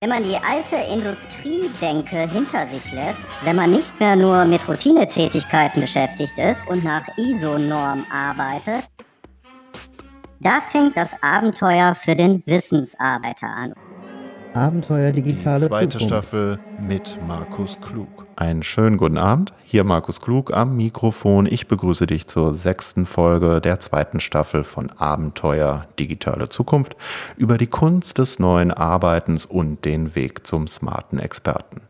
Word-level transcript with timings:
Wenn 0.00 0.10
man 0.10 0.22
die 0.22 0.36
alte 0.36 0.76
Industriedenke 0.76 2.30
hinter 2.30 2.68
sich 2.68 2.92
lässt, 2.92 3.18
wenn 3.42 3.56
man 3.56 3.72
nicht 3.72 3.98
mehr 3.98 4.14
nur 4.14 4.44
mit 4.44 4.68
Routinetätigkeiten 4.68 5.80
beschäftigt 5.80 6.38
ist 6.38 6.64
und 6.68 6.84
nach 6.84 7.02
ISO-Norm 7.16 8.06
arbeitet, 8.08 8.88
da 10.38 10.60
fängt 10.60 10.96
das 10.96 11.10
Abenteuer 11.20 11.96
für 11.96 12.14
den 12.14 12.46
Wissensarbeiter 12.46 13.48
an. 13.48 13.74
Abenteuer 14.58 15.12
digitale 15.12 15.60
Die 15.60 15.68
zweite 15.68 15.98
Zukunft. 15.98 16.08
Staffel 16.08 16.58
mit 16.80 17.18
Markus 17.26 17.80
Klug. 17.80 18.26
Einen 18.34 18.64
schönen 18.64 18.96
guten 18.96 19.16
Abend. 19.16 19.52
Hier 19.64 19.84
Markus 19.84 20.20
Klug 20.20 20.52
am 20.52 20.76
Mikrofon. 20.76 21.46
Ich 21.46 21.68
begrüße 21.68 22.08
dich 22.08 22.26
zur 22.26 22.54
sechsten 22.54 23.06
Folge 23.06 23.60
der 23.60 23.78
zweiten 23.78 24.18
Staffel 24.18 24.64
von 24.64 24.90
Abenteuer 24.90 25.86
digitale 25.98 26.48
Zukunft 26.48 26.96
über 27.36 27.56
die 27.56 27.68
Kunst 27.68 28.18
des 28.18 28.40
neuen 28.40 28.72
Arbeitens 28.72 29.46
und 29.46 29.84
den 29.84 30.16
Weg 30.16 30.44
zum 30.44 30.66
smarten 30.66 31.20
Experten. 31.20 31.82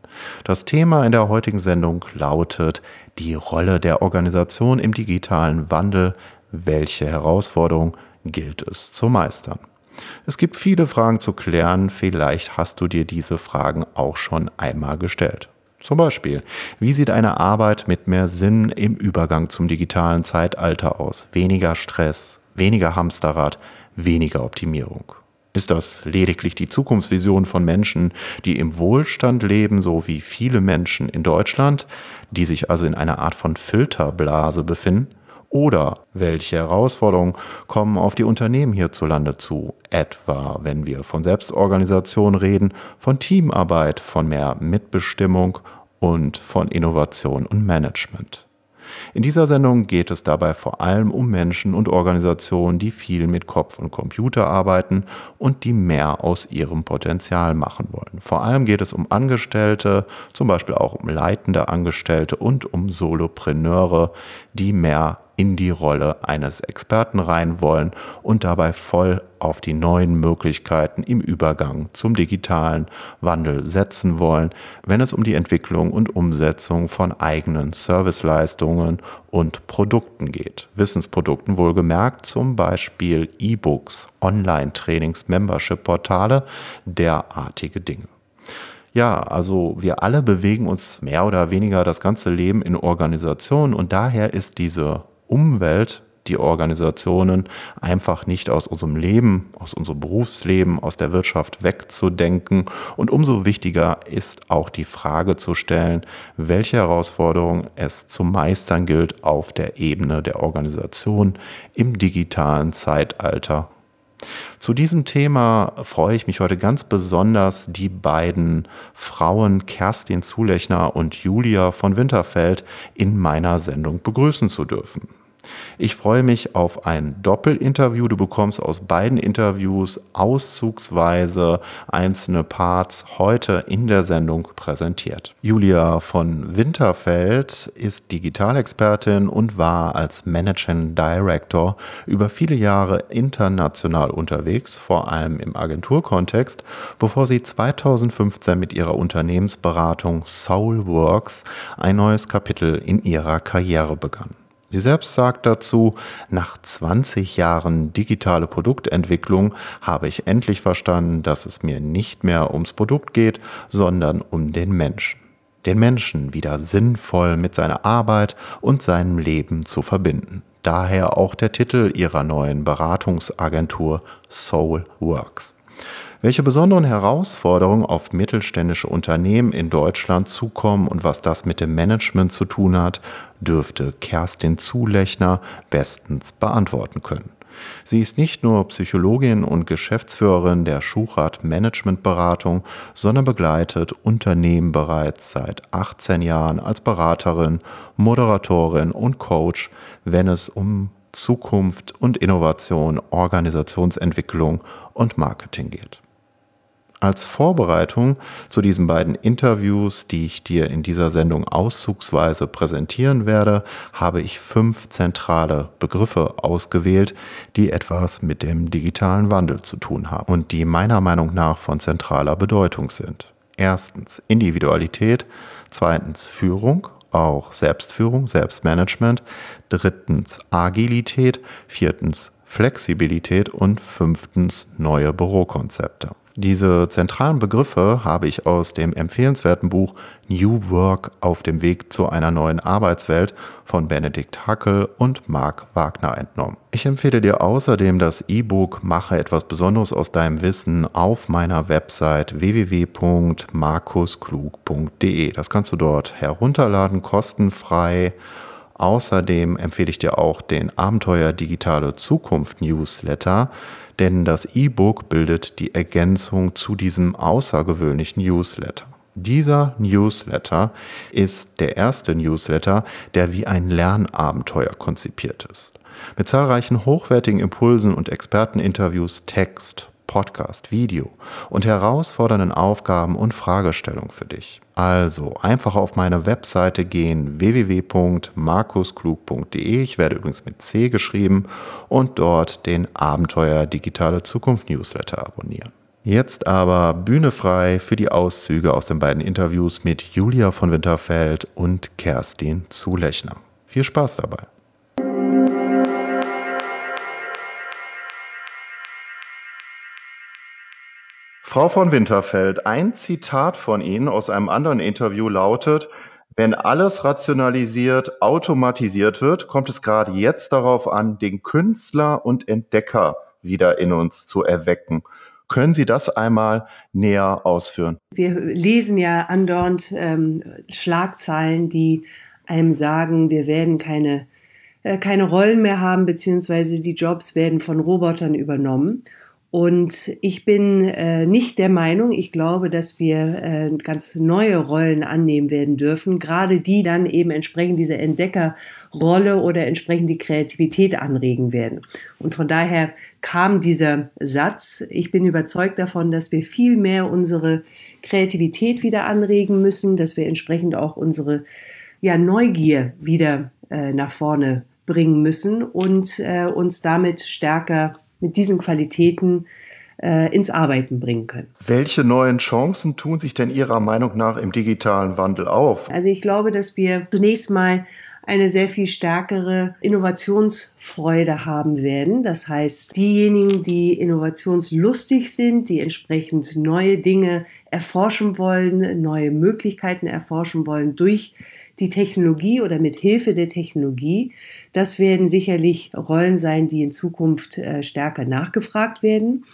Das 0.43 0.65
Thema 0.65 1.05
in 1.07 1.11
der 1.11 1.27
heutigen 1.27 1.59
Sendung 1.59 2.05
lautet 2.13 2.83
die 3.17 3.33
Rolle 3.33 3.79
der 3.79 4.03
Organisation 4.03 4.77
im 4.77 4.93
digitalen 4.93 5.71
Wandel. 5.71 6.13
Welche 6.51 7.07
Herausforderungen 7.07 7.93
gilt 8.25 8.61
es 8.61 8.93
zu 8.93 9.09
meistern? 9.09 9.59
Es 10.25 10.37
gibt 10.37 10.55
viele 10.55 10.87
Fragen 10.87 11.19
zu 11.19 11.33
klären, 11.33 11.89
vielleicht 11.89 12.57
hast 12.57 12.81
du 12.81 12.87
dir 12.87 13.05
diese 13.05 13.37
Fragen 13.37 13.85
auch 13.93 14.17
schon 14.17 14.49
einmal 14.57 14.97
gestellt. 14.97 15.49
Zum 15.81 15.97
Beispiel, 15.97 16.43
wie 16.79 16.91
sieht 16.91 17.09
eine 17.09 17.39
Arbeit 17.39 17.87
mit 17.87 18.07
mehr 18.07 18.27
Sinn 18.27 18.69
im 18.69 18.95
Übergang 18.95 19.49
zum 19.49 19.67
digitalen 19.67 20.23
Zeitalter 20.23 20.99
aus? 20.99 21.27
Weniger 21.31 21.75
Stress, 21.75 22.39
weniger 22.53 22.95
Hamsterrad, 22.95 23.57
weniger 23.95 24.43
Optimierung. 24.43 25.13
Ist 25.53 25.71
das 25.71 26.05
lediglich 26.05 26.53
die 26.53 26.69
Zukunftsvision 26.69 27.45
von 27.45 27.65
Menschen, 27.65 28.13
die 28.45 28.59
im 28.59 28.77
Wohlstand 28.77 29.41
leben, 29.41 29.81
so 29.81 30.05
wie 30.05 30.21
viele 30.21 30.61
Menschen 30.61 31.09
in 31.09 31.23
Deutschland, 31.23 31.87
die 32.29 32.45
sich 32.45 32.69
also 32.69 32.85
in 32.85 32.93
einer 32.93 33.19
Art 33.19 33.33
von 33.33 33.55
Filterblase 33.55 34.63
befinden? 34.63 35.07
Oder 35.49 35.95
welche 36.13 36.57
Herausforderungen 36.57 37.33
kommen 37.67 37.97
auf 37.97 38.13
die 38.13 38.23
Unternehmen 38.23 38.73
hierzulande 38.73 39.37
zu? 39.37 39.73
Etwa, 39.89 40.59
wenn 40.61 40.85
wir 40.85 41.03
von 41.03 41.23
Selbstorganisation 41.23 42.35
reden, 42.35 42.73
von 42.99 43.17
Teamarbeit, 43.17 43.99
von 43.99 44.27
mehr 44.27 44.57
Mitbestimmung 44.59 45.59
und 45.99 46.37
von 46.37 46.67
Innovation 46.67 47.47
und 47.47 47.65
Management. 47.65 48.45
In 49.13 49.23
dieser 49.23 49.47
Sendung 49.47 49.87
geht 49.87 50.11
es 50.11 50.23
dabei 50.23 50.53
vor 50.53 50.81
allem 50.81 51.11
um 51.11 51.29
Menschen 51.29 51.73
und 51.73 51.87
Organisationen, 51.87 52.79
die 52.79 52.91
viel 52.91 53.27
mit 53.27 53.47
Kopf 53.47 53.79
und 53.79 53.91
Computer 53.91 54.47
arbeiten 54.47 55.03
und 55.37 55.63
die 55.63 55.73
mehr 55.73 56.23
aus 56.23 56.49
ihrem 56.51 56.83
Potenzial 56.83 57.53
machen 57.53 57.87
wollen. 57.91 58.19
Vor 58.19 58.43
allem 58.43 58.65
geht 58.65 58.81
es 58.81 58.93
um 58.93 59.07
Angestellte, 59.09 60.05
zum 60.33 60.47
Beispiel 60.47 60.75
auch 60.75 60.93
um 60.93 61.09
leitende 61.09 61.69
Angestellte 61.69 62.35
und 62.35 62.71
um 62.73 62.89
Solopreneure, 62.89 64.11
die 64.53 64.73
mehr 64.73 65.19
in 65.39 65.55
die 65.55 65.69
Rolle 65.69 66.17
eines 66.21 66.59
Experten 66.59 67.17
rein 67.17 67.61
wollen 67.61 67.93
und 68.23 68.43
dabei 68.43 68.73
voll 68.73 69.21
auf 69.39 69.61
die 69.61 69.71
neuen 69.71 70.19
Möglichkeiten 70.19 71.01
im 71.01 71.21
Übergang 71.21 71.87
zum 71.93 72.13
digitalen 72.13 72.87
Wandel 73.21 73.65
setzen 73.65 74.19
wollen, 74.19 74.49
wenn 74.85 74.99
es 74.99 75.13
um 75.13 75.23
die 75.23 75.35
Entwicklung 75.35 75.93
und 75.93 76.13
Umsetzung 76.13 76.89
von 76.89 77.13
eigenen 77.21 77.71
Serviceleistungen 77.71 78.97
und 79.31 79.65
Produkten 79.67 80.33
geht. 80.33 80.67
Wissensprodukten 80.75 81.55
wohlgemerkt, 81.55 82.25
zum 82.25 82.57
Beispiel 82.57 83.29
E-Books, 83.39 84.09
Online-Trainings, 84.19 85.29
Membership-Portale, 85.29 86.43
derartige 86.83 87.79
Dinge. 87.79 88.09
Ja, 88.91 89.21
also 89.21 89.77
wir 89.79 90.03
alle 90.03 90.21
bewegen 90.21 90.67
uns 90.67 91.01
mehr 91.01 91.25
oder 91.25 91.49
weniger 91.49 91.85
das 91.85 92.01
ganze 92.01 92.29
Leben 92.29 92.61
in 92.61 92.75
Organisationen 92.75 93.73
und 93.73 93.93
daher 93.93 94.33
ist 94.33 94.57
diese 94.57 95.03
Umwelt, 95.29 96.01
die 96.27 96.37
Organisationen 96.37 97.49
einfach 97.81 98.27
nicht 98.27 98.49
aus 98.49 98.67
unserem 98.67 98.95
Leben, 98.95 99.49
aus 99.57 99.73
unserem 99.73 99.99
Berufsleben, 99.99 100.79
aus 100.79 100.97
der 100.97 101.11
Wirtschaft 101.11 101.63
wegzudenken. 101.63 102.65
Und 102.95 103.11
umso 103.11 103.45
wichtiger 103.45 103.99
ist 104.05 104.49
auch 104.49 104.69
die 104.69 104.85
Frage 104.85 105.35
zu 105.35 105.55
stellen, 105.55 106.05
welche 106.37 106.77
Herausforderungen 106.77 107.67
es 107.75 108.07
zu 108.07 108.23
meistern 108.23 108.85
gilt 108.85 109.23
auf 109.23 109.51
der 109.51 109.79
Ebene 109.79 110.21
der 110.21 110.41
Organisation 110.41 111.37
im 111.73 111.97
digitalen 111.97 112.73
Zeitalter. 112.73 113.69
Zu 114.59 114.73
diesem 114.73 115.05
Thema 115.05 115.71
freue 115.83 116.15
ich 116.15 116.27
mich 116.27 116.41
heute 116.41 116.57
ganz 116.57 116.83
besonders, 116.83 117.67
die 117.69 117.87
beiden 117.87 118.67
Frauen 118.93 119.65
Kerstin 119.65 120.23
Zulechner 120.23 120.93
und 120.93 121.15
Julia 121.15 121.71
von 121.71 121.95
Winterfeld 121.95 122.65
in 122.95 123.17
meiner 123.17 123.59
Sendung 123.59 124.01
begrüßen 124.03 124.49
zu 124.49 124.65
dürfen. 124.65 125.07
Ich 125.77 125.95
freue 125.95 126.23
mich 126.23 126.55
auf 126.55 126.85
ein 126.85 127.15
Doppelinterview. 127.21 128.07
Du 128.07 128.17
bekommst 128.17 128.61
aus 128.61 128.81
beiden 128.81 129.17
Interviews 129.17 129.99
auszugsweise 130.13 131.61
einzelne 131.87 132.43
Parts 132.43 133.05
heute 133.17 133.63
in 133.67 133.87
der 133.87 134.03
Sendung 134.03 134.49
präsentiert. 134.55 135.33
Julia 135.41 135.99
von 135.99 136.57
Winterfeld 136.57 137.71
ist 137.75 138.11
Digitalexpertin 138.11 139.29
und 139.29 139.57
war 139.57 139.95
als 139.95 140.25
Managing 140.25 140.95
Director 140.95 141.77
über 142.05 142.29
viele 142.29 142.55
Jahre 142.55 143.05
international 143.09 144.09
unterwegs, 144.09 144.77
vor 144.77 145.11
allem 145.11 145.39
im 145.39 145.55
Agenturkontext, 145.55 146.63
bevor 146.99 147.25
sie 147.25 147.41
2015 147.41 148.59
mit 148.59 148.73
ihrer 148.73 148.95
Unternehmensberatung 148.95 150.25
Soulworks 150.25 151.43
ein 151.77 151.95
neues 151.95 152.27
Kapitel 152.27 152.75
in 152.75 153.03
ihrer 153.03 153.39
Karriere 153.39 153.95
begann. 153.95 154.38
Sie 154.71 154.79
selbst 154.79 155.15
sagt 155.15 155.45
dazu, 155.45 155.95
nach 156.29 156.57
20 156.61 157.37
Jahren 157.37 157.91
digitale 157.91 158.45
Produktentwicklung 158.45 159.55
habe 159.81 160.07
ich 160.07 160.27
endlich 160.27 160.61
verstanden, 160.61 161.23
dass 161.23 161.45
es 161.47 161.63
mir 161.63 161.79
nicht 161.79 162.23
mehr 162.23 162.53
ums 162.53 162.73
Produkt 162.73 163.13
geht, 163.13 163.39
sondern 163.69 164.21
um 164.21 164.53
den 164.53 164.71
Menschen. 164.71 165.19
Den 165.65 165.79
Menschen 165.79 166.33
wieder 166.33 166.59
sinnvoll 166.59 167.35
mit 167.35 167.55
seiner 167.55 167.83
Arbeit 167.83 168.35
und 168.61 168.81
seinem 168.81 169.17
Leben 169.17 169.65
zu 169.65 169.81
verbinden. 169.81 170.43
Daher 170.61 171.17
auch 171.17 171.35
der 171.35 171.51
Titel 171.51 171.91
ihrer 171.95 172.23
neuen 172.23 172.63
Beratungsagentur 172.63 174.03
Soul 174.29 174.85
Works. 174.99 175.55
Welche 176.21 176.43
besonderen 176.43 176.83
Herausforderungen 176.83 177.85
auf 177.85 178.11
mittelständische 178.11 178.87
Unternehmen 178.87 179.53
in 179.53 179.69
Deutschland 179.69 180.27
zukommen 180.27 180.89
und 180.89 181.05
was 181.05 181.21
das 181.21 181.45
mit 181.45 181.61
dem 181.61 181.73
Management 181.75 182.33
zu 182.33 182.43
tun 182.43 182.77
hat, 182.77 182.99
dürfte 183.39 183.93
Kerstin 183.93 184.57
Zulechner 184.57 185.39
bestens 185.69 186.33
beantworten 186.33 187.01
können. 187.01 187.29
Sie 187.85 188.01
ist 188.01 188.17
nicht 188.17 188.43
nur 188.43 188.67
Psychologin 188.67 189.45
und 189.45 189.65
Geschäftsführerin 189.65 190.65
der 190.65 190.81
Schuchart 190.81 191.45
Managementberatung, 191.45 192.65
sondern 192.93 193.23
begleitet 193.23 193.93
Unternehmen 194.03 194.73
bereits 194.73 195.31
seit 195.31 195.61
18 195.73 196.21
Jahren 196.21 196.59
als 196.59 196.81
Beraterin, 196.81 197.59
Moderatorin 197.95 198.91
und 198.91 199.19
Coach, 199.19 199.69
wenn 200.03 200.27
es 200.27 200.49
um 200.49 200.89
Zukunft 201.13 201.93
und 202.01 202.17
Innovation, 202.17 203.01
Organisationsentwicklung 203.09 204.61
und 204.93 205.17
Marketing 205.17 205.69
geht. 205.69 205.98
Als 207.01 207.23
Vorbereitung 207.23 208.17
zu 208.49 208.61
diesen 208.61 208.85
beiden 208.85 209.15
Interviews, 209.15 210.07
die 210.07 210.25
ich 210.25 210.43
dir 210.43 210.69
in 210.69 210.83
dieser 210.83 211.11
Sendung 211.11 211.47
auszugsweise 211.47 212.45
präsentieren 212.45 213.25
werde, 213.25 213.63
habe 213.93 214.21
ich 214.21 214.41
fünf 214.41 214.89
zentrale 214.89 215.69
Begriffe 215.79 216.43
ausgewählt, 216.43 217.15
die 217.55 217.71
etwas 217.71 218.21
mit 218.21 218.43
dem 218.43 218.69
digitalen 218.69 219.31
Wandel 219.31 219.61
zu 219.61 219.77
tun 219.77 220.11
haben 220.11 220.33
und 220.33 220.51
die 220.51 220.65
meiner 220.65 220.99
Meinung 220.99 221.33
nach 221.33 221.57
von 221.57 221.79
zentraler 221.79 222.35
Bedeutung 222.35 222.89
sind. 222.89 223.31
Erstens 223.55 224.21
Individualität, 224.27 225.25
zweitens 225.69 226.25
Führung, 226.25 226.89
auch 227.11 227.53
Selbstführung, 227.53 228.27
Selbstmanagement, 228.27 229.23
drittens 229.69 230.39
Agilität, 230.51 231.39
viertens 231.69 232.33
Flexibilität 232.43 233.47
und 233.47 233.79
fünftens 233.79 234.67
neue 234.77 235.13
Bürokonzepte. 235.13 236.09
Diese 236.41 236.87
zentralen 236.87 237.37
Begriffe 237.37 238.05
habe 238.05 238.29
ich 238.29 238.45
aus 238.45 238.73
dem 238.73 238.93
empfehlenswerten 238.93 239.67
Buch 239.67 239.93
New 240.29 240.69
Work 240.69 241.11
auf 241.19 241.43
dem 241.43 241.61
Weg 241.61 241.91
zu 241.91 242.07
einer 242.07 242.31
neuen 242.31 242.61
Arbeitswelt 242.61 243.33
von 243.65 243.89
Benedikt 243.89 244.47
Hackel 244.47 244.87
und 244.97 245.27
Marc 245.27 245.67
Wagner 245.73 246.17
entnommen. 246.17 246.55
Ich 246.71 246.85
empfehle 246.85 247.19
dir 247.19 247.41
außerdem 247.41 247.99
das 247.99 248.23
E-Book 248.29 248.85
Mache 248.85 249.19
etwas 249.19 249.49
Besonderes 249.49 249.91
aus 249.91 250.13
deinem 250.13 250.41
Wissen 250.41 250.87
auf 250.95 251.27
meiner 251.27 251.67
Website 251.67 252.39
www.markusklug.de. 252.39 255.33
Das 255.33 255.49
kannst 255.49 255.73
du 255.73 255.75
dort 255.75 256.13
herunterladen, 256.21 257.01
kostenfrei. 257.01 258.13
Außerdem 258.75 259.57
empfehle 259.57 259.89
ich 259.89 259.99
dir 259.99 260.17
auch 260.17 260.41
den 260.41 260.71
Abenteuer 260.77 261.33
Digitale 261.33 261.97
Zukunft 261.97 262.61
Newsletter 262.61 263.51
denn 263.99 264.25
das 264.25 264.45
E-Book 264.55 265.09
bildet 265.09 265.59
die 265.59 265.75
Ergänzung 265.75 266.55
zu 266.55 266.75
diesem 266.75 267.15
außergewöhnlichen 267.15 268.23
Newsletter. 268.23 268.85
Dieser 269.15 269.75
Newsletter 269.77 270.71
ist 271.11 271.49
der 271.59 271.75
erste 271.75 272.15
Newsletter, 272.15 272.85
der 273.13 273.33
wie 273.33 273.45
ein 273.45 273.69
Lernabenteuer 273.69 274.73
konzipiert 274.77 275.45
ist. 275.51 275.73
Mit 276.17 276.29
zahlreichen 276.29 276.85
hochwertigen 276.85 277.41
Impulsen 277.41 277.93
und 277.93 278.07
Experteninterviews, 278.07 279.25
Text, 279.25 279.88
Podcast, 280.09 280.71
Video 280.71 281.11
und 281.51 281.65
herausfordernden 281.65 282.51
Aufgaben 282.51 283.15
und 283.15 283.35
Fragestellungen 283.35 284.09
für 284.09 284.25
dich. 284.25 284.59
Also 284.73 285.35
einfach 285.39 285.75
auf 285.75 285.95
meine 285.95 286.25
Webseite 286.25 286.83
gehen 286.83 287.39
www.markusklug.de. 287.39 289.83
Ich 289.83 289.99
werde 289.99 290.15
übrigens 290.15 290.45
mit 290.45 290.63
C 290.63 290.89
geschrieben 290.89 291.45
und 291.89 292.17
dort 292.17 292.65
den 292.65 292.87
Abenteuer 292.95 293.67
Digitale 293.67 294.23
Zukunft 294.23 294.71
Newsletter 294.71 295.27
abonnieren. 295.27 295.71
Jetzt 296.03 296.47
aber 296.47 296.95
Bühne 296.95 297.29
frei 297.29 297.79
für 297.79 297.95
die 297.95 298.09
Auszüge 298.09 298.73
aus 298.73 298.87
den 298.87 298.97
beiden 298.97 299.21
Interviews 299.21 299.83
mit 299.83 300.01
Julia 300.01 300.51
von 300.51 300.71
Winterfeld 300.71 301.47
und 301.53 301.95
Kerstin 301.99 302.65
Zulechner. 302.69 303.35
Viel 303.67 303.83
Spaß 303.83 304.15
dabei. 304.15 304.47
Frau 311.49 311.67
von 311.67 311.91
Winterfeld, 311.91 312.67
ein 312.67 312.93
Zitat 312.93 313.57
von 313.57 313.81
Ihnen 313.81 314.07
aus 314.07 314.29
einem 314.29 314.49
anderen 314.49 314.79
Interview 314.79 315.29
lautet, 315.29 315.89
wenn 316.35 316.53
alles 316.53 317.03
rationalisiert, 317.03 318.21
automatisiert 318.21 319.19
wird, 319.19 319.47
kommt 319.47 319.67
es 319.67 319.81
gerade 319.81 320.11
jetzt 320.11 320.53
darauf 320.53 320.87
an, 320.87 321.17
den 321.17 321.41
Künstler 321.41 322.23
und 322.23 322.47
Entdecker 322.47 323.17
wieder 323.41 323.79
in 323.79 323.93
uns 323.93 324.27
zu 324.27 324.43
erwecken. 324.43 325.01
Können 325.47 325.73
Sie 325.73 325.85
das 325.85 326.07
einmal 326.07 326.67
näher 326.93 327.41
ausführen? 327.47 327.97
Wir 328.13 328.39
lesen 328.39 328.99
ja 328.99 329.21
andauernd 329.21 329.91
ähm, 329.97 330.43
Schlagzeilen, 330.69 331.67
die 331.67 332.03
einem 332.45 332.73
sagen, 332.73 333.31
wir 333.31 333.47
werden 333.47 333.79
keine, 333.79 334.27
äh, 334.83 334.99
keine 334.99 335.23
Rollen 335.23 335.63
mehr 335.63 335.81
haben, 335.81 336.05
beziehungsweise 336.05 336.79
die 336.83 336.93
Jobs 336.93 337.33
werden 337.33 337.59
von 337.59 337.79
Robotern 337.79 338.35
übernommen. 338.35 339.03
Und 339.51 340.11
ich 340.21 340.45
bin 340.45 340.83
äh, 340.85 341.25
nicht 341.25 341.57
der 341.57 341.69
Meinung, 341.69 342.11
ich 342.11 342.31
glaube, 342.31 342.69
dass 342.69 342.99
wir 342.99 343.41
äh, 343.41 343.71
ganz 343.81 344.13
neue 344.13 344.57
Rollen 344.57 345.03
annehmen 345.03 345.49
werden 345.49 345.75
dürfen, 345.75 346.19
gerade 346.19 346.61
die 346.61 346.83
dann 346.83 347.07
eben 347.07 347.31
entsprechend 347.31 347.79
diese 347.79 347.97
Entdeckerrolle 347.97 349.37
oder 349.37 349.65
entsprechend 349.65 350.07
die 350.07 350.19
Kreativität 350.19 350.99
anregen 350.99 351.51
werden. 351.51 351.81
Und 352.19 352.35
von 352.35 352.47
daher 352.47 352.91
kam 353.21 353.59
dieser 353.59 354.11
Satz, 354.19 354.85
ich 354.91 355.09
bin 355.09 355.25
überzeugt 355.25 355.79
davon, 355.79 356.11
dass 356.11 356.31
wir 356.31 356.43
viel 356.43 356.77
mehr 356.77 357.09
unsere 357.09 357.63
Kreativität 358.03 358.83
wieder 358.83 359.05
anregen 359.05 359.63
müssen, 359.63 359.97
dass 359.97 360.15
wir 360.15 360.27
entsprechend 360.27 360.75
auch 360.75 360.95
unsere 360.95 361.43
ja, 362.01 362.19
Neugier 362.19 362.93
wieder 362.99 363.49
äh, 363.71 363.93
nach 363.93 364.11
vorne 364.11 364.63
bringen 364.85 365.23
müssen 365.23 365.63
und 365.63 366.19
äh, 366.19 366.45
uns 366.45 366.81
damit 366.81 367.21
stärker 367.21 367.95
mit 368.19 368.37
diesen 368.37 368.57
Qualitäten 368.57 369.45
äh, 370.01 370.33
ins 370.33 370.49
Arbeiten 370.49 370.99
bringen 370.99 371.27
können. 371.27 371.47
Welche 371.65 372.03
neuen 372.03 372.37
Chancen 372.37 372.95
tun 372.95 373.19
sich 373.19 373.33
denn 373.33 373.49
Ihrer 373.49 373.79
Meinung 373.79 374.15
nach 374.15 374.37
im 374.37 374.51
digitalen 374.51 375.17
Wandel 375.17 375.47
auf? 375.47 375.89
Also 375.91 376.09
ich 376.09 376.21
glaube, 376.21 376.51
dass 376.51 376.77
wir 376.77 377.07
zunächst 377.11 377.49
mal 377.49 377.85
eine 378.29 378.47
sehr 378.47 378.69
viel 378.69 378.85
stärkere 378.85 379.75
Innovationsfreude 379.81 381.45
haben 381.45 381.81
werden. 381.81 382.21
Das 382.21 382.47
heißt, 382.47 382.95
diejenigen, 382.95 383.63
die 383.63 383.93
innovationslustig 383.93 385.33
sind, 385.35 385.67
die 385.67 385.79
entsprechend 385.79 386.55
neue 386.55 386.99
Dinge 386.99 387.47
erforschen 387.71 388.37
wollen, 388.37 389.01
neue 389.01 389.31
Möglichkeiten 389.31 390.05
erforschen 390.05 390.67
wollen 390.67 390.95
durch 390.95 391.33
die 391.79 391.89
Technologie 391.89 392.61
oder 392.61 392.79
mit 392.79 392.95
Hilfe 392.95 393.33
der 393.33 393.49
Technologie, 393.49 394.33
das 394.73 394.99
werden 394.99 395.27
sicherlich 395.27 395.91
Rollen 395.95 396.37
sein, 396.37 396.67
die 396.67 396.83
in 396.83 396.91
Zukunft 396.91 397.57
äh, 397.57 397.83
stärker 397.83 398.25
nachgefragt 398.25 399.01
werden. 399.01 399.45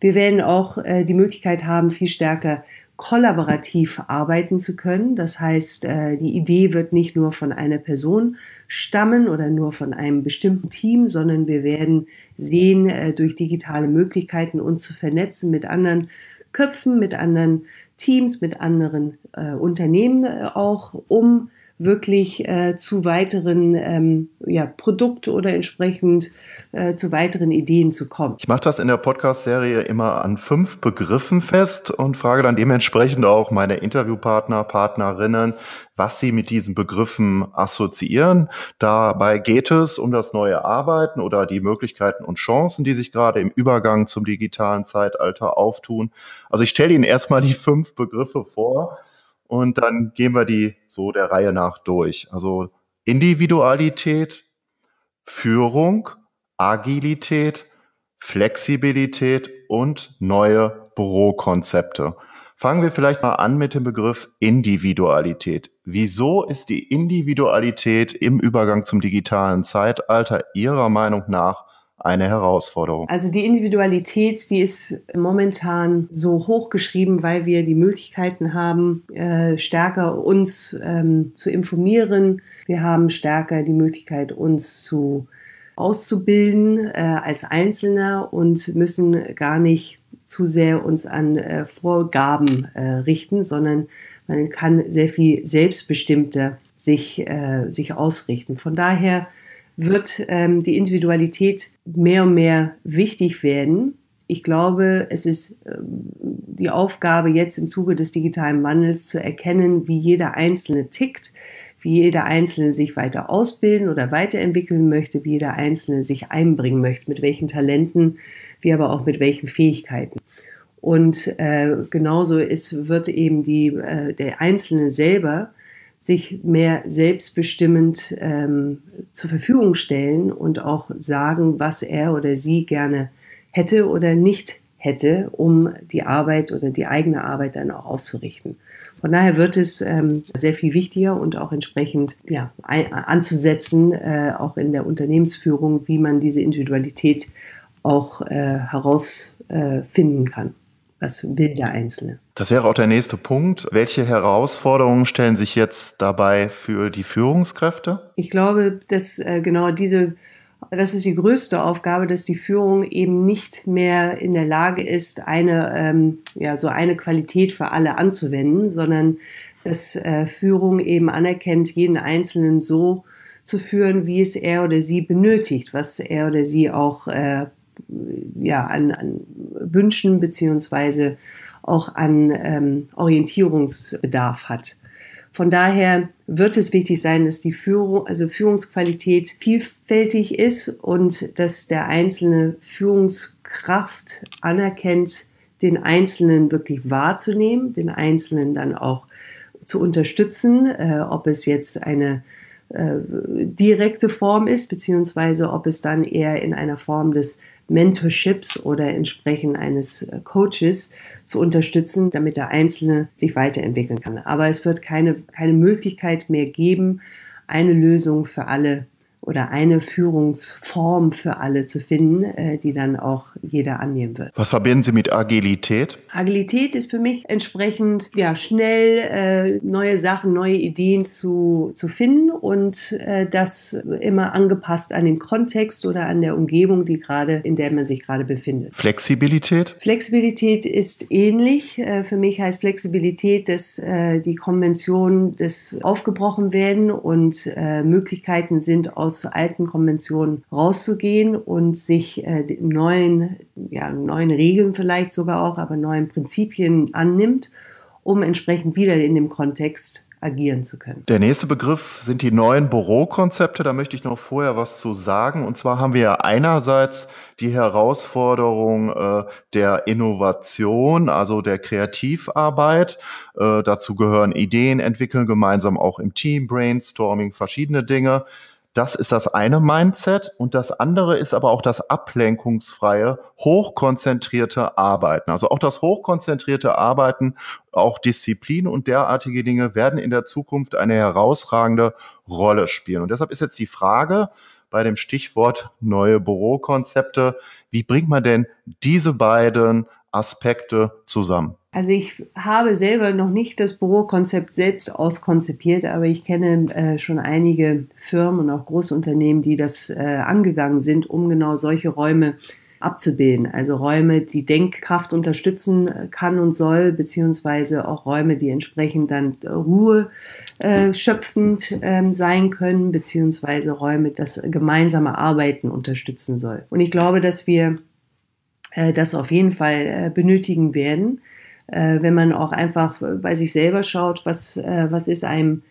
Wir 0.00 0.14
werden 0.14 0.40
auch 0.40 0.78
äh, 0.78 1.04
die 1.04 1.14
Möglichkeit 1.14 1.64
haben, 1.64 1.90
viel 1.90 2.08
stärker 2.08 2.64
kollaborativ 2.96 4.02
arbeiten 4.08 4.58
zu 4.58 4.76
können. 4.76 5.16
Das 5.16 5.40
heißt, 5.40 5.86
äh, 5.86 6.16
die 6.18 6.36
Idee 6.36 6.74
wird 6.74 6.92
nicht 6.92 7.16
nur 7.16 7.32
von 7.32 7.52
einer 7.52 7.78
Person 7.78 8.36
stammen 8.68 9.28
oder 9.28 9.48
nur 9.48 9.72
von 9.72 9.94
einem 9.94 10.22
bestimmten 10.22 10.68
Team, 10.70 11.08
sondern 11.08 11.46
wir 11.48 11.64
werden 11.64 12.06
sehen, 12.36 13.14
durch 13.16 13.34
digitale 13.34 13.88
Möglichkeiten 13.88 14.60
uns 14.60 14.84
zu 14.84 14.94
vernetzen 14.94 15.50
mit 15.50 15.66
anderen 15.66 16.08
Köpfen, 16.52 17.00
mit 17.00 17.14
anderen 17.14 17.64
Teams, 17.96 18.40
mit 18.40 18.60
anderen 18.60 19.18
Unternehmen 19.58 20.24
auch, 20.24 20.94
um 21.08 21.50
wirklich 21.80 22.46
äh, 22.46 22.76
zu 22.76 23.06
weiteren 23.06 23.74
ähm, 23.74 24.28
ja, 24.46 24.66
Produkt 24.66 25.28
oder 25.28 25.54
entsprechend 25.54 26.30
äh, 26.72 26.94
zu 26.94 27.10
weiteren 27.10 27.50
Ideen 27.50 27.90
zu 27.90 28.10
kommen. 28.10 28.36
Ich 28.38 28.48
mache 28.48 28.60
das 28.60 28.78
in 28.78 28.86
der 28.86 28.98
Podcast-Serie 28.98 29.80
immer 29.80 30.22
an 30.22 30.36
fünf 30.36 30.78
Begriffen 30.82 31.40
fest 31.40 31.90
und 31.90 32.18
frage 32.18 32.42
dann 32.42 32.54
dementsprechend 32.54 33.24
auch 33.24 33.50
meine 33.50 33.76
Interviewpartner, 33.76 34.62
Partnerinnen, 34.64 35.54
was 35.96 36.20
sie 36.20 36.32
mit 36.32 36.50
diesen 36.50 36.74
Begriffen 36.74 37.46
assoziieren. 37.54 38.50
Dabei 38.78 39.38
geht 39.38 39.70
es 39.70 39.98
um 39.98 40.12
das 40.12 40.34
neue 40.34 40.62
Arbeiten 40.62 41.20
oder 41.20 41.46
die 41.46 41.60
Möglichkeiten 41.60 42.24
und 42.24 42.36
Chancen, 42.36 42.84
die 42.84 42.92
sich 42.92 43.10
gerade 43.10 43.40
im 43.40 43.50
Übergang 43.54 44.06
zum 44.06 44.26
digitalen 44.26 44.84
Zeitalter 44.84 45.56
auftun. 45.56 46.10
Also 46.50 46.62
ich 46.62 46.70
stelle 46.70 46.92
Ihnen 46.92 47.04
erstmal 47.04 47.40
die 47.40 47.54
fünf 47.54 47.94
Begriffe 47.94 48.44
vor 48.44 48.98
und 49.50 49.78
dann 49.78 50.12
gehen 50.14 50.32
wir 50.32 50.44
die 50.44 50.76
so 50.86 51.10
der 51.10 51.32
Reihe 51.32 51.52
nach 51.52 51.78
durch. 51.78 52.28
Also 52.30 52.70
Individualität, 53.04 54.44
Führung, 55.24 56.08
Agilität, 56.56 57.66
Flexibilität 58.18 59.50
und 59.68 60.14
neue 60.20 60.92
Bürokonzepte. 60.94 62.14
Fangen 62.54 62.82
wir 62.82 62.92
vielleicht 62.92 63.24
mal 63.24 63.34
an 63.34 63.58
mit 63.58 63.74
dem 63.74 63.82
Begriff 63.82 64.28
Individualität. 64.38 65.72
Wieso 65.84 66.44
ist 66.44 66.68
die 66.68 66.88
Individualität 66.88 68.12
im 68.12 68.38
Übergang 68.38 68.84
zum 68.84 69.00
digitalen 69.00 69.64
Zeitalter 69.64 70.44
Ihrer 70.54 70.90
Meinung 70.90 71.24
nach 71.26 71.64
eine 72.00 72.28
Herausforderung. 72.28 73.08
Also 73.08 73.30
die 73.30 73.44
Individualität, 73.44 74.50
die 74.50 74.60
ist 74.60 75.02
momentan 75.14 76.08
so 76.10 76.46
hochgeschrieben, 76.46 77.22
weil 77.22 77.44
wir 77.46 77.64
die 77.64 77.74
Möglichkeiten 77.74 78.54
haben, 78.54 79.04
äh, 79.12 79.58
stärker 79.58 80.18
uns 80.18 80.76
ähm, 80.82 81.32
zu 81.34 81.50
informieren. 81.50 82.40
Wir 82.66 82.82
haben 82.82 83.10
stärker 83.10 83.62
die 83.62 83.74
Möglichkeit, 83.74 84.32
uns 84.32 84.82
zu 84.82 85.26
auszubilden 85.76 86.78
äh, 86.78 87.18
als 87.22 87.44
Einzelner 87.44 88.32
und 88.32 88.74
müssen 88.74 89.34
gar 89.34 89.58
nicht 89.58 89.98
zu 90.24 90.46
sehr 90.46 90.84
uns 90.84 91.06
an 91.06 91.36
äh, 91.36 91.64
Vorgaben 91.66 92.68
äh, 92.74 92.82
richten, 92.82 93.42
sondern 93.42 93.88
man 94.26 94.48
kann 94.48 94.84
sehr 94.90 95.08
viel 95.08 95.44
selbstbestimmter 95.46 96.58
sich, 96.74 97.26
äh, 97.26 97.70
sich 97.70 97.92
ausrichten. 97.92 98.56
Von 98.56 98.76
daher 98.76 99.26
wird 99.76 100.24
ähm, 100.28 100.60
die 100.60 100.76
Individualität 100.76 101.70
mehr 101.84 102.24
und 102.24 102.34
mehr 102.34 102.74
wichtig 102.84 103.42
werden. 103.42 103.94
Ich 104.26 104.42
glaube, 104.42 105.08
es 105.10 105.26
ist 105.26 105.60
ähm, 105.66 106.10
die 106.60 106.70
Aufgabe 106.70 107.30
jetzt 107.30 107.58
im 107.58 107.68
Zuge 107.68 107.96
des 107.96 108.12
digitalen 108.12 108.62
Wandels 108.62 109.06
zu 109.06 109.22
erkennen, 109.22 109.88
wie 109.88 109.98
jeder 109.98 110.34
Einzelne 110.34 110.88
tickt, 110.90 111.32
wie 111.80 112.02
jeder 112.02 112.24
Einzelne 112.24 112.72
sich 112.72 112.96
weiter 112.96 113.30
ausbilden 113.30 113.88
oder 113.88 114.10
weiterentwickeln 114.12 114.88
möchte, 114.88 115.24
wie 115.24 115.32
jeder 115.32 115.54
Einzelne 115.54 116.02
sich 116.02 116.30
einbringen 116.30 116.80
möchte, 116.80 117.08
mit 117.08 117.22
welchen 117.22 117.48
Talenten, 117.48 118.18
wie 118.60 118.72
aber 118.72 118.90
auch 118.90 119.06
mit 119.06 119.18
welchen 119.18 119.48
Fähigkeiten. 119.48 120.20
Und 120.80 121.34
äh, 121.38 121.76
genauso 121.90 122.38
ist, 122.38 122.88
wird 122.88 123.08
eben 123.08 123.42
die, 123.42 123.68
äh, 123.68 124.14
der 124.14 124.40
Einzelne 124.40 124.90
selber 124.90 125.50
sich 126.02 126.40
mehr 126.42 126.82
selbstbestimmend 126.86 128.16
ähm, 128.18 128.82
zur 129.12 129.28
Verfügung 129.28 129.74
stellen 129.74 130.32
und 130.32 130.58
auch 130.58 130.90
sagen, 130.98 131.60
was 131.60 131.82
er 131.82 132.14
oder 132.14 132.34
sie 132.34 132.64
gerne 132.64 133.10
hätte 133.50 133.86
oder 133.86 134.14
nicht 134.14 134.62
hätte, 134.78 135.28
um 135.32 135.74
die 135.92 136.02
Arbeit 136.02 136.52
oder 136.52 136.70
die 136.70 136.86
eigene 136.86 137.22
Arbeit 137.22 137.56
dann 137.56 137.70
auch 137.70 137.84
auszurichten. 137.84 138.56
Von 139.02 139.12
daher 139.12 139.36
wird 139.36 139.58
es 139.58 139.82
ähm, 139.82 140.24
sehr 140.34 140.54
viel 140.54 140.72
wichtiger 140.72 141.20
und 141.20 141.36
auch 141.36 141.52
entsprechend 141.52 142.16
ja, 142.24 142.50
ein, 142.62 142.92
anzusetzen, 142.92 143.92
äh, 143.92 144.32
auch 144.38 144.56
in 144.56 144.72
der 144.72 144.86
Unternehmensführung, 144.86 145.86
wie 145.86 145.98
man 145.98 146.20
diese 146.20 146.40
Individualität 146.40 147.26
auch 147.82 148.22
äh, 148.22 148.58
herausfinden 148.58 150.26
äh, 150.26 150.30
kann. 150.30 150.54
Was 150.98 151.36
will 151.36 151.54
der 151.54 151.68
Einzelne? 151.68 152.18
Das 152.40 152.50
wäre 152.50 152.64
auch 152.64 152.72
der 152.72 152.86
nächste 152.86 153.18
Punkt. 153.18 153.68
Welche 153.70 154.02
Herausforderungen 154.06 155.04
stellen 155.04 155.36
sich 155.36 155.56
jetzt 155.56 156.00
dabei 156.00 156.48
für 156.48 156.88
die 156.88 157.02
Führungskräfte? 157.02 158.00
Ich 158.16 158.30
glaube, 158.30 158.80
dass 158.88 159.18
äh, 159.18 159.42
genau 159.42 159.72
diese 159.72 160.14
das 160.70 160.94
ist 160.94 161.04
die 161.04 161.14
größte 161.14 161.62
Aufgabe, 161.62 162.06
dass 162.06 162.24
die 162.24 162.34
Führung 162.34 162.82
eben 162.84 163.26
nicht 163.26 163.66
mehr 163.66 164.22
in 164.22 164.32
der 164.32 164.46
Lage 164.46 164.82
ist, 164.82 165.28
eine, 165.28 165.74
ähm, 165.76 166.20
ja, 166.34 166.56
so 166.56 166.68
eine 166.68 166.96
Qualität 166.96 167.52
für 167.52 167.72
alle 167.72 167.98
anzuwenden, 167.98 168.70
sondern 168.70 169.18
dass 169.62 169.94
äh, 169.96 170.24
Führung 170.24 170.78
eben 170.78 171.10
anerkennt, 171.10 171.70
jeden 171.72 171.98
Einzelnen 171.98 172.62
so 172.62 173.04
zu 173.44 173.58
führen, 173.58 174.06
wie 174.06 174.22
es 174.22 174.34
er 174.34 174.64
oder 174.64 174.80
sie 174.80 175.02
benötigt, 175.02 175.74
was 175.74 176.00
er 176.00 176.28
oder 176.28 176.44
sie 176.44 176.70
auch 176.70 177.06
äh, 177.06 177.48
ja, 178.40 178.66
an, 178.66 178.92
an 178.92 179.20
Wünschen 179.60 180.20
beziehungsweise 180.20 181.18
auch 181.62 181.94
an 181.94 182.30
ähm, 182.30 182.88
Orientierungsbedarf 182.96 184.44
hat. 184.44 184.76
Von 185.32 185.50
daher 185.50 186.08
wird 186.26 186.56
es 186.56 186.72
wichtig 186.72 187.00
sein, 187.00 187.24
dass 187.24 187.40
die 187.40 187.52
Führung, 187.52 188.06
also 188.06 188.28
Führungsqualität 188.28 189.28
vielfältig 189.40 190.38
ist 190.38 190.68
und 190.68 191.38
dass 191.38 191.68
der 191.68 191.86
einzelne 191.86 192.56
Führungskraft 192.60 194.24
anerkennt, 194.40 195.26
den 195.62 195.76
Einzelnen 195.76 196.50
wirklich 196.50 196.88
wahrzunehmen, 196.88 197.74
den 197.74 197.90
Einzelnen 197.90 198.54
dann 198.54 198.74
auch 198.74 199.06
zu 199.64 199.78
unterstützen, 199.78 200.66
äh, 200.66 201.04
ob 201.08 201.26
es 201.26 201.44
jetzt 201.44 201.82
eine 201.82 202.22
äh, 202.70 202.96
direkte 203.04 204.08
Form 204.08 204.46
ist, 204.46 204.68
beziehungsweise 204.68 205.52
ob 205.52 205.66
es 205.66 205.80
dann 205.80 206.02
eher 206.02 206.42
in 206.42 206.54
einer 206.54 206.76
Form 206.76 207.12
des 207.12 207.40
Mentorships 207.68 208.64
oder 208.64 208.88
entsprechend 208.88 209.56
eines 209.56 210.02
äh, 210.02 210.20
Coaches 210.24 210.94
zu 211.30 211.40
unterstützen, 211.40 212.10
damit 212.10 212.36
der 212.36 212.48
Einzelne 212.48 213.08
sich 213.12 213.36
weiterentwickeln 213.36 214.00
kann. 214.00 214.18
Aber 214.18 214.48
es 214.48 214.64
wird 214.64 214.82
keine, 214.82 215.14
keine 215.14 215.52
Möglichkeit 215.52 216.28
mehr 216.28 216.46
geben, 216.46 217.00
eine 217.46 217.72
Lösung 217.72 218.26
für 218.26 218.46
alle 218.46 218.86
oder 219.22 219.50
eine 219.50 219.80
Führungsform 219.80 221.12
für 221.12 221.36
alle 221.36 221.66
zu 221.66 221.78
finden, 221.78 222.24
äh, 222.24 222.56
die 222.56 222.72
dann 222.72 222.96
auch 222.96 223.28
jeder 223.42 223.80
annehmen 223.80 224.16
wird. 224.16 224.32
Was 224.34 224.48
verbinden 224.48 224.82
Sie 224.82 224.92
mit 224.92 225.12
Agilität? 225.12 225.98
Agilität 226.10 226.74
ist 226.74 226.90
für 226.90 226.98
mich 226.98 227.28
entsprechend 227.28 228.10
ja 228.14 228.34
schnell 228.34 228.98
äh, 228.98 229.60
neue 229.62 229.98
Sachen, 229.98 230.32
neue 230.32 230.56
Ideen 230.56 231.04
zu, 231.04 231.70
zu 231.74 231.88
finden 231.88 232.30
und 232.40 232.92
äh, 232.92 233.26
das 233.26 233.74
immer 234.00 234.34
angepasst 234.34 234.92
an 234.92 235.04
den 235.04 235.18
Kontext 235.18 235.86
oder 235.86 236.06
an 236.06 236.20
der 236.20 236.36
Umgebung, 236.36 236.84
die 236.84 236.98
gerade 236.98 237.40
in 237.44 237.56
der 237.56 237.70
man 237.70 237.86
sich 237.86 238.04
gerade 238.04 238.24
befindet. 238.24 238.74
Flexibilität? 238.74 239.76
Flexibilität 239.80 240.64
ist 240.64 241.06
ähnlich. 241.10 241.78
Äh, 241.78 242.04
für 242.04 242.16
mich 242.16 242.40
heißt 242.40 242.60
Flexibilität, 242.60 243.48
dass 243.48 243.78
äh, 243.78 244.20
die 244.20 244.34
Konventionen 244.34 245.36
des 245.36 245.78
aufgebrochen 245.82 246.52
werden 246.52 246.90
und 246.90 247.50
äh, 247.54 247.82
Möglichkeiten 247.82 248.60
sind 248.60 248.96
aus 248.96 249.10
aus 249.10 249.26
alten 249.26 249.66
Konventionen 249.66 250.44
rauszugehen 250.52 251.34
und 251.34 251.76
sich 251.76 252.24
äh, 252.24 252.44
neuen, 252.60 253.36
ja, 253.56 253.90
neuen 253.90 254.30
Regeln 254.30 254.74
vielleicht 254.74 255.12
sogar 255.12 255.42
auch, 255.42 255.58
aber 255.58 255.76
neuen 255.76 256.08
Prinzipien 256.08 256.94
annimmt, 256.94 257.50
um 258.04 258.22
entsprechend 258.22 258.76
wieder 258.76 258.94
in 258.94 259.16
dem 259.16 259.28
Kontext 259.28 260.06
agieren 260.20 260.64
zu 260.64 260.78
können. 260.78 261.04
Der 261.08 261.18
nächste 261.18 261.46
Begriff 261.46 261.98
sind 262.02 262.22
die 262.22 262.30
neuen 262.30 262.68
Bürokonzepte. 262.68 263.62
Da 263.62 263.72
möchte 263.72 263.96
ich 263.96 264.04
noch 264.04 264.18
vorher 264.18 264.56
was 264.56 264.78
zu 264.78 264.94
sagen. 264.94 265.46
Und 265.46 265.56
zwar 265.56 265.78
haben 265.78 265.94
wir 265.94 266.00
ja 266.00 266.14
einerseits 266.14 267.08
die 267.40 267.52
Herausforderung 267.52 268.90
äh, 268.90 269.24
der 269.54 269.86
Innovation, 269.86 271.08
also 271.08 271.40
der 271.40 271.58
Kreativarbeit. 271.58 272.98
Äh, 273.38 273.62
dazu 273.62 273.96
gehören 273.96 274.32
Ideen 274.32 274.78
entwickeln, 274.78 275.26
gemeinsam 275.26 275.78
auch 275.78 275.98
im 275.98 276.12
Team, 276.12 276.46
Brainstorming, 276.46 277.32
verschiedene 277.32 277.82
Dinge. 277.82 278.24
Das 278.72 278.94
ist 278.94 279.10
das 279.10 279.26
eine 279.26 279.58
Mindset 279.58 280.32
und 280.38 280.54
das 280.54 280.70
andere 280.70 281.18
ist 281.18 281.34
aber 281.34 281.50
auch 281.50 281.60
das 281.60 281.80
ablenkungsfreie, 281.90 283.18
hochkonzentrierte 283.40 284.78
Arbeiten. 284.78 285.32
Also 285.32 285.50
auch 285.50 285.58
das 285.58 285.82
hochkonzentrierte 285.82 286.78
Arbeiten, 286.78 287.34
auch 287.72 287.98
Disziplin 287.98 288.68
und 288.68 288.86
derartige 288.86 289.42
Dinge 289.42 289.74
werden 289.74 289.98
in 289.98 290.10
der 290.10 290.24
Zukunft 290.24 290.76
eine 290.76 290.94
herausragende 290.94 291.94
Rolle 292.28 292.68
spielen. 292.68 293.02
Und 293.02 293.10
deshalb 293.10 293.32
ist 293.32 293.40
jetzt 293.40 293.58
die 293.58 293.66
Frage 293.66 294.30
bei 294.70 294.84
dem 294.84 294.96
Stichwort 294.96 295.70
neue 295.80 296.20
Bürokonzepte, 296.20 297.40
wie 297.70 297.82
bringt 297.82 298.08
man 298.08 298.22
denn 298.22 298.46
diese 298.84 299.12
beiden 299.12 299.86
Aspekte 300.12 300.92
zusammen? 301.06 301.56
Also 301.72 301.92
ich 301.92 302.24
habe 302.34 302.74
selber 302.74 303.12
noch 303.12 303.30
nicht 303.30 303.60
das 303.60 303.78
Bürokonzept 303.78 304.52
selbst 304.52 304.88
auskonzipiert, 304.90 305.84
aber 305.84 306.04
ich 306.04 306.24
kenne 306.24 306.74
äh, 306.74 306.98
schon 306.98 307.20
einige 307.20 307.84
Firmen 307.96 308.40
und 308.40 308.50
auch 308.50 308.66
Großunternehmen, 308.66 309.42
die 309.42 309.56
das 309.56 309.88
äh, 309.88 310.02
angegangen 310.02 310.80
sind, 310.80 311.08
um 311.08 311.28
genau 311.28 311.54
solche 311.54 311.90
Räume 311.90 312.34
abzubilden. 312.80 313.46
Also 313.46 313.76
Räume, 313.76 314.22
die 314.22 314.44
Denkkraft 314.44 315.12
unterstützen 315.12 315.86
äh, 315.86 316.08
kann 316.10 316.40
und 316.40 316.50
soll, 316.50 316.90
beziehungsweise 316.92 317.86
auch 317.86 318.04
Räume, 318.04 318.36
die 318.36 318.50
entsprechend 318.50 319.12
dann 319.12 319.36
Ruhe 319.46 320.10
äh, 320.58 320.92
schöpfend 320.92 321.78
ähm, 321.82 322.12
sein 322.12 322.50
können, 322.50 322.90
beziehungsweise 322.90 323.72
Räume, 323.72 324.10
das 324.10 324.42
gemeinsame 324.42 325.16
Arbeiten 325.16 325.70
unterstützen 325.70 326.36
soll. 326.36 326.64
Und 326.68 326.80
ich 326.80 326.90
glaube, 326.90 327.20
dass 327.20 327.46
wir 327.46 327.78
äh, 328.72 328.92
das 328.92 329.14
auf 329.14 329.30
jeden 329.30 329.52
Fall 329.52 329.86
äh, 329.86 330.10
benötigen 330.12 330.74
werden 330.74 331.20
äh, 331.70 331.98
wenn 332.00 332.14
man 332.14 332.32
auch 332.32 332.52
einfach 332.52 332.96
bei 333.00 333.34
sich 333.34 333.52
selber 333.52 333.82
schaut, 333.82 334.22
was, 334.24 334.56
äh, 334.56 334.86
was 334.90 335.08
ist 335.08 335.24
einem 335.24 335.62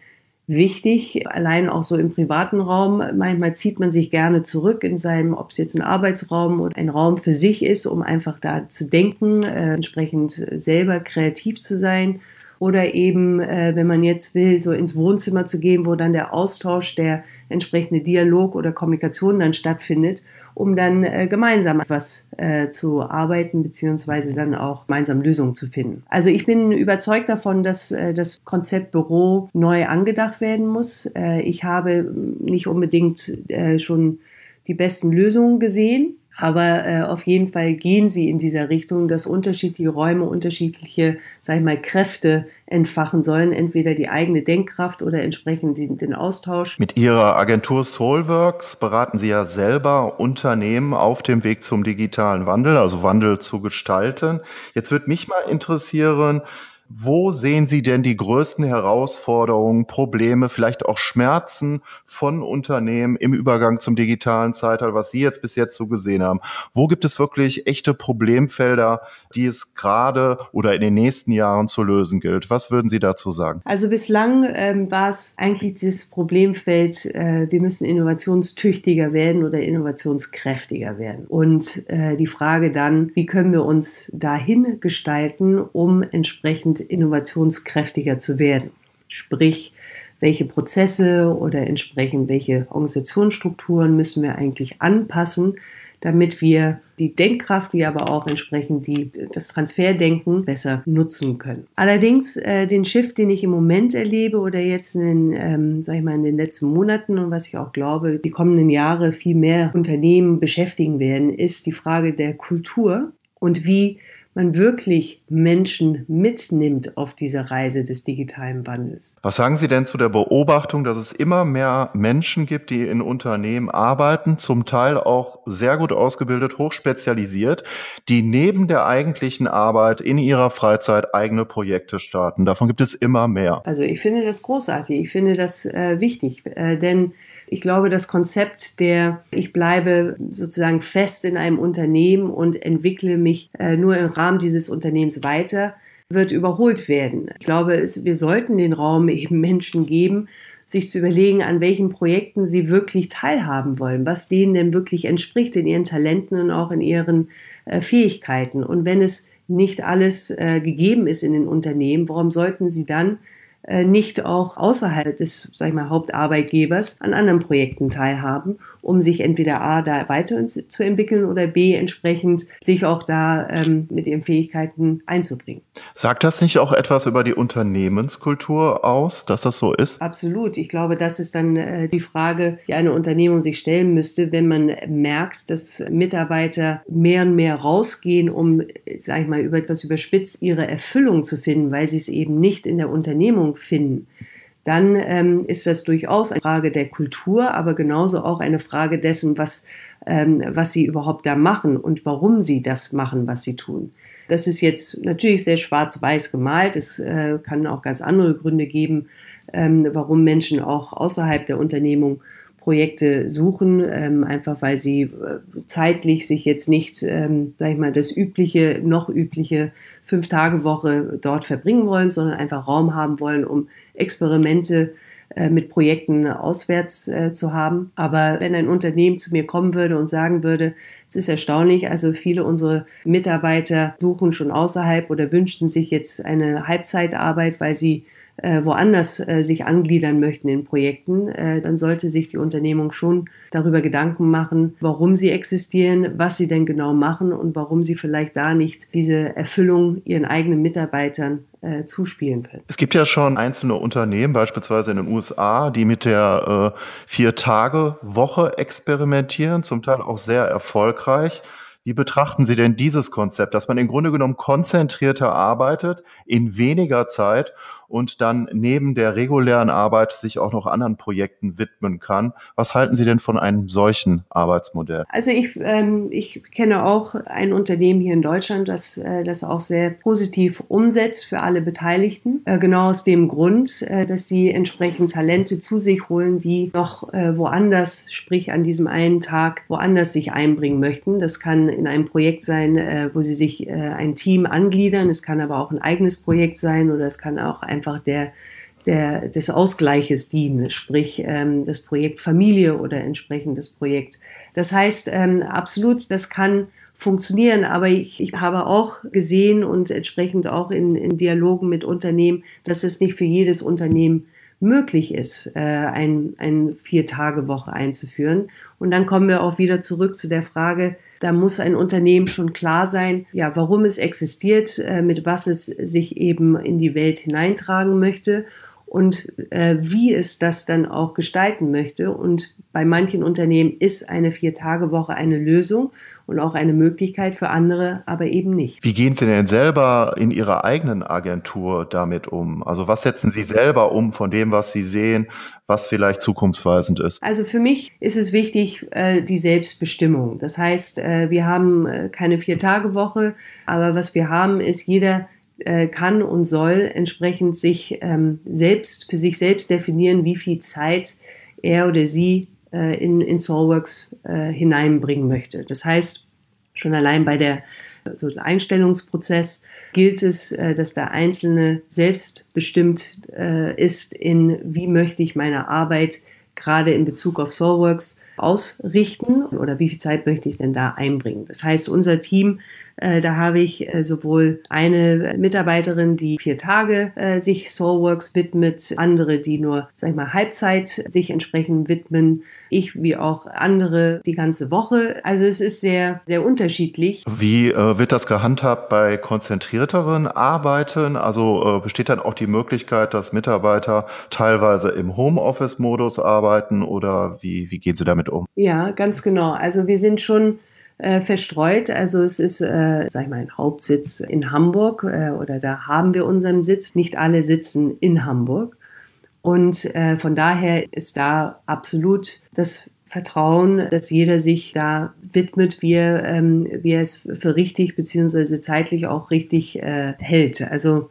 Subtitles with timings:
[0.50, 3.04] wichtig, allein auch so im privaten Raum.
[3.16, 6.90] Manchmal zieht man sich gerne zurück in seinem, ob es jetzt ein Arbeitsraum oder ein
[6.90, 12.22] Raum für sich ist, um einfach da zu denken, äh, entsprechend selber kreativ zu sein.
[12.58, 16.34] Oder eben, äh, wenn man jetzt will, so ins Wohnzimmer zu gehen, wo dann der
[16.34, 20.24] Austausch, der entsprechende Dialog oder Kommunikation dann stattfindet
[20.60, 26.04] um dann äh, gemeinsam etwas äh, zu arbeiten, beziehungsweise dann auch gemeinsam Lösungen zu finden.
[26.10, 31.06] Also ich bin überzeugt davon, dass äh, das Konzept Büro neu angedacht werden muss.
[31.16, 32.04] Äh, ich habe
[32.40, 34.20] nicht unbedingt äh, schon
[34.68, 39.28] die besten Lösungen gesehen, aber äh, auf jeden Fall gehen sie in dieser Richtung, dass
[39.28, 45.78] unterschiedliche Räume unterschiedliche, sag ich mal, Kräfte entfachen sollen, entweder die eigene Denkkraft oder entsprechend
[45.78, 46.80] den, den Austausch.
[46.80, 52.78] Mit Ihrer Agentur Soulworks beraten Sie ja selber Unternehmen auf dem Weg zum digitalen Wandel,
[52.78, 54.40] also Wandel zu gestalten.
[54.74, 56.42] Jetzt würde mich mal interessieren,
[56.90, 63.80] wo sehen Sie denn die größten Herausforderungen, Probleme, vielleicht auch Schmerzen von Unternehmen im Übergang
[63.80, 66.40] zum digitalen Zeitalter, was Sie jetzt bis jetzt so gesehen haben?
[66.74, 69.02] Wo gibt es wirklich echte Problemfelder,
[69.36, 72.50] die es gerade oder in den nächsten Jahren zu lösen gilt?
[72.50, 73.62] Was würden Sie dazu sagen?
[73.66, 80.98] Also bislang ähm, war es eigentlich das Problemfeld, äh, wir müssen innovationstüchtiger werden oder innovationskräftiger
[80.98, 81.26] werden.
[81.28, 88.40] Und äh, die Frage dann, wie können wir uns dahin gestalten, um entsprechend innovationskräftiger zu
[88.40, 88.72] werden.
[89.08, 89.74] Sprich,
[90.20, 95.56] welche Prozesse oder entsprechend welche Organisationsstrukturen müssen wir eigentlich anpassen,
[96.02, 101.66] damit wir die Denkkraft, wie aber auch entsprechend die, das Transferdenken besser nutzen können.
[101.76, 105.96] Allerdings äh, den Shift, den ich im Moment erlebe oder jetzt in den, ähm, sag
[105.96, 109.36] ich mal, in den letzten Monaten und was ich auch glaube, die kommenden Jahre viel
[109.36, 114.00] mehr Unternehmen beschäftigen werden, ist die Frage der Kultur und wie
[114.40, 119.18] man wirklich Menschen mitnimmt auf dieser Reise des digitalen Wandels.
[119.22, 123.02] Was sagen Sie denn zu der Beobachtung, dass es immer mehr Menschen gibt, die in
[123.02, 127.66] Unternehmen arbeiten, zum Teil auch sehr gut ausgebildet, hochspezialisiert,
[128.08, 132.46] die neben der eigentlichen Arbeit in ihrer Freizeit eigene Projekte starten?
[132.46, 133.62] Davon gibt es immer mehr.
[133.66, 137.12] Also ich finde das großartig, ich finde das äh, wichtig, äh, denn
[137.52, 143.50] ich glaube, das Konzept der, ich bleibe sozusagen fest in einem Unternehmen und entwickle mich
[143.58, 145.74] äh, nur im Rahmen dieses Unternehmens weiter,
[146.10, 147.30] wird überholt werden.
[147.40, 150.28] Ich glaube, wir sollten den Raum eben Menschen geben,
[150.66, 155.56] sich zu überlegen, an welchen Projekten sie wirklich teilhaben wollen, was denen denn wirklich entspricht
[155.56, 157.30] in ihren Talenten und auch in ihren
[157.66, 158.64] äh, Fähigkeiten.
[158.64, 163.18] Und wenn es nicht alles äh, gegeben ist in den Unternehmen, warum sollten sie dann
[163.84, 168.58] nicht auch außerhalb des, sag ich mal, Hauptarbeitgebers an anderen Projekten teilhaben
[168.90, 174.24] um sich entweder A, da weiterzuentwickeln oder B, entsprechend sich auch da ähm, mit ihren
[174.24, 175.62] Fähigkeiten einzubringen.
[175.94, 180.02] Sagt das nicht auch etwas über die Unternehmenskultur aus, dass das so ist?
[180.02, 180.58] Absolut.
[180.58, 184.48] Ich glaube, das ist dann äh, die Frage, die eine Unternehmung sich stellen müsste, wenn
[184.48, 188.64] man merkt, dass Mitarbeiter mehr und mehr rausgehen, um,
[188.98, 192.66] sag ich mal, über etwas überspitzt ihre Erfüllung zu finden, weil sie es eben nicht
[192.66, 194.08] in der Unternehmung finden
[194.64, 199.38] dann ähm, ist das durchaus eine Frage der Kultur, aber genauso auch eine Frage dessen,
[199.38, 199.66] was,
[200.06, 203.92] ähm, was sie überhaupt da machen und warum sie das machen, was sie tun.
[204.28, 206.76] Das ist jetzt natürlich sehr schwarz-weiß gemalt.
[206.76, 209.08] Es äh, kann auch ganz andere Gründe geben,
[209.54, 212.22] ähm, warum Menschen auch außerhalb der Unternehmung
[212.70, 217.92] Projekte suchen, ähm, einfach weil sie äh, zeitlich sich jetzt nicht, ähm, sag ich mal,
[217.92, 219.72] das übliche, noch übliche
[220.04, 224.94] Fünf-Tage-Woche dort verbringen wollen, sondern einfach Raum haben wollen, um Experimente
[225.36, 227.92] äh, mit Projekten auswärts äh, zu haben.
[227.96, 230.76] Aber wenn ein Unternehmen zu mir kommen würde und sagen würde,
[231.08, 236.68] es ist erstaunlich, also viele unserer Mitarbeiter suchen schon außerhalb oder wünschten sich jetzt eine
[236.68, 238.06] Halbzeitarbeit, weil sie
[238.64, 243.82] woanders äh, sich angliedern möchten in Projekten, äh, dann sollte sich die Unternehmung schon darüber
[243.82, 248.54] Gedanken machen, warum sie existieren, was sie denn genau machen und warum sie vielleicht da
[248.54, 252.64] nicht diese Erfüllung ihren eigenen Mitarbeitern äh, zuspielen können.
[252.68, 258.58] Es gibt ja schon einzelne Unternehmen, beispielsweise in den USA, die mit der äh, Vier-Tage-Woche
[258.58, 261.42] experimentieren, zum Teil auch sehr erfolgreich.
[261.84, 267.08] Wie betrachten Sie denn dieses Konzept, dass man im Grunde genommen konzentrierter arbeitet, in weniger
[267.08, 267.54] Zeit
[267.90, 272.34] und dann neben der regulären Arbeit sich auch noch anderen Projekten widmen kann?
[272.56, 275.06] Was halten Sie denn von einem solchen Arbeitsmodell?
[275.10, 279.60] Also ich, ähm, ich kenne auch ein Unternehmen hier in Deutschland, das äh, das auch
[279.60, 282.42] sehr positiv umsetzt für alle Beteiligten.
[282.46, 287.12] Äh, genau aus dem Grund, äh, dass sie entsprechend Talente zu sich holen, die noch
[287.14, 291.20] äh, woanders, sprich an diesem einen Tag, woanders sich einbringen möchten.
[291.20, 295.10] Das kann in einem Projekt sein, äh, wo sie sich äh, ein Team angliedern.
[295.10, 298.34] Es kann aber auch ein eigenes Projekt sein oder es kann auch einfach der,
[298.86, 304.20] der, des Ausgleiches dienen, sprich ähm, das Projekt Familie oder entsprechend das Projekt.
[304.54, 310.48] Das heißt, ähm, absolut, das kann funktionieren, aber ich, ich habe auch gesehen und entsprechend
[310.48, 314.28] auch in, in Dialogen mit Unternehmen, dass es nicht für jedes Unternehmen
[314.60, 318.50] möglich ist, äh, ein, ein Vier-Tage-Woche einzuführen.
[318.80, 322.54] Und dann kommen wir auch wieder zurück zu der Frage, da muss ein Unternehmen schon
[322.54, 327.20] klar sein, ja, warum es existiert, äh, mit was es sich eben in die Welt
[327.20, 328.46] hineintragen möchte
[328.90, 332.12] und äh, wie es das dann auch gestalten möchte.
[332.12, 335.92] Und bei manchen Unternehmen ist eine Vier-Tage-Woche eine Lösung
[336.26, 338.84] und auch eine Möglichkeit für andere, aber eben nicht.
[338.84, 342.64] Wie gehen Sie denn selber in Ihrer eigenen Agentur damit um?
[342.64, 345.28] Also was setzen Sie selber um von dem, was Sie sehen,
[345.68, 347.22] was vielleicht zukunftsweisend ist?
[347.22, 350.40] Also für mich ist es wichtig, äh, die Selbstbestimmung.
[350.40, 353.36] Das heißt, äh, wir haben äh, keine Vier-Tage-Woche,
[353.68, 355.28] aber was wir haben, ist jeder
[355.92, 361.18] kann und soll entsprechend sich ähm, selbst für sich selbst definieren, wie viel Zeit
[361.62, 365.66] er oder sie äh, in, in Soulworks äh, hineinbringen möchte.
[365.66, 366.28] Das heißt,
[366.74, 367.64] schon allein bei der
[368.14, 375.36] so Einstellungsprozess gilt es, äh, dass der Einzelne selbstbestimmt äh, ist in, wie möchte ich
[375.36, 376.20] meine Arbeit
[376.56, 381.46] gerade in Bezug auf Soulworks ausrichten oder wie viel Zeit möchte ich denn da einbringen.
[381.48, 387.12] Das heißt, unser Team äh, da habe ich äh, sowohl eine Mitarbeiterin, die vier Tage
[387.16, 392.44] äh, sich Soulworks widmet, andere, die nur, sag ich mal, Halbzeit sich entsprechend widmen.
[392.72, 395.22] Ich wie auch andere die ganze Woche.
[395.24, 397.24] Also es ist sehr, sehr unterschiedlich.
[397.28, 401.16] Wie äh, wird das gehandhabt bei konzentrierteren Arbeiten?
[401.16, 407.72] Also äh, besteht dann auch die Möglichkeit, dass Mitarbeiter teilweise im Homeoffice-Modus arbeiten oder wie,
[407.72, 408.46] wie gehen Sie damit um?
[408.56, 409.54] Ja, ganz genau.
[409.54, 410.60] Also wir sind schon
[411.00, 411.90] äh, verstreut.
[411.90, 416.14] Also es ist, äh, sag ich mal, ein Hauptsitz in Hamburg äh, oder da haben
[416.14, 416.94] wir unseren Sitz.
[416.94, 418.78] Nicht alle sitzen in Hamburg.
[419.42, 425.94] Und äh, von daher ist da absolut das Vertrauen, dass jeder sich da widmet, wie
[425.94, 430.62] er, ähm, wie er es für richtig beziehungsweise zeitlich auch richtig äh, hält.
[430.62, 431.10] Also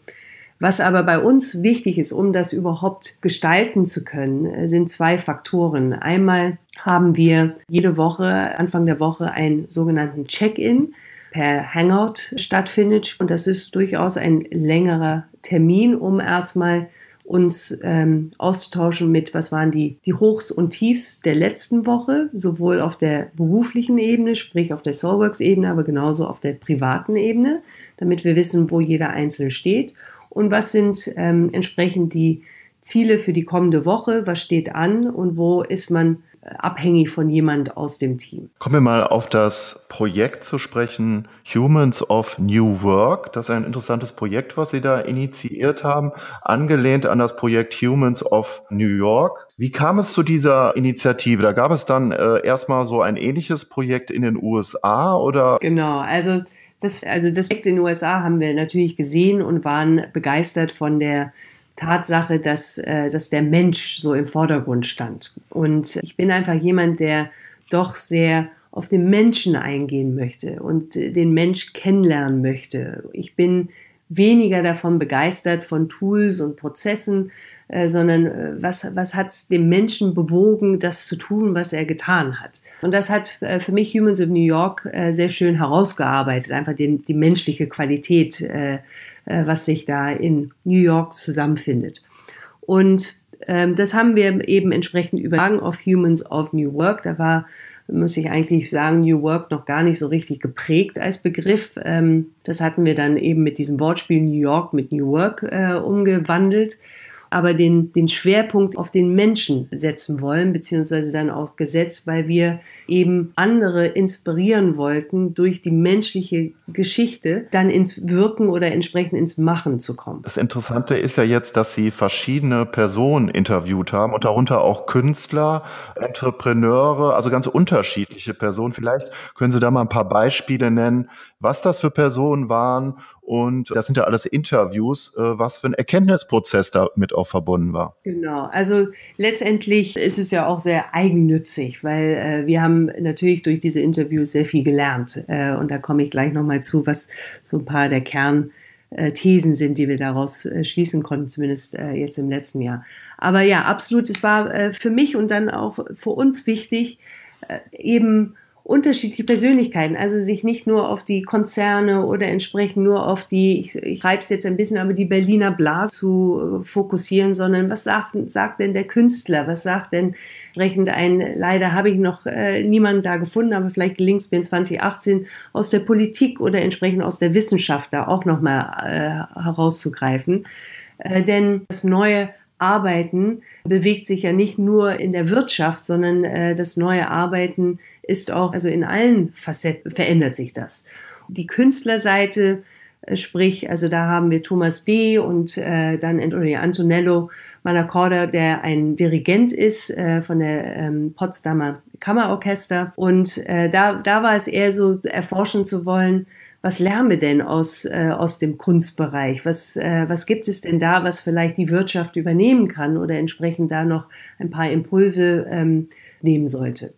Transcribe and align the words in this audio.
was 0.61 0.81
aber 0.81 1.03
bei 1.05 1.19
uns 1.21 1.63
wichtig 1.63 1.99
ist, 1.99 2.13
um 2.13 2.33
das 2.33 2.53
überhaupt 2.53 3.23
gestalten 3.23 3.85
zu 3.85 4.05
können, 4.05 4.47
äh, 4.47 4.69
sind 4.69 4.89
zwei 4.89 5.19
Faktoren. 5.19 5.93
Einmal 5.93 6.59
haben 6.79 7.17
wir 7.17 7.57
jede 7.69 7.97
Woche, 7.97 8.59
Anfang 8.59 8.87
der 8.87 9.01
Woche, 9.01 9.31
einen 9.33 9.69
sogenannten 9.69 10.27
Check-in 10.27 10.95
per 11.31 11.75
Hangout 11.75 12.37
stattfindet. 12.37 13.17
Und 13.19 13.31
das 13.31 13.47
ist 13.47 13.75
durchaus 13.75 14.17
ein 14.17 14.47
längerer 14.51 15.25
Termin, 15.43 15.95
um 15.95 16.21
erstmal 16.21 16.89
uns 17.25 17.79
ähm, 17.83 18.31
auszutauschen 18.39 19.13
mit, 19.13 19.35
was 19.35 19.53
waren 19.53 19.71
die, 19.71 19.99
die 20.07 20.15
Hochs 20.15 20.51
und 20.51 20.71
Tiefs 20.71 21.21
der 21.21 21.35
letzten 21.35 21.85
Woche, 21.85 22.31
sowohl 22.33 22.81
auf 22.81 22.97
der 22.97 23.31
beruflichen 23.37 23.99
Ebene, 23.99 24.35
sprich 24.35 24.73
auf 24.73 24.81
der 24.81 24.95
Soulworks-Ebene, 24.95 25.71
aber 25.71 25.85
genauso 25.85 26.27
auf 26.27 26.41
der 26.41 26.55
privaten 26.55 27.17
Ebene, 27.17 27.61
damit 27.99 28.25
wir 28.25 28.35
wissen, 28.35 28.71
wo 28.71 28.81
jeder 28.81 29.11
Einzelne 29.11 29.51
steht 29.51 29.95
und 30.39 30.53
was 30.53 30.71
sind 30.71 31.13
ähm, 31.17 31.51
entsprechend 31.53 32.15
die 32.15 32.43
Ziele 32.81 33.19
für 33.19 33.33
die 33.33 33.45
kommende 33.45 33.85
Woche, 33.85 34.25
was 34.27 34.41
steht 34.41 34.73
an 34.73 35.11
und 35.11 35.37
wo 35.37 35.63
ist 35.63 35.91
man 35.91 36.23
abhängig 36.59 37.11
von 37.11 37.29
jemand 37.29 37.77
aus 37.77 37.99
dem 37.99 38.19
Team. 38.19 38.51
Kommen 38.59 38.77
wir 38.77 38.81
mal 38.81 39.03
auf 39.05 39.29
das 39.29 39.85
Projekt 39.89 40.45
zu 40.45 40.59
sprechen, 40.59 41.29
Humans 41.55 42.09
of 42.09 42.39
New 42.39 42.83
Work. 42.83 43.33
Das 43.33 43.49
ist 43.49 43.51
ein 43.51 43.65
interessantes 43.65 44.13
Projekt, 44.13 44.57
was 44.57 44.71
Sie 44.71 44.81
da 44.81 45.01
initiiert 45.01 45.85
haben, 45.85 46.13
angelehnt 46.43 47.05
an 47.05 47.19
das 47.19 47.37
Projekt 47.37 47.75
Humans 47.75 48.25
of 48.25 48.63
New 48.71 48.87
York. 48.87 49.49
Wie 49.57 49.73
kam 49.73 49.99
es 49.99 50.13
zu 50.13 50.23
dieser 50.23 50.77
Initiative? 50.77 51.43
Da 51.43 51.53
gab 51.53 51.73
es 51.73 51.85
dann 51.85 52.13
äh, 52.13 52.47
erstmal 52.47 52.87
so 52.87 53.03
ein 53.03 53.17
ähnliches 53.17 53.69
Projekt 53.69 54.11
in 54.11 54.23
den 54.23 54.41
USA 54.41 55.17
oder? 55.17 55.59
Genau, 55.61 55.99
also 55.99 56.43
das, 56.81 57.03
also 57.05 57.31
das 57.31 57.49
Projekt 57.49 57.67
in 57.67 57.77
den 57.77 57.85
USA 57.85 58.23
haben 58.23 58.41
wir 58.41 58.55
natürlich 58.55 58.97
gesehen 58.97 59.43
und 59.43 59.65
waren 59.65 60.07
begeistert 60.13 60.73
von 60.73 61.01
der 61.01 61.33
Tatsache, 61.77 62.41
dass, 62.41 62.79
äh, 62.79 63.11
dass 63.11 63.31
der 63.31 63.43
Mensch 63.43 63.99
so 63.99 64.15
im 64.15 64.27
Vordergrund 64.27 64.87
stand. 64.87 65.35
Und 65.51 65.97
ich 66.03 66.17
bin 66.17 66.31
einfach 66.31 66.55
jemand, 66.55 67.01
der 67.01 67.31
doch 67.71 67.95
sehr 67.95 68.49
auf 68.71 68.89
den 68.89 69.09
Menschen 69.09 69.57
eingehen 69.57 70.15
möchte 70.15 70.61
und 70.63 70.95
den 70.95 71.33
Mensch 71.33 71.73
kennenlernen 71.73 72.43
möchte. 72.43 73.05
Ich 73.13 73.35
bin 73.35 73.71
weniger 74.09 74.63
davon 74.63 74.99
begeistert 74.99 75.65
von 75.65 75.89
Tools 75.89 76.41
und 76.41 76.57
Prozessen, 76.57 77.31
äh, 77.69 77.89
sondern 77.89 78.27
äh, 78.27 78.63
was, 78.63 78.97
was 78.97 79.15
hat 79.15 79.29
es 79.29 79.49
dem 79.49 79.69
Menschen 79.69 80.15
bewogen, 80.15 80.79
das 80.79 81.07
zu 81.07 81.17
tun, 81.17 81.55
was 81.55 81.75
er 81.75 81.85
getan 81.85 82.41
hat. 82.41 82.63
Und 82.81 82.93
das 82.93 83.11
hat 83.11 83.43
äh, 83.43 83.61
für 83.61 83.73
mich 83.73 83.93
Humans 83.93 84.23
of 84.23 84.29
New 84.29 84.45
York 84.45 84.89
sehr 85.11 85.29
schön 85.29 85.57
herausgearbeitet, 85.57 86.53
einfach 86.53 86.73
die, 86.75 86.97
die 86.99 87.15
menschliche 87.15 87.67
Qualität 87.67 88.49
was 89.31 89.67
sich 89.67 89.85
da 89.85 90.09
in 90.09 90.53
New 90.65 90.79
York 90.79 91.13
zusammenfindet. 91.13 92.03
Und 92.63 93.17
ähm, 93.47 93.77
das 93.77 93.93
haben 93.93 94.17
wir 94.17 94.49
eben 94.49 94.73
entsprechend 94.73 95.21
übertragen 95.21 95.61
auf 95.61 95.85
Humans 95.85 96.31
of 96.31 96.55
New 96.55 96.73
Work. 96.73 97.03
Da 97.03 97.19
war, 97.19 97.47
muss 97.89 98.17
ich 98.17 98.31
eigentlich 98.31 98.71
sagen, 98.71 99.01
New 99.01 99.21
Work 99.21 99.51
noch 99.51 99.67
gar 99.67 99.83
nicht 99.83 99.99
so 99.99 100.07
richtig 100.07 100.41
geprägt 100.41 100.99
als 100.99 101.19
Begriff. 101.19 101.75
Ähm, 101.85 102.29
das 102.45 102.63
hatten 102.63 102.87
wir 102.87 102.95
dann 102.95 103.19
eben 103.19 103.43
mit 103.43 103.59
diesem 103.59 103.79
Wortspiel 103.81 104.23
New 104.23 104.41
York 104.41 104.73
mit 104.73 104.93
New 104.93 105.09
Work 105.09 105.43
umgewandelt 105.85 106.79
aber 107.31 107.55
den, 107.55 107.93
den 107.93 108.09
Schwerpunkt 108.09 108.77
auf 108.77 108.91
den 108.91 109.15
Menschen 109.15 109.69
setzen 109.71 110.21
wollen, 110.21 110.53
beziehungsweise 110.53 111.13
dann 111.13 111.31
auch 111.31 111.57
gesetzt, 111.57 112.07
weil 112.07 112.29
wir 112.29 112.61
eben 112.89 113.33
andere 113.37 113.87
inspirieren 113.87 114.77
wollten, 114.77 115.35
durch 115.35 115.63
die 115.63 115.71
menschliche 115.71 116.53
Geschichte 116.67 117.47
dann 117.51 117.71
ins 117.71 118.09
Wirken 118.09 118.49
oder 118.49 118.73
entsprechend 118.73 119.19
ins 119.19 119.39
Machen 119.39 119.79
zu 119.79 119.95
kommen. 119.95 120.23
Das 120.23 120.37
Interessante 120.37 120.95
ist 120.95 121.17
ja 121.17 121.25
jetzt, 121.25 121.57
dass 121.57 121.75
Sie 121.75 121.91
verschiedene 121.91 122.67
Personen 122.67 123.29
interviewt 123.29 123.93
haben 123.93 124.15
und 124.15 124.25
darunter 124.25 124.63
auch 124.63 124.87
Künstler, 124.87 125.63
Entrepreneure, 125.97 127.15
also 127.15 127.31
ganz 127.31 127.47
unterschiedliche 127.47 128.35
Personen. 128.35 128.73
Vielleicht 128.73 129.11
können 129.37 129.51
Sie 129.51 129.61
da 129.61 129.71
mal 129.71 129.83
ein 129.83 129.89
paar 129.89 130.09
Beispiele 130.09 130.71
nennen, 130.71 131.11
was 131.41 131.63
das 131.63 131.81
für 131.81 131.91
Personen 131.91 132.49
waren 132.49 132.95
und 133.29 133.71
das 133.73 133.85
sind 133.85 133.99
ja 133.99 134.05
alles 134.05 134.25
Interviews, 134.25 135.15
äh, 135.19 135.39
was 135.39 135.59
für 135.59 135.67
ein 135.67 135.75
Erkenntnisprozess 135.75 136.71
damit 136.71 137.13
auch 137.13 137.27
verbunden 137.27 137.75
war. 137.75 137.95
Genau, 138.03 138.49
also 138.51 138.87
letztendlich 139.19 139.97
ist 139.99 140.19
es 140.19 140.31
ja 140.31 140.47
auch 140.47 140.61
sehr 140.61 140.95
eigennützig, 140.95 141.85
weil 141.85 142.15
äh, 142.15 142.47
wir 142.47 142.63
haben 142.63 142.78
natürlich 142.87 143.43
durch 143.43 143.61
diese 143.61 143.81
Interviews 143.81 144.33
sehr 144.33 144.45
viel 144.45 144.65
gelernt. 144.65 145.25
Äh, 145.29 145.55
und 145.55 145.71
da 145.71 145.79
komme 145.79 146.03
ich 146.03 146.11
gleich 146.11 146.33
nochmal 146.33 146.63
zu, 146.63 146.87
was 146.87 147.09
so 147.43 147.59
ein 147.59 147.65
paar 147.65 147.89
der 147.89 148.01
Kernthesen 148.01 149.55
sind, 149.55 149.79
die 149.79 149.89
wir 149.89 149.99
daraus 149.99 150.45
äh, 150.47 150.65
schließen 150.65 151.03
konnten, 151.03 151.29
zumindest 151.29 151.79
äh, 151.79 151.93
jetzt 151.93 152.19
im 152.19 152.29
letzten 152.29 152.61
Jahr. 152.61 152.85
Aber 153.17 153.43
ja, 153.43 153.65
absolut, 153.65 154.09
es 154.09 154.23
war 154.23 154.53
äh, 154.55 154.73
für 154.73 154.91
mich 154.91 155.17
und 155.17 155.31
dann 155.31 155.51
auch 155.51 155.79
für 155.95 156.11
uns 156.11 156.47
wichtig, 156.47 156.99
eben 157.73 158.35
unterschiedliche 158.69 159.25
Persönlichkeiten, 159.25 159.97
also 159.97 160.21
sich 160.21 160.45
nicht 160.45 160.67
nur 160.67 160.91
auf 160.91 161.03
die 161.03 161.23
Konzerne 161.23 162.05
oder 162.05 162.27
entsprechend 162.27 162.85
nur 162.85 163.09
auf 163.09 163.25
die, 163.25 163.61
ich, 163.61 163.75
ich 163.77 164.01
schreibe 164.01 164.21
es 164.21 164.29
jetzt 164.29 164.45
ein 164.45 164.59
bisschen, 164.59 164.77
aber 164.77 164.93
die 164.93 165.07
Berliner 165.07 165.51
Blase 165.51 165.97
zu 166.01 166.61
äh, 166.61 166.65
fokussieren, 166.67 167.33
sondern 167.33 167.71
was 167.71 167.85
sagt, 167.85 168.15
sagt 168.31 168.61
denn 168.61 168.75
der 168.75 168.85
Künstler, 168.85 169.47
was 169.47 169.63
sagt 169.63 169.95
denn 169.95 170.17
entsprechend 170.49 170.91
ein, 170.91 171.39
leider 171.39 171.73
habe 171.73 171.89
ich 171.89 171.97
noch 171.97 172.27
äh, 172.27 172.63
niemanden 172.63 173.01
da 173.01 173.17
gefunden, 173.17 173.55
aber 173.55 173.71
vielleicht 173.71 173.97
gelingt 173.97 174.21
es 174.21 174.31
mir 174.31 174.37
in 174.37 174.45
2018 174.45 175.27
aus 175.55 175.71
der 175.71 175.81
Politik 175.81 176.39
oder 176.39 176.61
entsprechend 176.61 177.03
aus 177.03 177.19
der 177.19 177.33
Wissenschaft 177.33 177.91
da 177.95 178.07
auch 178.07 178.27
nochmal 178.27 178.67
äh, 178.85 179.43
herauszugreifen. 179.45 180.47
Äh, 180.99 181.23
denn 181.23 181.63
das 181.69 181.85
neue 181.85 182.29
Arbeiten 182.59 183.41
bewegt 183.65 184.07
sich 184.07 184.25
ja 184.25 184.33
nicht 184.33 184.59
nur 184.59 185.01
in 185.01 185.13
der 185.13 185.31
Wirtschaft, 185.31 185.81
sondern 185.81 186.25
äh, 186.25 186.55
das 186.55 186.77
neue 186.77 187.09
Arbeiten 187.09 187.79
ist 188.09 188.33
auch, 188.33 188.53
also 188.53 188.69
in 188.69 188.83
allen 188.83 189.33
Facetten 189.35 189.91
verändert 189.93 190.35
sich 190.35 190.53
das. 190.53 190.89
Die 191.29 191.47
Künstlerseite, 191.47 192.63
äh, 193.03 193.17
sprich, 193.17 193.71
also 193.71 193.89
da 193.89 194.07
haben 194.07 194.31
wir 194.31 194.43
Thomas 194.43 194.85
D. 194.85 195.19
und 195.19 195.57
äh, 195.59 195.99
dann 195.99 196.19
Antonello 196.21 197.31
Malacorda, 197.63 198.27
der 198.27 198.63
ein 198.63 198.97
Dirigent 198.97 199.53
ist 199.53 199.91
äh, 199.91 200.23
von 200.23 200.41
der 200.41 200.77
ähm, 200.77 201.13
Potsdamer 201.15 201.83
Kammerorchester. 202.01 202.93
Und 202.97 203.47
äh, 203.47 203.69
da, 203.69 203.95
da 203.95 204.23
war 204.23 204.35
es 204.35 204.49
eher 204.49 204.73
so, 204.73 204.99
erforschen 205.03 205.67
zu 205.67 205.85
wollen, 205.85 206.27
was 206.63 206.81
lernen 206.81 207.11
wir 207.11 207.19
denn 207.19 207.41
aus, 207.43 207.85
äh, 207.85 208.11
aus 208.11 208.39
dem 208.39 208.59
Kunstbereich? 208.59 209.45
Was, 209.45 209.77
äh, 209.77 210.07
was 210.09 210.27
gibt 210.27 210.49
es 210.49 210.61
denn 210.61 210.81
da, 210.81 211.05
was 211.05 211.21
vielleicht 211.21 211.59
die 211.59 211.69
Wirtschaft 211.69 212.17
übernehmen 212.17 212.69
kann 212.69 212.97
oder 212.97 213.15
entsprechend 213.17 213.71
da 213.71 213.85
noch 213.85 214.07
ein 214.39 214.51
paar 214.51 214.71
Impulse 214.71 215.47
ähm, 215.51 215.89
nehmen 216.21 216.49
sollte? 216.49 216.95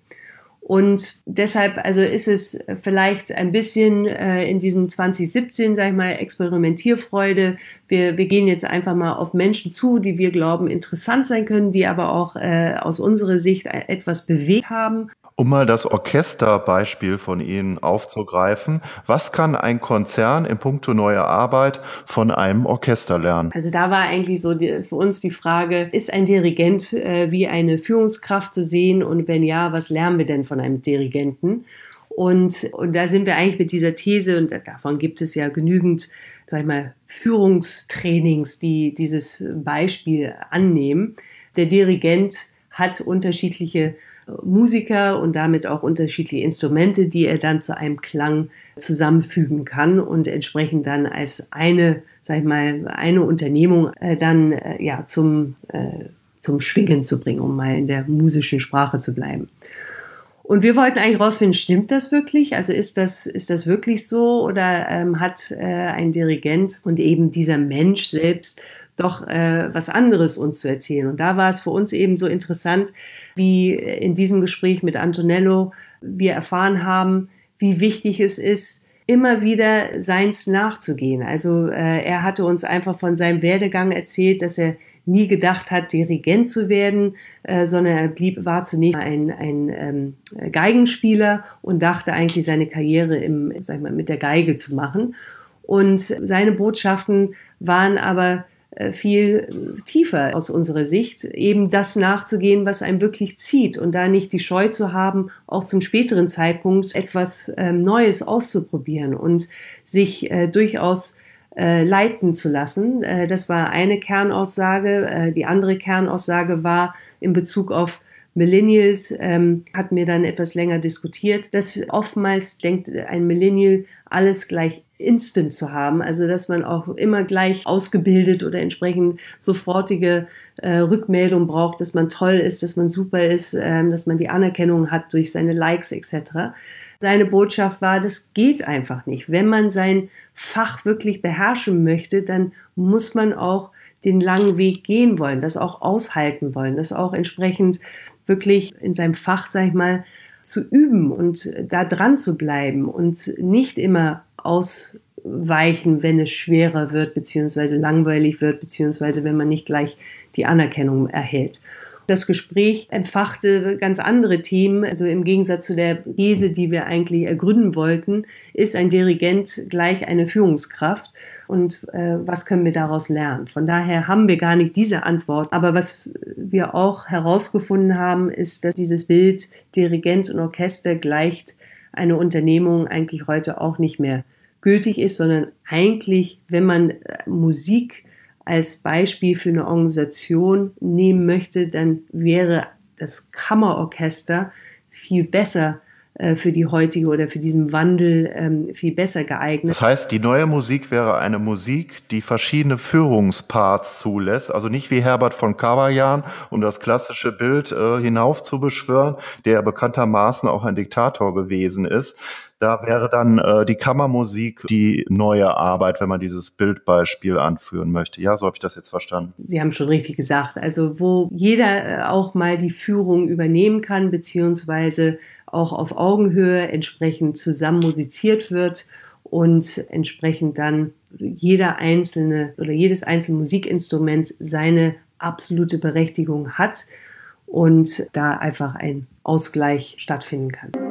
Und 0.71 1.23
deshalb, 1.27 1.85
also 1.85 2.01
ist 2.01 2.29
es 2.29 2.65
vielleicht 2.81 3.33
ein 3.33 3.51
bisschen 3.51 4.07
äh, 4.07 4.49
in 4.49 4.61
diesem 4.61 4.89
2017, 4.89 5.75
sag 5.75 5.89
ich 5.89 5.97
mal, 5.97 6.13
Experimentierfreude. 6.13 7.57
Wir, 7.89 8.17
wir 8.17 8.27
gehen 8.27 8.47
jetzt 8.47 8.65
einfach 8.65 8.95
mal 8.95 9.15
auf 9.15 9.35
Menschen 9.35 9.73
zu, 9.73 9.99
die 9.99 10.17
wir 10.17 10.31
glauben 10.31 10.71
interessant 10.71 11.27
sein 11.27 11.45
können, 11.45 11.73
die 11.73 11.89
aber 11.89 12.13
auch 12.13 12.37
äh, 12.37 12.77
aus 12.79 13.01
unserer 13.01 13.41
Sicht 13.41 13.67
etwas 13.67 14.27
bewegt 14.27 14.71
haben. 14.71 15.11
Um 15.41 15.49
mal 15.49 15.65
das 15.65 15.87
Orchesterbeispiel 15.87 17.17
von 17.17 17.41
Ihnen 17.41 17.79
aufzugreifen, 17.79 18.83
was 19.07 19.33
kann 19.33 19.57
ein 19.57 19.81
Konzern 19.81 20.45
in 20.45 20.59
puncto 20.59 20.93
neue 20.93 21.25
Arbeit 21.25 21.81
von 22.05 22.31
einem 22.31 22.67
Orchester 22.67 23.19
lernen? 23.19 23.51
Also 23.55 23.71
da 23.71 23.91
war 23.91 24.03
eigentlich 24.03 24.43
so 24.43 24.53
die, 24.53 24.83
für 24.83 24.97
uns 24.97 25.21
die 25.21 25.31
Frage, 25.31 25.89
ist 25.93 26.13
ein 26.13 26.27
Dirigent 26.27 26.93
äh, 26.93 27.33
wie 27.33 27.49
eine 27.49 27.79
Führungskraft 27.79 28.53
zu 28.53 28.63
sehen 28.63 29.03
und 29.03 29.29
wenn 29.29 29.43
ja, 29.43 29.73
was 29.73 29.89
lernen 29.89 30.19
wir 30.19 30.27
denn 30.27 30.45
von 30.45 30.61
einem 30.61 30.83
Dirigenten? 30.83 31.65
Und, 32.11 32.69
und 32.75 32.95
da 32.95 33.09
sind 33.09 33.25
wir 33.25 33.37
eigentlich 33.37 33.61
mit 33.61 33.73
dieser 33.73 33.97
These, 33.97 34.37
und 34.37 34.53
davon 34.67 34.99
gibt 34.99 35.23
es 35.23 35.35
ja 35.35 35.49
genügend, 35.49 36.11
sag 36.45 36.61
ich 36.61 36.67
mal, 36.67 36.95
Führungstrainings, 37.07 38.59
die 38.59 38.95
dieses 38.95 39.43
Beispiel 39.55 40.35
annehmen. 40.51 41.17
Der 41.57 41.65
Dirigent 41.65 42.37
hat 42.73 43.01
unterschiedliche 43.01 43.95
Musiker 44.43 45.21
und 45.21 45.35
damit 45.37 45.67
auch 45.67 45.83
unterschiedliche 45.83 46.45
Instrumente, 46.45 47.07
die 47.07 47.27
er 47.27 47.39
dann 47.39 47.61
zu 47.61 47.77
einem 47.77 48.01
Klang 48.01 48.51
zusammenfügen 48.77 49.65
kann 49.65 50.01
und 50.01 50.29
entsprechend 50.29 50.87
dann 50.87 51.07
als 51.07 51.53
eine, 51.53 52.03
sag 52.23 52.39
ich 52.39 52.45
mal, 52.45 52.87
eine 52.89 53.23
Unternehmung 53.23 53.93
äh, 54.01 54.17
dann 54.17 54.53
äh, 54.53 54.83
ja 54.83 55.05
zum, 55.07 55.55
äh, 55.69 56.07
zum 56.41 56.61
Schwingen 56.61 57.03
zu 57.03 57.21
bringen, 57.21 57.41
um 57.41 57.57
mal 57.57 57.77
in 57.77 57.87
der 57.87 58.05
musischen 58.05 58.61
Sprache 58.61 58.99
zu 58.99 59.15
bleiben. 59.15 59.49
Und 60.51 60.65
wir 60.65 60.75
wollten 60.75 60.99
eigentlich 60.99 61.21
rausfinden, 61.21 61.55
stimmt 61.55 61.93
das 61.93 62.11
wirklich? 62.11 62.57
Also 62.57 62.73
ist 62.73 62.97
das, 62.97 63.27
ist 63.27 63.51
das 63.51 63.69
wirklich 63.69 64.09
so 64.09 64.43
oder 64.43 64.89
ähm, 64.89 65.21
hat 65.21 65.53
äh, 65.53 65.63
ein 65.63 66.11
Dirigent 66.11 66.81
und 66.83 66.99
eben 66.99 67.31
dieser 67.31 67.57
Mensch 67.57 68.07
selbst 68.07 68.61
doch 69.01 69.27
äh, 69.27 69.73
was 69.73 69.89
anderes 69.89 70.39
uns 70.39 70.61
zu 70.61 70.69
erzählen? 70.69 71.07
Und 71.07 71.19
da 71.19 71.37
war 71.37 71.49
es 71.49 71.61
für 71.61 71.71
uns 71.71 71.93
eben 71.93 72.17
so 72.17 72.27
interessant, 72.27 72.93
wie 73.35 73.75
in 73.75 74.15
diesem 74.15 74.41
Gespräch 74.41 74.83
mit 74.83 74.97
Antonello 74.97 75.73
wir 76.01 76.33
erfahren 76.33 76.85
haben, 76.85 77.29
wie 77.59 77.81
wichtig 77.81 78.21
es 78.21 78.39
ist, 78.39 78.87
immer 79.07 79.43
wieder 79.43 80.01
seins 80.01 80.47
nachzugehen. 80.47 81.23
Also 81.23 81.67
äh, 81.67 82.05
er 82.05 82.23
hatte 82.23 82.45
uns 82.45 82.63
einfach 82.63 82.99
von 82.99 83.17
seinem 83.17 83.43
Werdegang 83.43 83.91
erzählt, 83.91 84.41
dass 84.41 84.57
er 84.57 84.77
nie 85.05 85.27
gedacht 85.27 85.73
hat, 85.73 85.93
Dirigent 85.93 86.49
zu 86.49 86.69
werden, 86.69 87.17
äh, 87.43 87.67
sondern 87.67 87.97
er 87.97 88.09
blieb, 88.09 88.45
war 88.45 88.63
zunächst 88.63 89.01
ein, 89.01 89.33
ein 89.33 89.69
ähm, 89.69 90.15
Geigenspieler 90.53 91.45
und 91.61 91.83
dachte 91.83 92.13
eigentlich 92.13 92.45
seine 92.45 92.69
Karriere 92.69 93.17
im, 93.17 93.53
sag 93.61 93.81
mal, 93.81 93.91
mit 93.91 94.09
der 94.09 94.19
Geige 94.19 94.55
zu 94.55 94.77
machen. 94.77 95.17
Und 95.63 96.01
seine 96.01 96.53
Botschaften 96.53 97.35
waren 97.59 97.99
aber 97.99 98.45
viel 98.93 99.77
tiefer 99.85 100.37
aus 100.37 100.49
unserer 100.49 100.85
Sicht, 100.85 101.25
eben 101.25 101.71
das 101.71 101.97
nachzugehen, 101.97 102.65
was 102.65 102.83
einem 102.83 103.01
wirklich 103.01 103.37
zieht 103.37 103.77
und 103.77 103.93
da 103.93 104.07
nicht 104.07 104.33
die 104.33 104.39
Scheu 104.39 104.69
zu 104.69 104.93
haben, 104.93 105.31
auch 105.49 105.65
zum 105.65 105.81
späteren 105.81 106.29
Zeitpunkt 106.29 106.95
etwas 106.95 107.53
ähm, 107.57 107.81
Neues 107.81 108.23
auszuprobieren 108.23 109.15
und 109.15 109.49
sich 109.83 110.31
äh, 110.31 110.47
durchaus 110.47 111.19
äh, 111.57 111.83
leiten 111.83 112.33
zu 112.35 112.49
lassen. 112.49 113.03
Äh, 113.03 113.27
das 113.27 113.49
war 113.49 113.71
eine 113.71 113.99
Kernaussage. 113.99 115.07
Äh, 115.07 115.33
die 115.33 115.47
andere 115.47 115.77
Kernaussage 115.77 116.63
war 116.63 116.95
in 117.19 117.33
Bezug 117.33 117.73
auf 117.73 118.01
Millennials, 118.35 119.13
ähm, 119.19 119.65
hatten 119.75 119.97
wir 119.97 120.07
dann 120.07 120.25
etwas 120.25 120.55
länger 120.55 120.79
diskutiert, 120.79 121.53
dass 121.53 121.79
oftmals 121.89 122.59
denkt 122.59 122.89
ein 122.89 123.27
Millennial, 123.27 123.85
alles 124.05 124.47
gleich 124.47 124.83
instant 125.01 125.53
zu 125.53 125.73
haben, 125.73 126.03
also 126.03 126.27
dass 126.29 126.49
man 126.49 126.65
auch 126.65 126.89
immer 126.89 127.25
gleich 127.25 127.67
ausgebildet 127.67 128.43
oder 128.43 128.61
entsprechend 128.61 129.21
sofortige 129.39 130.27
äh, 130.57 130.79
Rückmeldung 130.79 131.47
braucht, 131.47 131.81
dass 131.81 131.95
man 131.95 132.09
toll 132.09 132.35
ist, 132.35 132.63
dass 132.63 132.77
man 132.77 132.89
super 132.89 133.25
ist, 133.25 133.55
ähm, 133.55 133.91
dass 133.91 134.07
man 134.07 134.19
die 134.19 134.29
Anerkennung 134.29 134.91
hat 134.91 135.13
durch 135.13 135.33
seine 135.33 135.53
Likes 135.53 135.93
etc. 135.93 136.53
Seine 137.01 137.25
Botschaft 137.25 137.81
war, 137.81 138.01
das 138.01 138.33
geht 138.35 138.63
einfach 138.67 139.07
nicht. 139.07 139.31
Wenn 139.31 139.47
man 139.47 139.71
sein 139.71 140.11
Fach 140.35 140.85
wirklich 140.85 141.23
beherrschen 141.23 141.83
möchte, 141.83 142.23
dann 142.23 142.53
muss 142.77 143.15
man 143.15 143.33
auch 143.33 143.71
den 144.05 144.21
langen 144.21 144.59
Weg 144.59 144.85
gehen 144.85 145.19
wollen, 145.19 145.41
das 145.41 145.57
auch 145.57 145.83
aushalten 145.83 146.55
wollen, 146.55 146.77
das 146.77 146.93
auch 146.93 147.13
entsprechend 147.13 147.81
wirklich 148.27 148.73
in 148.81 148.95
seinem 148.95 149.15
Fach, 149.15 149.47
sag 149.47 149.67
ich 149.69 149.75
mal, 149.75 150.05
zu 150.43 150.67
üben 150.69 151.13
und 151.13 151.53
da 151.63 151.85
dran 151.85 152.17
zu 152.17 152.39
bleiben 152.39 152.89
und 152.89 153.35
nicht 153.39 153.79
immer 153.79 154.25
ausweichen, 154.45 156.03
wenn 156.03 156.21
es 156.21 156.31
schwerer 156.31 156.93
wird, 156.93 157.15
beziehungsweise 157.15 157.79
langweilig 157.79 158.41
wird, 158.41 158.61
beziehungsweise 158.61 159.25
wenn 159.25 159.37
man 159.37 159.49
nicht 159.49 159.67
gleich 159.67 159.97
die 160.37 160.47
Anerkennung 160.47 161.09
erhält. 161.09 161.61
Das 162.07 162.27
Gespräch 162.27 162.89
entfachte 162.91 163.77
ganz 163.77 164.01
andere 164.01 164.43
Themen. 164.43 164.85
Also 164.85 165.05
im 165.05 165.23
Gegensatz 165.23 165.67
zu 165.67 165.77
der 165.77 166.03
These, 166.03 166.51
die 166.51 166.73
wir 166.73 166.87
eigentlich 166.87 167.27
ergründen 167.27 167.77
wollten, 167.77 168.25
ist 168.53 168.75
ein 168.75 168.89
Dirigent 168.89 169.67
gleich 169.69 170.09
eine 170.09 170.27
Führungskraft 170.27 171.13
und 171.47 171.87
äh, 171.93 172.17
was 172.25 172.47
können 172.47 172.65
wir 172.65 172.73
daraus 172.73 173.09
lernen. 173.09 173.49
Von 173.49 173.67
daher 173.67 174.09
haben 174.09 174.27
wir 174.27 174.37
gar 174.37 174.57
nicht 174.57 174.75
diese 174.75 175.05
Antwort. 175.05 175.53
Aber 175.53 175.75
was 175.75 176.11
wir 176.37 176.75
auch 176.75 177.07
herausgefunden 177.07 177.97
haben, 177.97 178.31
ist, 178.31 178.65
dass 178.65 178.75
dieses 178.75 179.07
Bild 179.07 179.49
Dirigent 179.77 180.31
und 180.31 180.39
Orchester 180.41 180.97
gleicht 180.97 181.55
eine 181.93 182.17
Unternehmung 182.17 182.87
eigentlich 182.87 183.27
heute 183.27 183.61
auch 183.61 183.79
nicht 183.79 183.99
mehr 183.99 184.25
gültig 184.61 184.99
ist, 184.99 185.17
sondern 185.17 185.49
eigentlich, 185.69 186.41
wenn 186.49 186.65
man 186.65 186.91
äh, 186.91 186.97
Musik 187.27 188.05
als 188.45 188.79
Beispiel 188.79 189.37
für 189.37 189.51
eine 189.51 189.67
Organisation 189.67 190.73
nehmen 190.81 191.27
möchte, 191.27 191.69
dann 191.69 192.01
wäre 192.11 192.67
das 192.99 193.31
Kammerorchester 193.31 194.53
viel 194.89 195.25
besser 195.25 195.81
für 196.37 196.53
die 196.53 196.67
heutige 196.67 197.09
oder 197.09 197.29
für 197.29 197.39
diesen 197.39 197.73
Wandel 197.73 198.31
ähm, 198.35 198.75
viel 198.75 198.95
besser 198.95 199.25
geeignet. 199.25 199.71
Das 199.71 199.83
heißt, 199.83 200.11
die 200.11 200.19
neue 200.19 200.47
Musik 200.47 200.91
wäre 200.91 201.19
eine 201.19 201.39
Musik, 201.39 202.09
die 202.11 202.21
verschiedene 202.21 202.79
Führungsparts 202.79 203.99
zulässt, 203.99 204.53
also 204.53 204.69
nicht 204.69 204.91
wie 204.91 205.03
Herbert 205.03 205.35
von 205.35 205.57
Karajan, 205.57 206.25
um 206.51 206.61
das 206.61 206.81
klassische 206.81 207.33
Bild 207.33 207.73
äh, 207.73 208.01
hinauf 208.01 208.43
zu 208.43 208.61
beschwören, 208.61 209.17
der 209.45 209.63
bekanntermaßen 209.63 210.49
auch 210.49 210.65
ein 210.65 210.75
Diktator 210.75 211.35
gewesen 211.35 211.85
ist, 211.85 212.17
da 212.61 212.83
wäre 212.85 213.09
dann 213.09 213.39
äh, 213.39 213.65
die 213.65 213.75
Kammermusik 213.75 214.67
die 214.69 215.07
neue 215.09 215.57
Arbeit, 215.57 215.99
wenn 216.03 216.11
man 216.11 216.21
dieses 216.21 216.51
Bildbeispiel 216.51 217.39
anführen 217.39 217.91
möchte. 217.91 218.21
Ja, 218.21 218.37
so 218.37 218.45
habe 218.45 218.57
ich 218.57 218.61
das 218.61 218.75
jetzt 218.75 218.91
verstanden. 218.91 219.33
Sie 219.47 219.59
haben 219.63 219.73
schon 219.73 219.89
richtig 219.89 220.17
gesagt. 220.17 220.59
Also 220.59 221.01
wo 221.01 221.31
jeder 221.35 221.87
äh, 221.87 222.03
auch 222.03 222.35
mal 222.35 222.59
die 222.59 222.69
Führung 222.69 223.29
übernehmen 223.29 223.81
kann, 223.81 224.11
beziehungsweise 224.11 225.19
auch 225.53 225.73
auf 225.73 225.97
Augenhöhe 225.97 226.69
entsprechend 226.69 227.39
zusammen 227.39 227.81
musiziert 227.81 228.51
wird 228.51 228.89
und 229.23 229.87
entsprechend 229.91 230.59
dann 230.59 230.93
jeder 231.19 231.77
einzelne 231.77 232.55
oder 232.59 232.73
jedes 232.73 233.03
einzelne 233.03 233.39
Musikinstrument 233.39 234.35
seine 234.39 234.95
absolute 235.19 235.79
Berechtigung 235.79 236.53
hat 236.53 236.87
und 237.47 238.09
da 238.13 238.37
einfach 238.37 238.75
ein 238.75 239.07
Ausgleich 239.23 239.97
stattfinden 239.99 240.53
kann. 240.53 240.90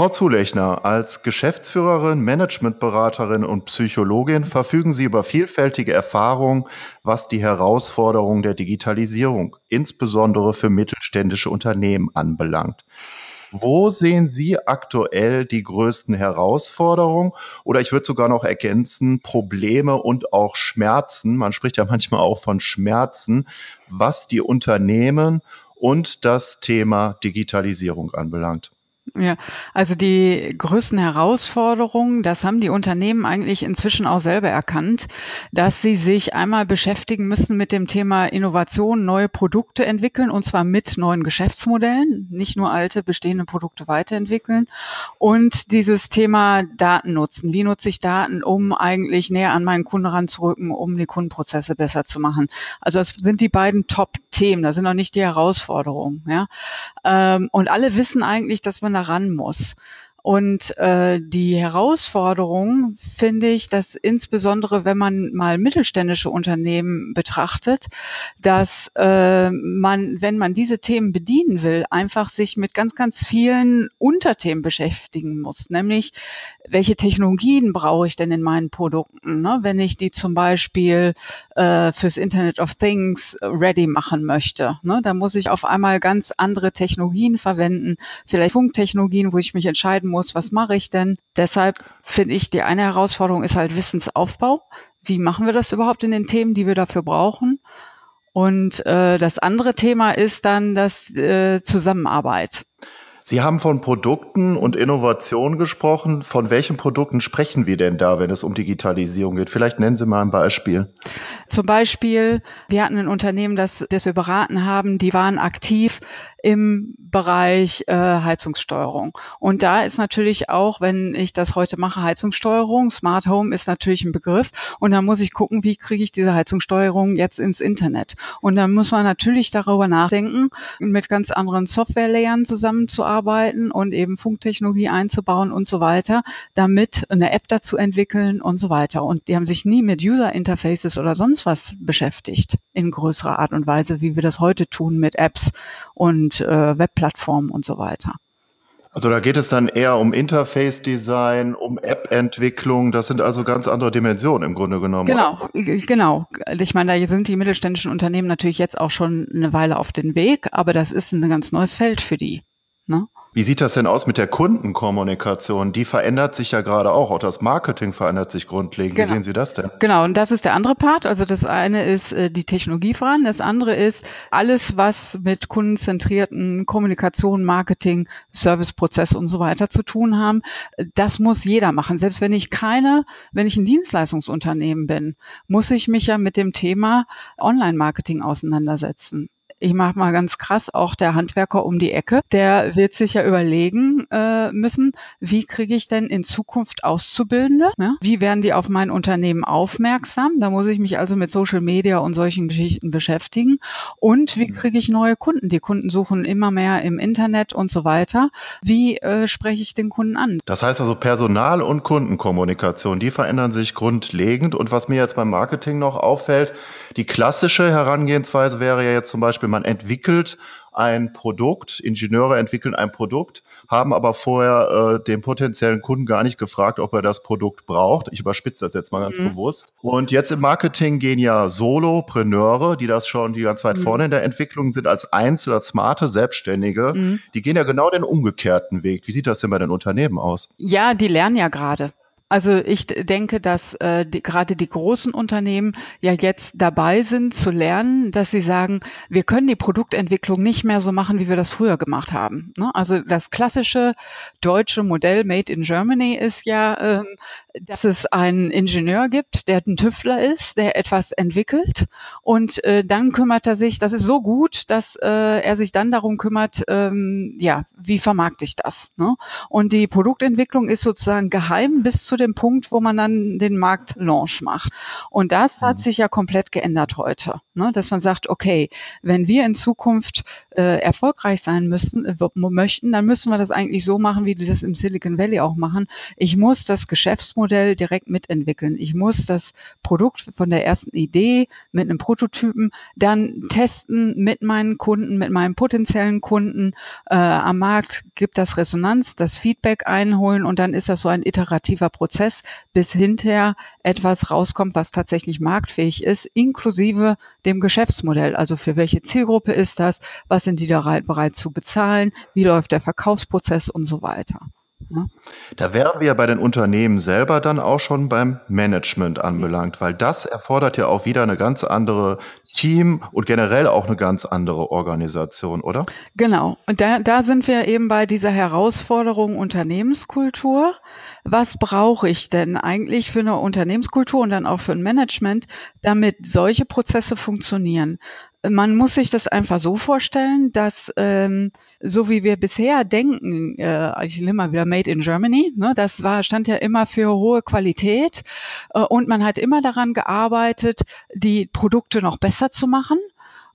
Frau 0.00 0.08
Zulechner, 0.08 0.86
als 0.86 1.22
Geschäftsführerin, 1.22 2.22
Managementberaterin 2.22 3.44
und 3.44 3.66
Psychologin 3.66 4.46
verfügen 4.46 4.94
Sie 4.94 5.04
über 5.04 5.24
vielfältige 5.24 5.92
Erfahrung, 5.92 6.70
was 7.02 7.28
die 7.28 7.42
Herausforderungen 7.42 8.42
der 8.42 8.54
Digitalisierung, 8.54 9.56
insbesondere 9.68 10.54
für 10.54 10.70
mittelständische 10.70 11.50
Unternehmen, 11.50 12.08
anbelangt. 12.14 12.82
Wo 13.52 13.90
sehen 13.90 14.26
Sie 14.26 14.56
aktuell 14.58 15.44
die 15.44 15.62
größten 15.62 16.14
Herausforderungen? 16.14 17.32
Oder 17.64 17.82
ich 17.82 17.92
würde 17.92 18.06
sogar 18.06 18.30
noch 18.30 18.44
ergänzen, 18.44 19.20
Probleme 19.20 19.96
und 19.96 20.32
auch 20.32 20.56
Schmerzen. 20.56 21.36
Man 21.36 21.52
spricht 21.52 21.76
ja 21.76 21.84
manchmal 21.84 22.20
auch 22.20 22.40
von 22.40 22.60
Schmerzen, 22.60 23.46
was 23.90 24.28
die 24.28 24.40
Unternehmen 24.40 25.42
und 25.74 26.24
das 26.24 26.60
Thema 26.60 27.18
Digitalisierung 27.22 28.14
anbelangt. 28.14 28.70
Ja, 29.16 29.36
also 29.74 29.96
die 29.96 30.54
größten 30.56 30.98
Herausforderungen, 30.98 32.22
das 32.22 32.44
haben 32.44 32.60
die 32.60 32.68
Unternehmen 32.68 33.26
eigentlich 33.26 33.64
inzwischen 33.64 34.06
auch 34.06 34.20
selber 34.20 34.48
erkannt, 34.48 35.08
dass 35.50 35.82
sie 35.82 35.96
sich 35.96 36.34
einmal 36.34 36.64
beschäftigen 36.64 37.26
müssen 37.26 37.56
mit 37.56 37.72
dem 37.72 37.88
Thema 37.88 38.26
Innovation, 38.26 39.04
neue 39.04 39.28
Produkte 39.28 39.84
entwickeln 39.84 40.30
und 40.30 40.44
zwar 40.44 40.62
mit 40.62 40.96
neuen 40.96 41.24
Geschäftsmodellen, 41.24 42.28
nicht 42.30 42.56
nur 42.56 42.70
alte 42.70 43.02
bestehende 43.02 43.44
Produkte 43.44 43.88
weiterentwickeln 43.88 44.66
und 45.18 45.72
dieses 45.72 46.08
Thema 46.08 46.62
Daten 46.62 47.12
nutzen. 47.12 47.52
Wie 47.52 47.64
nutze 47.64 47.88
ich 47.88 47.98
Daten, 47.98 48.44
um 48.44 48.72
eigentlich 48.72 49.30
näher 49.30 49.52
an 49.52 49.64
meinen 49.64 49.84
Kunden 49.84 50.06
ranzurücken, 50.06 50.70
um 50.70 50.96
die 50.96 51.06
Kundenprozesse 51.06 51.74
besser 51.74 52.04
zu 52.04 52.20
machen? 52.20 52.46
Also 52.80 53.00
das 53.00 53.14
sind 53.20 53.40
die 53.40 53.48
beiden 53.48 53.88
Top-Themen, 53.88 54.62
das 54.62 54.76
sind 54.76 54.84
noch 54.84 54.94
nicht 54.94 55.16
die 55.16 55.22
Herausforderungen. 55.22 56.24
Ja? 56.28 56.46
Ähm, 57.04 57.48
und 57.50 57.68
alle 57.68 57.96
wissen 57.96 58.22
eigentlich, 58.22 58.60
dass 58.60 58.82
man 58.82 58.99
ran 59.00 59.30
muss. 59.30 59.74
Und 60.22 60.76
äh, 60.78 61.20
die 61.22 61.56
Herausforderung 61.56 62.94
finde 62.96 63.48
ich, 63.48 63.68
dass 63.68 63.94
insbesondere 63.94 64.84
wenn 64.84 64.98
man 64.98 65.32
mal 65.32 65.58
mittelständische 65.58 66.30
Unternehmen 66.30 67.14
betrachtet, 67.14 67.86
dass 68.40 68.90
äh, 68.96 69.50
man, 69.50 70.20
wenn 70.20 70.38
man 70.38 70.54
diese 70.54 70.78
Themen 70.78 71.12
bedienen 71.12 71.62
will, 71.62 71.84
einfach 71.90 72.28
sich 72.28 72.56
mit 72.56 72.74
ganz, 72.74 72.94
ganz 72.94 73.26
vielen 73.26 73.88
Unterthemen 73.98 74.62
beschäftigen 74.62 75.40
muss. 75.40 75.70
Nämlich, 75.70 76.12
welche 76.68 76.96
Technologien 76.96 77.72
brauche 77.72 78.06
ich 78.06 78.16
denn 78.16 78.30
in 78.30 78.42
meinen 78.42 78.70
Produkten? 78.70 79.40
Ne? 79.40 79.60
Wenn 79.62 79.78
ich 79.78 79.96
die 79.96 80.10
zum 80.10 80.34
Beispiel 80.34 81.14
äh, 81.56 81.92
fürs 81.92 82.16
Internet 82.16 82.58
of 82.58 82.74
Things 82.74 83.36
ready 83.42 83.86
machen 83.86 84.24
möchte, 84.24 84.78
ne? 84.82 85.00
dann 85.02 85.18
muss 85.18 85.34
ich 85.34 85.50
auf 85.50 85.64
einmal 85.64 86.00
ganz 86.00 86.32
andere 86.36 86.72
Technologien 86.72 87.38
verwenden, 87.38 87.96
vielleicht 88.26 88.52
Funktechnologien, 88.52 89.32
wo 89.32 89.38
ich 89.38 89.54
mich 89.54 89.66
entscheiden 89.66 90.09
muss, 90.10 90.34
was 90.34 90.52
mache 90.52 90.76
ich 90.76 90.90
denn? 90.90 91.16
Deshalb 91.36 91.84
finde 92.02 92.34
ich, 92.34 92.50
die 92.50 92.62
eine 92.62 92.82
Herausforderung 92.82 93.44
ist 93.44 93.56
halt 93.56 93.76
Wissensaufbau. 93.76 94.62
Wie 95.02 95.18
machen 95.18 95.46
wir 95.46 95.52
das 95.52 95.72
überhaupt 95.72 96.02
in 96.02 96.10
den 96.10 96.26
Themen, 96.26 96.54
die 96.54 96.66
wir 96.66 96.74
dafür 96.74 97.02
brauchen? 97.02 97.60
Und 98.32 98.84
äh, 98.86 99.18
das 99.18 99.38
andere 99.38 99.74
Thema 99.74 100.12
ist 100.12 100.44
dann 100.44 100.74
das 100.74 101.10
äh, 101.14 101.62
Zusammenarbeit. 101.62 102.64
Sie 103.22 103.42
haben 103.42 103.60
von 103.60 103.80
Produkten 103.80 104.56
und 104.56 104.76
Innovation 104.76 105.58
gesprochen. 105.58 106.22
Von 106.22 106.50
welchen 106.50 106.76
Produkten 106.76 107.20
sprechen 107.20 107.66
wir 107.66 107.76
denn 107.76 107.98
da, 107.98 108.18
wenn 108.18 108.30
es 108.30 108.42
um 108.42 108.54
Digitalisierung 108.54 109.36
geht? 109.36 109.50
Vielleicht 109.50 109.78
nennen 109.78 109.96
Sie 109.96 110.06
mal 110.06 110.22
ein 110.22 110.30
Beispiel. 110.30 110.92
Zum 111.46 111.66
Beispiel, 111.66 112.42
wir 112.68 112.84
hatten 112.84 112.96
ein 112.96 113.08
Unternehmen, 113.08 113.56
das, 113.56 113.84
das 113.90 114.06
wir 114.06 114.14
beraten 114.14 114.64
haben, 114.64 114.98
die 114.98 115.12
waren 115.12 115.38
aktiv 115.38 116.00
im 116.42 116.94
Bereich 116.98 117.84
äh, 117.86 117.94
Heizungssteuerung. 117.94 119.12
Und 119.38 119.62
da 119.62 119.82
ist 119.82 119.98
natürlich 119.98 120.48
auch, 120.48 120.80
wenn 120.80 121.14
ich 121.14 121.34
das 121.34 121.54
heute 121.54 121.78
mache, 121.78 122.02
Heizungssteuerung, 122.02 122.90
Smart 122.90 123.26
Home 123.26 123.54
ist 123.54 123.66
natürlich 123.66 124.04
ein 124.04 124.12
Begriff. 124.12 124.50
Und 124.78 124.92
dann 124.92 125.04
muss 125.04 125.20
ich 125.20 125.32
gucken, 125.32 125.62
wie 125.64 125.76
kriege 125.76 126.02
ich 126.02 126.12
diese 126.12 126.32
Heizungssteuerung 126.32 127.16
jetzt 127.16 127.38
ins 127.38 127.60
Internet. 127.60 128.14
Und 128.40 128.56
dann 128.56 128.72
muss 128.72 128.90
man 128.90 129.04
natürlich 129.04 129.50
darüber 129.50 129.86
nachdenken, 129.86 130.48
mit 130.78 131.10
ganz 131.10 131.30
anderen 131.30 131.66
Software-Layern 131.66 132.46
zusammenzuarbeiten 132.46 133.09
und 133.72 133.92
eben 133.92 134.16
Funktechnologie 134.16 134.88
einzubauen 134.88 135.52
und 135.52 135.66
so 135.66 135.80
weiter, 135.80 136.22
damit 136.54 137.06
eine 137.10 137.32
App 137.32 137.48
dazu 137.48 137.76
entwickeln 137.76 138.40
und 138.40 138.58
so 138.58 138.70
weiter. 138.70 139.02
Und 139.02 139.28
die 139.28 139.36
haben 139.36 139.46
sich 139.46 139.64
nie 139.64 139.82
mit 139.82 140.02
User 140.02 140.32
Interfaces 140.32 140.98
oder 140.98 141.14
sonst 141.14 141.46
was 141.46 141.74
beschäftigt 141.78 142.56
in 142.72 142.90
größerer 142.90 143.38
Art 143.38 143.52
und 143.52 143.66
Weise, 143.66 144.00
wie 144.00 144.14
wir 144.14 144.22
das 144.22 144.40
heute 144.40 144.66
tun 144.68 144.98
mit 144.98 145.16
Apps 145.16 145.50
und 145.94 146.40
äh, 146.40 146.78
Webplattformen 146.78 147.50
und 147.50 147.64
so 147.64 147.78
weiter. 147.78 148.14
Also 148.92 149.08
da 149.08 149.20
geht 149.20 149.36
es 149.36 149.48
dann 149.48 149.68
eher 149.68 149.96
um 149.96 150.12
Interface-Design, 150.12 151.54
um 151.54 151.78
App-Entwicklung. 151.78 152.90
Das 152.90 153.06
sind 153.06 153.20
also 153.20 153.44
ganz 153.44 153.68
andere 153.68 153.92
Dimensionen 153.92 154.48
im 154.48 154.54
Grunde 154.56 154.80
genommen. 154.80 155.06
Genau, 155.06 155.38
oder? 155.54 155.76
genau. 155.76 156.26
Ich 156.58 156.74
meine, 156.74 156.98
da 156.98 157.06
sind 157.06 157.28
die 157.28 157.36
mittelständischen 157.36 157.92
Unternehmen 157.92 158.26
natürlich 158.26 158.58
jetzt 158.58 158.80
auch 158.80 158.90
schon 158.90 159.28
eine 159.32 159.52
Weile 159.52 159.78
auf 159.78 159.92
dem 159.92 160.16
Weg, 160.16 160.48
aber 160.50 160.72
das 160.72 160.90
ist 160.90 161.12
ein 161.12 161.28
ganz 161.28 161.52
neues 161.52 161.72
Feld 161.72 162.00
für 162.00 162.16
die. 162.16 162.42
Ne? 162.90 163.06
Wie 163.32 163.44
sieht 163.44 163.60
das 163.60 163.74
denn 163.74 163.86
aus 163.86 164.08
mit 164.08 164.18
der 164.18 164.26
Kundenkommunikation? 164.26 165.72
Die 165.72 165.84
verändert 165.84 166.34
sich 166.34 166.50
ja 166.50 166.62
gerade 166.62 166.90
auch. 166.90 167.12
Auch 167.12 167.20
das 167.20 167.40
Marketing 167.40 167.92
verändert 167.92 168.32
sich 168.32 168.48
grundlegend. 168.48 168.96
Genau. 168.96 169.08
Wie 169.08 169.12
sehen 169.12 169.22
Sie 169.22 169.32
das 169.32 169.54
denn? 169.54 169.70
Genau, 169.78 170.02
und 170.02 170.16
das 170.16 170.32
ist 170.32 170.44
der 170.44 170.54
andere 170.54 170.74
Part. 170.74 171.06
Also 171.06 171.24
das 171.24 171.44
eine 171.44 171.84
ist 171.84 172.12
äh, 172.12 172.32
die 172.32 172.42
Technologie 172.42 172.92
voran. 172.92 173.22
Das 173.22 173.40
andere 173.40 173.76
ist 173.76 174.04
alles, 174.32 174.76
was 174.76 175.20
mit 175.22 175.46
kundenzentrierten 175.46 176.66
Kommunikation, 176.66 177.44
Marketing, 177.44 178.08
Serviceprozess 178.32 179.14
und 179.14 179.28
so 179.28 179.38
weiter 179.38 179.70
zu 179.70 179.84
tun 179.84 180.18
haben. 180.18 180.42
Das 180.96 181.20
muss 181.20 181.44
jeder 181.44 181.70
machen. 181.70 181.98
Selbst 181.98 182.20
wenn 182.20 182.32
ich 182.32 182.50
keine, 182.50 183.04
wenn 183.30 183.46
ich 183.46 183.56
ein 183.56 183.64
Dienstleistungsunternehmen 183.64 184.88
bin, 184.88 185.14
muss 185.46 185.70
ich 185.70 185.86
mich 185.86 186.06
ja 186.06 186.18
mit 186.18 186.36
dem 186.36 186.52
Thema 186.52 187.06
Online-Marketing 187.38 188.22
auseinandersetzen 188.22 189.28
ich 189.60 189.74
mache 189.74 189.98
mal 189.98 190.10
ganz 190.10 190.38
krass, 190.38 190.72
auch 190.72 190.94
der 190.94 191.14
Handwerker 191.14 191.64
um 191.64 191.78
die 191.78 191.92
Ecke, 191.92 192.22
der 192.32 192.74
wird 192.76 192.94
sich 192.94 193.14
ja 193.14 193.24
überlegen 193.24 194.06
äh, 194.10 194.50
müssen, 194.52 194.92
wie 195.20 195.44
kriege 195.44 195.74
ich 195.74 195.86
denn 195.86 196.06
in 196.06 196.24
Zukunft 196.24 196.82
Auszubildende? 196.82 197.70
Ne? 197.76 197.96
Wie 198.00 198.22
werden 198.22 198.40
die 198.40 198.54
auf 198.54 198.70
mein 198.70 198.90
Unternehmen 198.90 199.44
aufmerksam? 199.44 200.32
Da 200.40 200.48
muss 200.48 200.66
ich 200.66 200.78
mich 200.78 200.98
also 200.98 201.14
mit 201.14 201.30
Social 201.30 201.60
Media 201.60 201.98
und 201.98 202.14
solchen 202.14 202.48
Geschichten 202.48 202.90
beschäftigen. 202.90 203.58
Und 203.98 204.38
wie 204.38 204.48
mhm. 204.48 204.54
kriege 204.54 204.78
ich 204.78 204.88
neue 204.88 205.14
Kunden? 205.14 205.50
Die 205.50 205.60
Kunden 205.60 205.90
suchen 205.90 206.24
immer 206.24 206.50
mehr 206.50 206.82
im 206.82 206.98
Internet 206.98 207.52
und 207.52 207.70
so 207.70 207.84
weiter. 207.84 208.30
Wie 208.62 208.96
äh, 208.96 209.28
spreche 209.28 209.62
ich 209.62 209.74
den 209.74 209.90
Kunden 209.90 210.16
an? 210.16 210.38
Das 210.46 210.62
heißt 210.62 210.80
also 210.80 210.94
Personal- 210.94 211.60
und 211.60 211.82
Kundenkommunikation, 211.82 212.98
die 212.98 213.10
verändern 213.10 213.52
sich 213.52 213.74
grundlegend. 213.74 214.54
Und 214.54 214.72
was 214.72 214.88
mir 214.88 214.96
jetzt 214.96 215.16
beim 215.16 215.28
Marketing 215.28 215.78
noch 215.78 215.96
auffällt, 215.96 216.54
die 216.96 217.04
klassische 217.04 217.70
Herangehensweise 217.70 218.58
wäre 218.58 218.84
ja 218.84 218.92
jetzt 218.92 219.10
zum 219.10 219.20
Beispiel, 219.20 219.49
man 219.50 219.64
entwickelt 219.64 220.38
ein 220.72 221.12
Produkt, 221.12 221.80
Ingenieure 221.80 222.38
entwickeln 222.38 222.74
ein 222.74 222.92
Produkt, 222.92 223.42
haben 223.68 223.92
aber 223.92 224.14
vorher 224.14 225.00
äh, 225.00 225.04
den 225.04 225.20
potenziellen 225.20 225.80
Kunden 225.80 226.06
gar 226.06 226.22
nicht 226.22 226.38
gefragt, 226.38 226.78
ob 226.78 226.94
er 226.94 227.02
das 227.02 227.22
Produkt 227.22 227.66
braucht. 227.66 228.08
Ich 228.12 228.20
überspitze 228.20 228.64
das 228.64 228.74
jetzt 228.74 228.92
mal 228.92 229.02
ganz 229.02 229.18
mhm. 229.18 229.30
bewusst. 229.30 229.74
Und 229.82 230.10
jetzt 230.10 230.30
im 230.30 230.40
Marketing 230.40 230.98
gehen 230.98 231.18
ja 231.18 231.48
Solopreneure, 231.48 232.76
die 232.76 232.86
das 232.86 233.06
schon, 233.06 233.32
die 233.32 233.42
ganz 233.42 233.64
weit 233.64 233.78
mhm. 233.78 233.82
vorne 233.82 234.04
in 234.06 234.10
der 234.10 234.22
Entwicklung 234.22 234.72
sind, 234.72 234.86
als 234.86 235.12
Einzel, 235.12 235.52
als 235.52 235.68
smarte 235.68 236.08
Selbstständige, 236.08 236.92
mhm. 236.94 237.20
die 237.34 237.42
gehen 237.42 237.56
ja 237.56 237.64
genau 237.64 237.90
den 237.90 238.04
umgekehrten 238.04 238.82
Weg. 238.82 239.06
Wie 239.06 239.12
sieht 239.12 239.26
das 239.26 239.40
denn 239.40 239.50
bei 239.50 239.58
den 239.58 239.70
Unternehmen 239.70 240.18
aus? 240.18 240.50
Ja, 240.58 240.94
die 240.94 241.08
lernen 241.08 241.36
ja 241.36 241.48
gerade. 241.48 241.90
Also 242.30 242.58
ich 242.58 242.86
denke, 242.86 243.40
dass 243.40 243.74
äh, 243.74 244.06
die, 244.06 244.22
gerade 244.22 244.54
die 244.54 244.68
großen 244.68 245.12
Unternehmen 245.12 245.76
ja 246.00 246.12
jetzt 246.12 246.52
dabei 246.54 247.02
sind 247.02 247.34
zu 247.34 247.50
lernen, 247.50 248.12
dass 248.12 248.30
sie 248.30 248.40
sagen, 248.40 248.80
wir 249.08 249.24
können 249.24 249.48
die 249.48 249.56
Produktentwicklung 249.56 250.40
nicht 250.40 250.62
mehr 250.62 250.80
so 250.80 250.92
machen, 250.92 251.18
wie 251.18 251.28
wir 251.28 251.34
das 251.34 251.52
früher 251.52 251.76
gemacht 251.76 252.12
haben. 252.12 252.54
Ne? 252.56 252.70
Also 252.72 253.00
das 253.00 253.30
klassische 253.30 253.94
deutsche 254.40 254.84
Modell 254.84 255.24
Made 255.24 255.52
in 255.52 255.62
Germany 255.62 256.14
ist 256.14 256.46
ja, 256.46 256.80
ähm, 256.80 257.06
dass 257.62 257.82
es 257.82 258.06
einen 258.06 258.52
Ingenieur 258.52 259.08
gibt, 259.08 259.48
der 259.48 259.60
ein 259.66 259.76
Tüftler 259.76 260.22
ist, 260.22 260.56
der 260.56 260.76
etwas 260.76 261.10
entwickelt 261.10 261.86
und 262.22 262.62
äh, 262.62 262.84
dann 262.84 263.10
kümmert 263.10 263.48
er 263.48 263.56
sich, 263.56 263.80
das 263.80 263.92
ist 263.92 264.04
so 264.04 264.22
gut, 264.22 264.70
dass 264.70 264.94
äh, 264.94 265.40
er 265.40 265.56
sich 265.56 265.72
dann 265.72 265.90
darum 265.90 266.16
kümmert, 266.16 266.62
ähm, 266.68 267.34
ja, 267.40 267.64
wie 267.76 267.98
vermarkte 267.98 268.44
ich 268.44 268.54
das? 268.54 268.92
Ne? 268.96 269.16
Und 269.48 269.72
die 269.72 269.88
Produktentwicklung 269.88 270.68
ist 270.68 270.82
sozusagen 270.82 271.28
geheim 271.28 271.82
bis 271.82 272.04
zu 272.04 272.19
dem 272.20 272.34
Punkt, 272.34 272.70
wo 272.70 272.80
man 272.80 272.96
dann 272.96 273.38
den 273.38 273.56
Marktlaunch 273.58 274.42
macht. 274.42 274.70
Und 275.10 275.32
das 275.32 275.62
hat 275.62 275.78
mhm. 275.78 275.82
sich 275.82 275.96
ja 275.98 276.08
komplett 276.08 276.52
geändert 276.52 276.96
heute, 276.96 277.40
ne? 277.54 277.70
dass 277.72 277.90
man 277.90 278.00
sagt, 278.00 278.28
okay, 278.28 278.68
wenn 279.02 279.26
wir 279.26 279.44
in 279.44 279.54
Zukunft 279.54 280.22
äh, 280.50 280.80
erfolgreich 280.80 281.42
sein 281.42 281.68
müssen, 281.68 282.04
äh, 282.04 282.16
möchten, 282.34 282.92
dann 282.92 283.06
müssen 283.06 283.30
wir 283.30 283.38
das 283.38 283.50
eigentlich 283.50 283.84
so 283.84 283.98
machen, 283.98 284.24
wie 284.24 284.34
die 284.34 284.46
das 284.46 284.62
im 284.62 284.74
Silicon 284.74 285.18
Valley 285.18 285.40
auch 285.40 285.56
machen. 285.56 285.86
Ich 286.16 286.36
muss 286.36 286.64
das 286.64 286.86
Geschäftsmodell 286.86 287.76
direkt 287.76 288.08
mitentwickeln. 288.08 288.76
Ich 288.78 288.94
muss 288.94 289.26
das 289.26 289.52
Produkt 289.82 290.26
von 290.34 290.50
der 290.50 290.66
ersten 290.66 290.96
Idee 290.96 291.48
mit 291.72 291.88
einem 291.88 291.98
Prototypen 291.98 292.70
dann 292.96 293.42
testen 293.48 294.14
mit 294.16 294.42
meinen 294.42 294.78
Kunden, 294.78 295.18
mit 295.18 295.30
meinen 295.30 295.54
potenziellen 295.54 296.20
Kunden 296.20 296.72
äh, 297.06 297.16
am 297.16 297.58
Markt, 297.58 298.04
gibt 298.14 298.38
das 298.38 298.56
Resonanz, 298.56 299.16
das 299.16 299.38
Feedback 299.38 299.86
einholen 299.86 300.44
und 300.44 300.58
dann 300.58 300.74
ist 300.74 300.88
das 300.88 301.00
so 301.00 301.08
ein 301.08 301.22
iterativer 301.22 301.88
Prozess 301.88 302.09
Prozess, 302.10 302.42
bis 302.72 302.92
hinterher 302.92 303.54
etwas 303.84 304.32
rauskommt, 304.32 304.74
was 304.74 304.90
tatsächlich 304.90 305.38
marktfähig 305.38 306.02
ist, 306.02 306.26
inklusive 306.34 307.16
dem 307.46 307.60
Geschäftsmodell. 307.60 308.34
Also 308.34 308.56
für 308.56 308.74
welche 308.74 309.00
Zielgruppe 309.00 309.52
ist 309.52 309.78
das? 309.78 310.00
Was 310.26 310.42
sind 310.42 310.58
die 310.58 310.66
da 310.66 310.80
bereit 311.06 311.36
zu 311.36 311.52
bezahlen? 311.52 312.10
Wie 312.34 312.42
läuft 312.42 312.72
der 312.72 312.80
Verkaufsprozess 312.80 313.68
und 313.68 313.84
so 313.84 314.02
weiter? 314.02 314.40
Ja. 314.88 315.06
Da 315.56 315.72
wären 315.74 316.00
wir 316.00 316.08
ja 316.08 316.14
bei 316.14 316.26
den 316.26 316.38
Unternehmen 316.38 317.00
selber 317.00 317.40
dann 317.40 317.58
auch 317.58 317.80
schon 317.80 318.08
beim 318.08 318.40
Management 318.48 319.20
anbelangt, 319.20 319.80
weil 319.80 319.94
das 319.94 320.24
erfordert 320.24 320.76
ja 320.78 320.86
auch 320.86 321.04
wieder 321.04 321.22
eine 321.22 321.36
ganz 321.36 321.64
andere 321.64 322.18
Team 322.54 323.02
und 323.12 323.26
generell 323.26 323.66
auch 323.66 323.86
eine 323.86 323.96
ganz 323.96 324.24
andere 324.24 324.70
Organisation, 324.70 325.60
oder? 325.60 325.86
Genau. 326.16 326.56
Und 326.66 326.80
da, 326.80 326.98
da 326.98 327.22
sind 327.22 327.46
wir 327.46 327.68
eben 327.68 327.88
bei 327.88 328.06
dieser 328.06 328.30
Herausforderung 328.30 329.36
Unternehmenskultur. 329.36 330.74
Was 331.24 331.58
brauche 331.58 332.08
ich 332.08 332.30
denn 332.30 332.56
eigentlich 332.56 333.10
für 333.10 333.20
eine 333.20 333.36
Unternehmenskultur 333.36 334.22
und 334.22 334.30
dann 334.30 334.46
auch 334.46 334.60
für 334.60 334.72
ein 334.72 334.82
Management, 334.82 335.46
damit 335.82 336.26
solche 336.26 336.64
Prozesse 336.64 337.16
funktionieren? 337.16 337.98
man 338.48 338.74
muss 338.74 338.94
sich 338.94 339.10
das 339.10 339.28
einfach 339.28 339.58
so 339.58 339.76
vorstellen, 339.76 340.50
dass 340.52 340.92
ähm, 340.96 341.52
so 341.80 342.08
wie 342.08 342.22
wir 342.22 342.36
bisher 342.36 342.84
denken, 342.84 343.58
äh, 343.58 344.06
ich 344.06 344.20
nehme 344.20 344.34
mal 344.34 344.52
wieder 344.52 344.66
Made 344.66 344.90
in 344.90 345.00
Germany, 345.00 345.52
ne, 345.56 345.72
das 345.74 346.02
war 346.02 346.22
stand 346.22 346.46
ja 346.48 346.56
immer 346.56 346.86
für 346.86 347.12
hohe 347.12 347.42
Qualität 347.42 348.22
äh, 348.74 348.80
und 348.80 349.08
man 349.08 349.24
hat 349.24 349.38
immer 349.38 349.62
daran 349.62 349.94
gearbeitet, 349.94 350.82
die 351.14 351.46
Produkte 351.46 352.02
noch 352.02 352.18
besser 352.18 352.50
zu 352.50 352.66
machen 352.66 352.98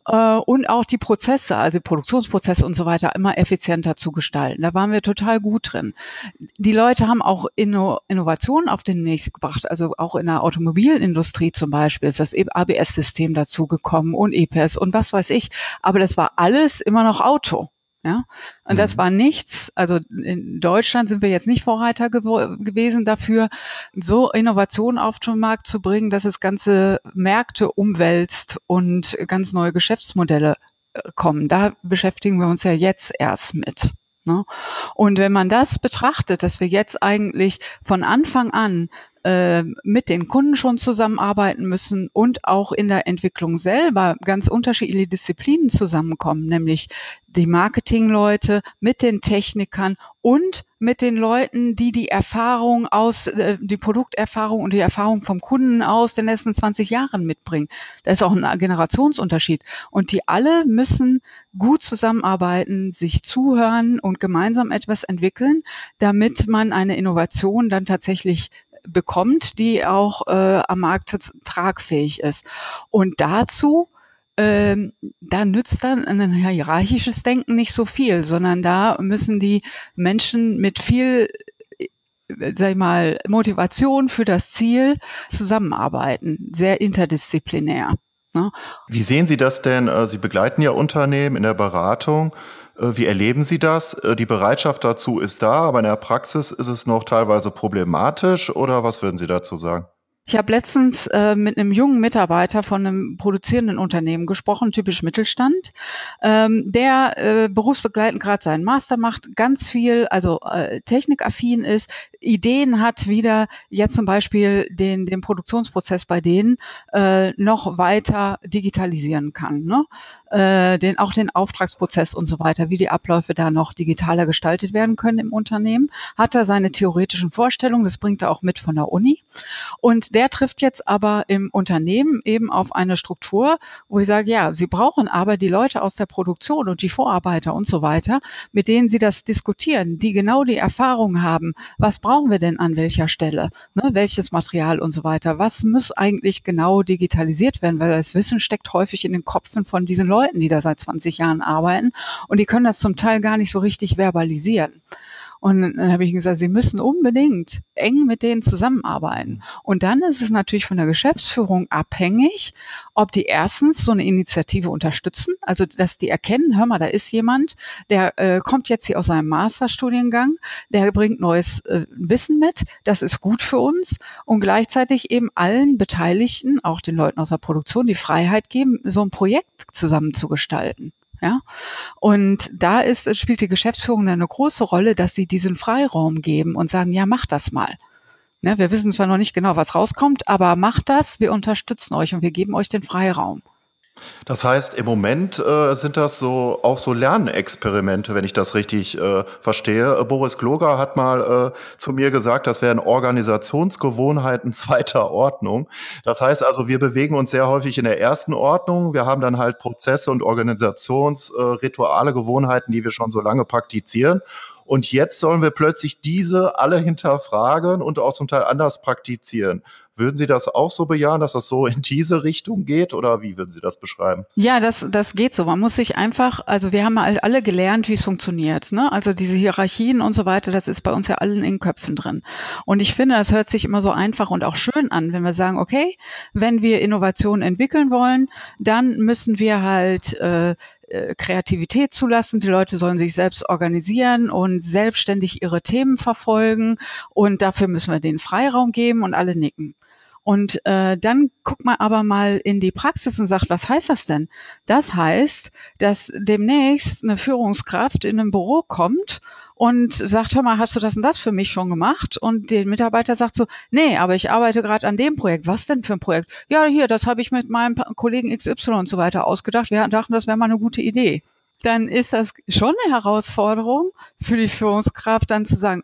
äh, 0.08 0.36
und 0.38 0.70
auch 0.70 0.86
die 0.86 0.98
Prozesse, 0.98 1.56
also 1.56 1.80
Produktionsprozesse 1.82 2.66
und 2.66 2.76
so 2.76 2.86
weiter, 2.86 3.16
immer 3.16 3.38
effizienter 3.38 3.96
zu 3.96 4.12
gestalten. 4.12 4.62
Da 4.62 4.74
waren 4.74 4.92
wir 4.92 5.02
total 5.02 5.40
gut 5.40 5.74
drin. 5.74 5.94
Die 6.58 6.74
Leute 6.74 7.08
haben 7.08 7.22
auch 7.22 7.46
Inno 7.56 8.00
Innovationen 8.08 8.70
auf 8.70 8.84
den 8.84 9.04
Weg 9.06 9.34
gebracht, 9.34 9.70
also 9.70 9.94
auch 9.98 10.16
in 10.16 10.26
der 10.28 10.44
Automobilindustrie 10.44 11.52
zum 11.52 11.70
Beispiel 11.70 12.10
ist 12.10 12.20
das 12.20 12.34
ABS-System 12.34 13.34
dazugekommen 13.34 14.14
und 14.14 14.34
EPS 14.34 14.78
und 14.78 14.94
was 14.94 15.14
weiß 15.14 15.30
ich. 15.32 15.50
Aber 15.82 16.00
das 16.00 16.18
war 16.18 16.34
alles 16.38 16.82
immer 16.82 17.04
noch 17.04 17.22
Auto. 17.22 17.70
Ja, 18.06 18.26
und 18.66 18.74
mhm. 18.74 18.78
das 18.78 19.00
war 19.00 19.10
nichts. 19.10 19.72
Also 19.74 19.98
in 20.10 20.60
Deutschland 20.60 21.10
sind 21.10 21.24
wir 21.24 21.30
jetzt 21.30 21.48
nicht 21.48 21.64
Vorreiter 21.64 22.12
gew 22.12 22.56
gewesen 22.60 23.04
dafür, 23.04 23.50
so 23.96 24.32
Innovationen 24.32 25.00
auf 25.00 25.18
den 25.18 25.40
Markt 25.40 25.66
zu 25.66 25.82
bringen, 25.82 26.12
dass 26.12 26.24
es 26.24 26.40
ganze 26.40 27.02
Märkte 27.16 27.72
umwälzt 27.72 28.60
und 28.68 29.18
ganz 29.26 29.54
neue 29.54 29.74
Geschäftsmodelle 29.74 30.56
äh, 30.94 31.02
kommen. 31.16 31.48
Da 31.48 31.74
beschäftigen 31.82 32.40
wir 32.40 32.46
uns 32.46 32.62
ja 32.62 32.74
jetzt 32.74 33.12
erst 33.18 33.56
mit. 33.56 33.90
Ne? 34.24 34.46
Und 34.94 35.18
wenn 35.18 35.32
man 35.32 35.50
das 35.50 35.80
betrachtet, 35.80 36.44
dass 36.44 36.60
wir 36.60 36.68
jetzt 36.68 37.02
eigentlich 37.02 37.60
von 37.84 38.04
Anfang 38.04 38.52
an 38.52 38.88
äh, 39.26 39.64
mit 39.84 40.08
den 40.10 40.28
Kunden 40.28 40.56
schon 40.56 40.78
zusammenarbeiten 40.78 41.66
müssen 41.66 42.10
und 42.14 42.46
auch 42.46 42.72
in 42.72 42.88
der 42.88 43.08
Entwicklung 43.08 43.58
selber 43.58 44.16
ganz 44.24 44.48
unterschiedliche 44.48 45.08
Disziplinen 45.08 45.70
zusammenkommen, 45.70 46.46
nämlich 46.46 46.90
die 47.26 47.48
Marketingleute 47.48 48.62
mit 48.80 49.02
den 49.02 49.22
Technikern 49.22 49.96
und 50.22 50.64
mit 50.78 51.02
den 51.02 51.18
Leuten, 51.18 51.76
die 51.76 51.92
die 51.92 52.10
Erfahrung 52.10 52.88
aus, 52.88 53.26
äh, 53.26 53.58
die 53.60 53.78
Produkterfahrung 53.78 54.62
und 54.62 54.74
die 54.74 54.80
Erfahrung 54.80 55.24
vom 55.24 55.40
Kunden 55.40 55.82
aus 55.82 56.14
den 56.14 56.26
letzten 56.26 56.54
20 56.54 56.92
Jahren 56.92 57.26
mitbringen. 57.26 57.68
Da 58.04 58.12
ist 58.12 58.22
auch 58.22 58.32
ein 58.32 58.60
Generationsunterschied. 58.60 59.64
Und 59.90 60.12
die 60.12 60.28
alle 60.28 60.66
müssen 60.66 61.22
gut 61.58 61.82
zusammenarbeiten, 61.82 62.92
sich 62.92 63.24
zuhören 63.24 64.00
und 64.00 64.20
gemeinsam 64.20 64.72
etwas 64.72 65.04
entwickeln, 65.04 65.64
damit 65.98 66.48
man 66.48 66.74
eine 66.74 66.96
Innovation 66.96 67.70
dann 67.70 67.86
tatsächlich 67.86 68.50
bekommt, 68.88 69.60
die 69.60 69.86
auch 69.86 70.28
äh, 70.28 70.62
am 70.68 70.80
Markt 70.80 71.18
tragfähig 71.44 72.22
ist. 72.22 72.46
Und 72.90 73.16
dazu 73.18 73.90
ähm, 74.38 74.94
da 75.22 75.46
nützt 75.46 75.84
dann 75.84 76.06
ein 76.06 76.34
hierarchisches 76.34 77.24
Denken 77.24 77.56
nicht 77.56 77.74
so 77.74 77.86
viel, 77.86 78.26
sondern 78.26 78.62
da 78.62 78.98
müssen 79.00 79.40
die 79.40 79.62
Menschen 79.96 80.58
mit 80.58 80.80
viel 80.80 81.30
äh, 81.78 81.88
sag 82.56 82.72
ich 82.72 82.76
mal, 82.76 83.18
Motivation 83.28 84.10
für 84.10 84.26
das 84.26 84.52
Ziel 84.52 84.98
zusammenarbeiten, 85.30 86.50
sehr 86.54 86.82
interdisziplinär. 86.82 87.96
Ne? 88.34 88.52
Wie 88.90 89.04
sehen 89.04 89.28
Sie 89.28 89.38
das 89.38 89.62
denn? 89.62 89.88
Äh, 89.88 90.08
Sie 90.08 90.18
begleiten 90.18 90.62
ja 90.62 90.72
Unternehmen 90.72 91.38
in 91.38 91.44
der 91.44 91.54
Beratung. 91.54 92.36
Äh, 92.78 92.98
wie 92.98 93.06
erleben 93.06 93.44
Sie 93.44 93.60
das? 93.60 93.98
Die 94.18 94.26
Bereitschaft 94.26 94.84
dazu 94.84 95.20
ist 95.20 95.42
da, 95.42 95.54
aber 95.54 95.80
in 95.80 95.86
der 95.86 95.96
Praxis 95.96 96.52
ist 96.52 96.68
es 96.68 96.86
noch 96.86 97.04
teilweise 97.04 97.52
problematisch 97.52 98.50
oder 98.56 98.84
was 98.84 99.02
würden 99.02 99.18
Sie 99.18 99.28
dazu 99.28 99.58
sagen? 99.58 99.88
Ich 100.28 100.36
habe 100.36 100.52
letztens 100.52 101.06
äh, 101.08 101.36
mit 101.36 101.56
einem 101.56 101.72
jungen 101.72 102.00
Mitarbeiter 102.00 102.64
von 102.64 102.84
einem 102.84 103.16
produzierenden 103.18 103.78
Unternehmen 103.78 104.26
gesprochen, 104.26 104.72
typisch 104.72 105.04
Mittelstand, 105.04 105.72
ähm, 106.24 106.64
der 106.66 107.14
äh, 107.18 107.48
berufsbegleitend 107.48 108.24
gerade 108.24 108.42
seinen 108.42 108.64
Master 108.64 108.98
macht, 108.98 109.36
ganz 109.36 109.70
viel, 109.70 110.08
also 110.08 110.40
äh, 110.40 110.82
technikaffin 110.82 111.64
ist, 111.64 111.92
Ideen 112.22 112.82
hat, 112.82 113.08
wieder 113.08 113.46
jetzt 113.70 113.94
zum 113.94 114.06
Beispiel 114.06 114.68
den, 114.72 115.06
den 115.06 115.22
Produktionsprozess 115.22 116.06
bei 116.06 116.22
denen 116.22 116.58
äh, 116.92 117.32
noch 117.40 117.78
weiter 117.78 118.40
digitalisieren 118.44 119.32
kann. 119.32 119.66
Ne? 119.66 119.86
Äh, 120.32 120.80
den, 120.80 120.98
auch 120.98 121.14
den 121.14 121.30
Auftragsprozess 121.30 122.16
und 122.16 122.26
so 122.26 122.40
weiter, 122.40 122.72
wie 122.72 122.78
die 122.78 122.90
Abläufe 122.90 123.36
da 123.36 123.52
noch 123.52 123.74
digitaler 123.74 124.26
gestaltet 124.26 124.74
werden 124.74 124.96
können 124.96 125.20
im 125.20 125.34
Unternehmen. 125.34 125.92
Hat 126.18 126.34
er 126.34 126.46
seine 126.46 126.72
theoretischen 126.72 127.30
Vorstellungen, 127.30 127.84
das 127.84 128.00
bringt 128.00 128.24
er 128.24 128.32
auch 128.32 128.42
mit 128.42 128.58
von 128.58 128.74
der 128.74 128.92
Uni. 128.92 129.24
Und 129.82 130.15
der 130.16 130.30
trifft 130.30 130.62
jetzt 130.62 130.88
aber 130.88 131.26
im 131.28 131.50
Unternehmen 131.52 132.22
eben 132.24 132.50
auf 132.50 132.74
eine 132.74 132.98
Struktur, 132.98 133.58
wo 133.90 134.00
ich 134.00 134.08
sage, 134.08 134.32
ja, 134.32 134.54
Sie 134.54 134.68
brauchen 134.68 135.08
aber 135.08 135.38
die 135.38 135.50
Leute 135.50 135.82
aus 135.82 135.96
der 135.96 136.06
Produktion 136.06 136.70
und 136.70 136.82
die 136.82 136.90
Vorarbeiter 136.90 137.54
und 137.54 137.68
so 137.68 137.82
weiter, 137.82 138.20
mit 138.52 138.68
denen 138.68 138.90
Sie 138.90 138.98
das 138.98 139.24
diskutieren, 139.24 140.00
die 140.00 140.14
genau 140.14 140.44
die 140.44 140.58
Erfahrung 140.58 141.22
haben. 141.22 141.54
Was 141.78 142.00
brauchen 142.00 142.32
wir 142.32 142.40
denn 142.40 142.60
an 142.60 142.76
welcher 142.76 143.08
Stelle? 143.08 143.50
Ne, 143.74 143.90
welches 143.92 144.32
Material 144.32 144.80
und 144.80 144.92
so 144.92 145.04
weiter? 145.04 145.38
Was 145.38 145.64
muss 145.64 145.92
eigentlich 145.92 146.44
genau 146.44 146.82
digitalisiert 146.82 147.62
werden? 147.62 147.80
Weil 147.80 147.92
das 147.92 148.16
Wissen 148.16 148.40
steckt 148.40 148.74
häufig 148.74 149.06
in 149.06 149.12
den 149.12 149.26
Köpfen 149.26 149.66
von 149.66 149.86
diesen 149.86 150.08
Leuten, 150.08 150.40
die 150.40 150.48
da 150.48 150.62
seit 150.62 150.80
20 150.80 151.18
Jahren 151.18 151.42
arbeiten 151.42 151.92
und 152.28 152.40
die 152.40 152.46
können 152.46 152.66
das 152.66 152.80
zum 152.80 152.96
Teil 152.96 153.22
gar 153.22 153.38
nicht 153.38 153.52
so 153.52 153.60
richtig 153.60 153.96
verbalisieren. 153.96 154.82
Und 155.40 155.62
dann 155.62 155.92
habe 155.92 156.06
ich 156.06 156.14
gesagt, 156.14 156.40
Sie 156.40 156.48
müssen 156.48 156.80
unbedingt 156.80 157.62
eng 157.76 158.06
mit 158.06 158.22
denen 158.22 158.42
zusammenarbeiten. 158.42 159.44
Und 159.64 159.84
dann 159.84 160.02
ist 160.02 160.22
es 160.22 160.30
natürlich 160.30 160.66
von 160.66 160.78
der 160.78 160.86
Geschäftsführung 160.86 161.68
abhängig, 161.70 162.54
ob 162.94 163.12
die 163.12 163.24
erstens 163.24 163.84
so 163.84 163.92
eine 163.92 164.06
Initiative 164.06 164.70
unterstützen, 164.70 165.36
also 165.42 165.66
dass 165.66 165.98
die 165.98 166.10
erkennen, 166.10 166.58
hör 166.58 166.66
mal, 166.66 166.80
da 166.80 166.86
ist 166.86 167.12
jemand, 167.12 167.56
der 167.90 168.18
äh, 168.18 168.40
kommt 168.40 168.70
jetzt 168.70 168.88
hier 168.88 169.00
aus 169.00 169.08
seinem 169.08 169.28
Masterstudiengang, 169.28 170.38
der 170.70 170.92
bringt 170.92 171.20
neues 171.20 171.60
äh, 171.62 171.86
Wissen 171.92 172.40
mit, 172.40 172.64
das 172.84 173.02
ist 173.02 173.22
gut 173.22 173.42
für 173.42 173.60
uns 173.60 173.98
und 174.26 174.40
gleichzeitig 174.40 175.12
eben 175.12 175.30
allen 175.36 175.78
Beteiligten, 175.78 176.60
auch 176.64 176.82
den 176.82 176.96
Leuten 176.96 177.20
aus 177.20 177.30
der 177.30 177.38
Produktion, 177.38 177.88
die 177.88 177.96
Freiheit 177.96 178.50
geben, 178.50 178.80
so 178.84 179.04
ein 179.04 179.10
Projekt 179.10 179.66
zusammen 179.74 180.14
zu 180.14 180.28
gestalten. 180.28 180.94
Ja? 181.22 181.40
Und 182.00 182.52
da 182.54 182.82
ist, 182.82 183.16
spielt 183.18 183.42
die 183.42 183.48
Geschäftsführung 183.48 184.08
eine 184.08 184.28
große 184.28 184.64
Rolle, 184.64 184.96
dass 184.96 185.16
sie 185.16 185.28
diesen 185.28 185.56
Freiraum 185.56 186.22
geben 186.22 186.56
und 186.56 186.70
sagen, 186.70 186.94
ja, 186.94 187.06
mach 187.06 187.26
das 187.26 187.52
mal. 187.52 187.76
Ne, 188.42 188.58
wir 188.58 188.70
wissen 188.70 188.92
zwar 188.92 189.08
noch 189.08 189.18
nicht 189.18 189.34
genau, 189.34 189.56
was 189.56 189.74
rauskommt, 189.74 190.28
aber 190.28 190.56
macht 190.56 190.90
das, 190.90 191.20
wir 191.20 191.34
unterstützen 191.34 191.96
euch 191.96 192.14
und 192.14 192.22
wir 192.22 192.32
geben 192.32 192.54
euch 192.54 192.70
den 192.70 192.84
Freiraum. 192.84 193.42
Das 194.26 194.44
heißt, 194.44 194.74
im 194.74 194.86
Moment 194.86 195.40
äh, 195.40 195.76
sind 195.76 195.96
das 195.96 196.20
so 196.20 196.60
auch 196.64 196.78
so 196.78 196.92
Lernexperimente, 196.94 198.14
wenn 198.14 198.26
ich 198.26 198.34
das 198.34 198.54
richtig 198.54 198.98
äh, 198.98 199.24
verstehe. 199.40 200.04
Boris 200.04 200.38
Kloger 200.38 200.78
hat 200.78 200.98
mal 200.98 201.54
äh, 201.54 201.78
zu 201.78 201.94
mir 201.94 202.12
gesagt, 202.12 202.46
das 202.46 202.62
wären 202.62 202.80
Organisationsgewohnheiten 202.80 204.52
zweiter 204.54 205.12
Ordnung. 205.12 205.70
Das 206.04 206.20
heißt 206.20 206.46
also, 206.46 206.68
wir 206.68 206.80
bewegen 206.80 207.16
uns 207.16 207.32
sehr 207.32 207.48
häufig 207.48 207.78
in 207.78 207.86
der 207.86 208.02
ersten 208.02 208.34
Ordnung. 208.34 208.94
Wir 208.94 209.06
haben 209.06 209.22
dann 209.22 209.38
halt 209.38 209.60
Prozesse 209.60 210.12
und 210.12 210.22
Organisationsrituale, 210.22 212.14
Gewohnheiten, 212.14 212.74
die 212.74 212.84
wir 212.84 212.92
schon 212.92 213.12
so 213.12 213.22
lange 213.22 213.46
praktizieren. 213.46 214.22
Und 214.66 214.92
jetzt 214.92 215.20
sollen 215.20 215.42
wir 215.42 215.52
plötzlich 215.52 216.02
diese 216.02 216.58
alle 216.60 216.80
hinterfragen 216.80 217.82
und 217.82 218.00
auch 218.00 218.14
zum 218.14 218.28
Teil 218.28 218.44
anders 218.44 218.82
praktizieren. 218.82 219.62
Würden 219.98 220.18
Sie 220.18 220.28
das 220.28 220.50
auch 220.50 220.72
so 220.72 220.86
bejahen, 220.86 221.22
dass 221.22 221.32
das 221.32 221.48
so 221.48 221.68
in 221.68 221.82
diese 221.82 222.26
Richtung 222.26 222.66
geht 222.66 222.94
oder 222.94 223.22
wie 223.22 223.38
würden 223.38 223.50
Sie 223.50 223.62
das 223.62 223.80
beschreiben? 223.80 224.26
Ja, 224.36 224.60
das, 224.60 224.86
das 224.90 225.14
geht 225.14 225.34
so. 225.34 225.46
Man 225.46 225.60
muss 225.60 225.78
sich 225.78 225.96
einfach, 225.96 226.42
also 226.46 226.74
wir 226.74 226.84
haben 226.84 226.98
alle 226.98 227.42
gelernt, 227.42 227.88
wie 227.88 227.94
es 227.94 228.04
funktioniert. 228.04 228.74
Ne? 228.74 228.92
Also 228.92 229.14
diese 229.14 229.36
Hierarchien 229.36 230.02
und 230.02 230.14
so 230.14 230.26
weiter, 230.26 230.52
das 230.52 230.68
ist 230.68 230.82
bei 230.82 230.92
uns 230.92 231.08
ja 231.08 231.16
allen 231.16 231.38
in 231.38 231.44
den 231.44 231.60
Köpfen 231.60 231.96
drin. 231.96 232.24
Und 232.66 232.82
ich 232.82 232.94
finde, 232.94 233.16
das 233.16 233.32
hört 233.32 233.48
sich 233.48 233.64
immer 233.64 233.82
so 233.82 233.90
einfach 233.92 234.32
und 234.32 234.44
auch 234.44 234.58
schön 234.58 234.92
an, 234.92 235.14
wenn 235.14 235.24
wir 235.24 235.34
sagen, 235.34 235.58
okay, 235.58 235.96
wenn 236.34 236.62
wir 236.62 236.82
Innovationen 236.82 237.42
entwickeln 237.42 237.90
wollen, 237.90 238.28
dann 238.60 238.98
müssen 238.98 239.40
wir 239.40 239.62
halt 239.62 240.14
äh, 240.20 240.56
äh 240.88 241.16
Kreativität 241.16 241.94
zulassen. 241.94 242.40
Die 242.40 242.48
Leute 242.48 242.78
sollen 242.78 242.98
sich 242.98 243.14
selbst 243.14 243.48
organisieren 243.50 244.30
und 244.30 244.62
selbstständig 244.62 245.42
ihre 245.42 245.62
Themen 245.62 245.98
verfolgen. 245.98 246.78
Und 247.12 247.42
dafür 247.42 247.68
müssen 247.68 247.92
wir 247.92 248.00
den 248.00 248.20
Freiraum 248.20 248.72
geben 248.72 249.04
und 249.04 249.14
alle 249.14 249.36
nicken. 249.36 249.76
Und 250.24 250.60
äh, 250.66 250.98
dann 250.98 251.30
guckt 251.44 251.66
man 251.66 251.76
aber 251.76 252.02
mal 252.02 252.42
in 252.44 252.60
die 252.60 252.72
Praxis 252.72 253.20
und 253.20 253.28
sagt, 253.28 253.48
was 253.52 253.70
heißt 253.70 253.90
das 253.90 254.08
denn? 254.08 254.28
Das 254.66 254.96
heißt, 254.96 255.52
dass 255.78 256.12
demnächst 256.18 257.04
eine 257.04 257.18
Führungskraft 257.18 258.06
in 258.06 258.20
ein 258.20 258.32
Büro 258.32 258.64
kommt 258.68 259.22
und 259.56 259.94
sagt, 259.94 260.36
hör 260.36 260.44
mal, 260.44 260.58
hast 260.58 260.76
du 260.76 260.80
das 260.80 260.96
und 260.96 261.02
das 261.02 261.18
für 261.18 261.32
mich 261.32 261.50
schon 261.50 261.70
gemacht? 261.70 262.18
Und 262.18 262.52
der 262.52 262.66
Mitarbeiter 262.68 263.16
sagt 263.16 263.36
so, 263.36 263.46
nee, 263.72 263.98
aber 263.98 264.14
ich 264.16 264.30
arbeite 264.30 264.62
gerade 264.62 264.88
an 264.88 264.98
dem 264.98 265.16
Projekt. 265.16 265.48
Was 265.48 265.66
denn 265.66 265.84
für 265.84 265.94
ein 265.94 266.00
Projekt? 266.00 266.30
Ja, 266.50 266.66
hier, 266.66 266.88
das 266.88 267.08
habe 267.08 267.22
ich 267.22 267.32
mit 267.32 267.50
meinem 267.50 267.76
Kollegen 267.96 268.36
XY 268.38 268.72
und 268.72 268.90
so 268.90 268.98
weiter 268.98 269.26
ausgedacht. 269.26 269.72
Wir 269.72 269.88
dachten, 269.88 270.14
das 270.14 270.28
wäre 270.28 270.38
mal 270.38 270.46
eine 270.46 270.60
gute 270.60 270.82
Idee. 270.82 271.24
Dann 271.64 271.88
ist 271.88 272.12
das 272.12 272.32
schon 272.50 272.76
eine 272.86 272.96
Herausforderung 272.96 273.92
für 274.22 274.36
die 274.36 274.50
Führungskraft, 274.50 275.32
dann 275.32 275.46
zu 275.46 275.56
sagen, 275.56 275.84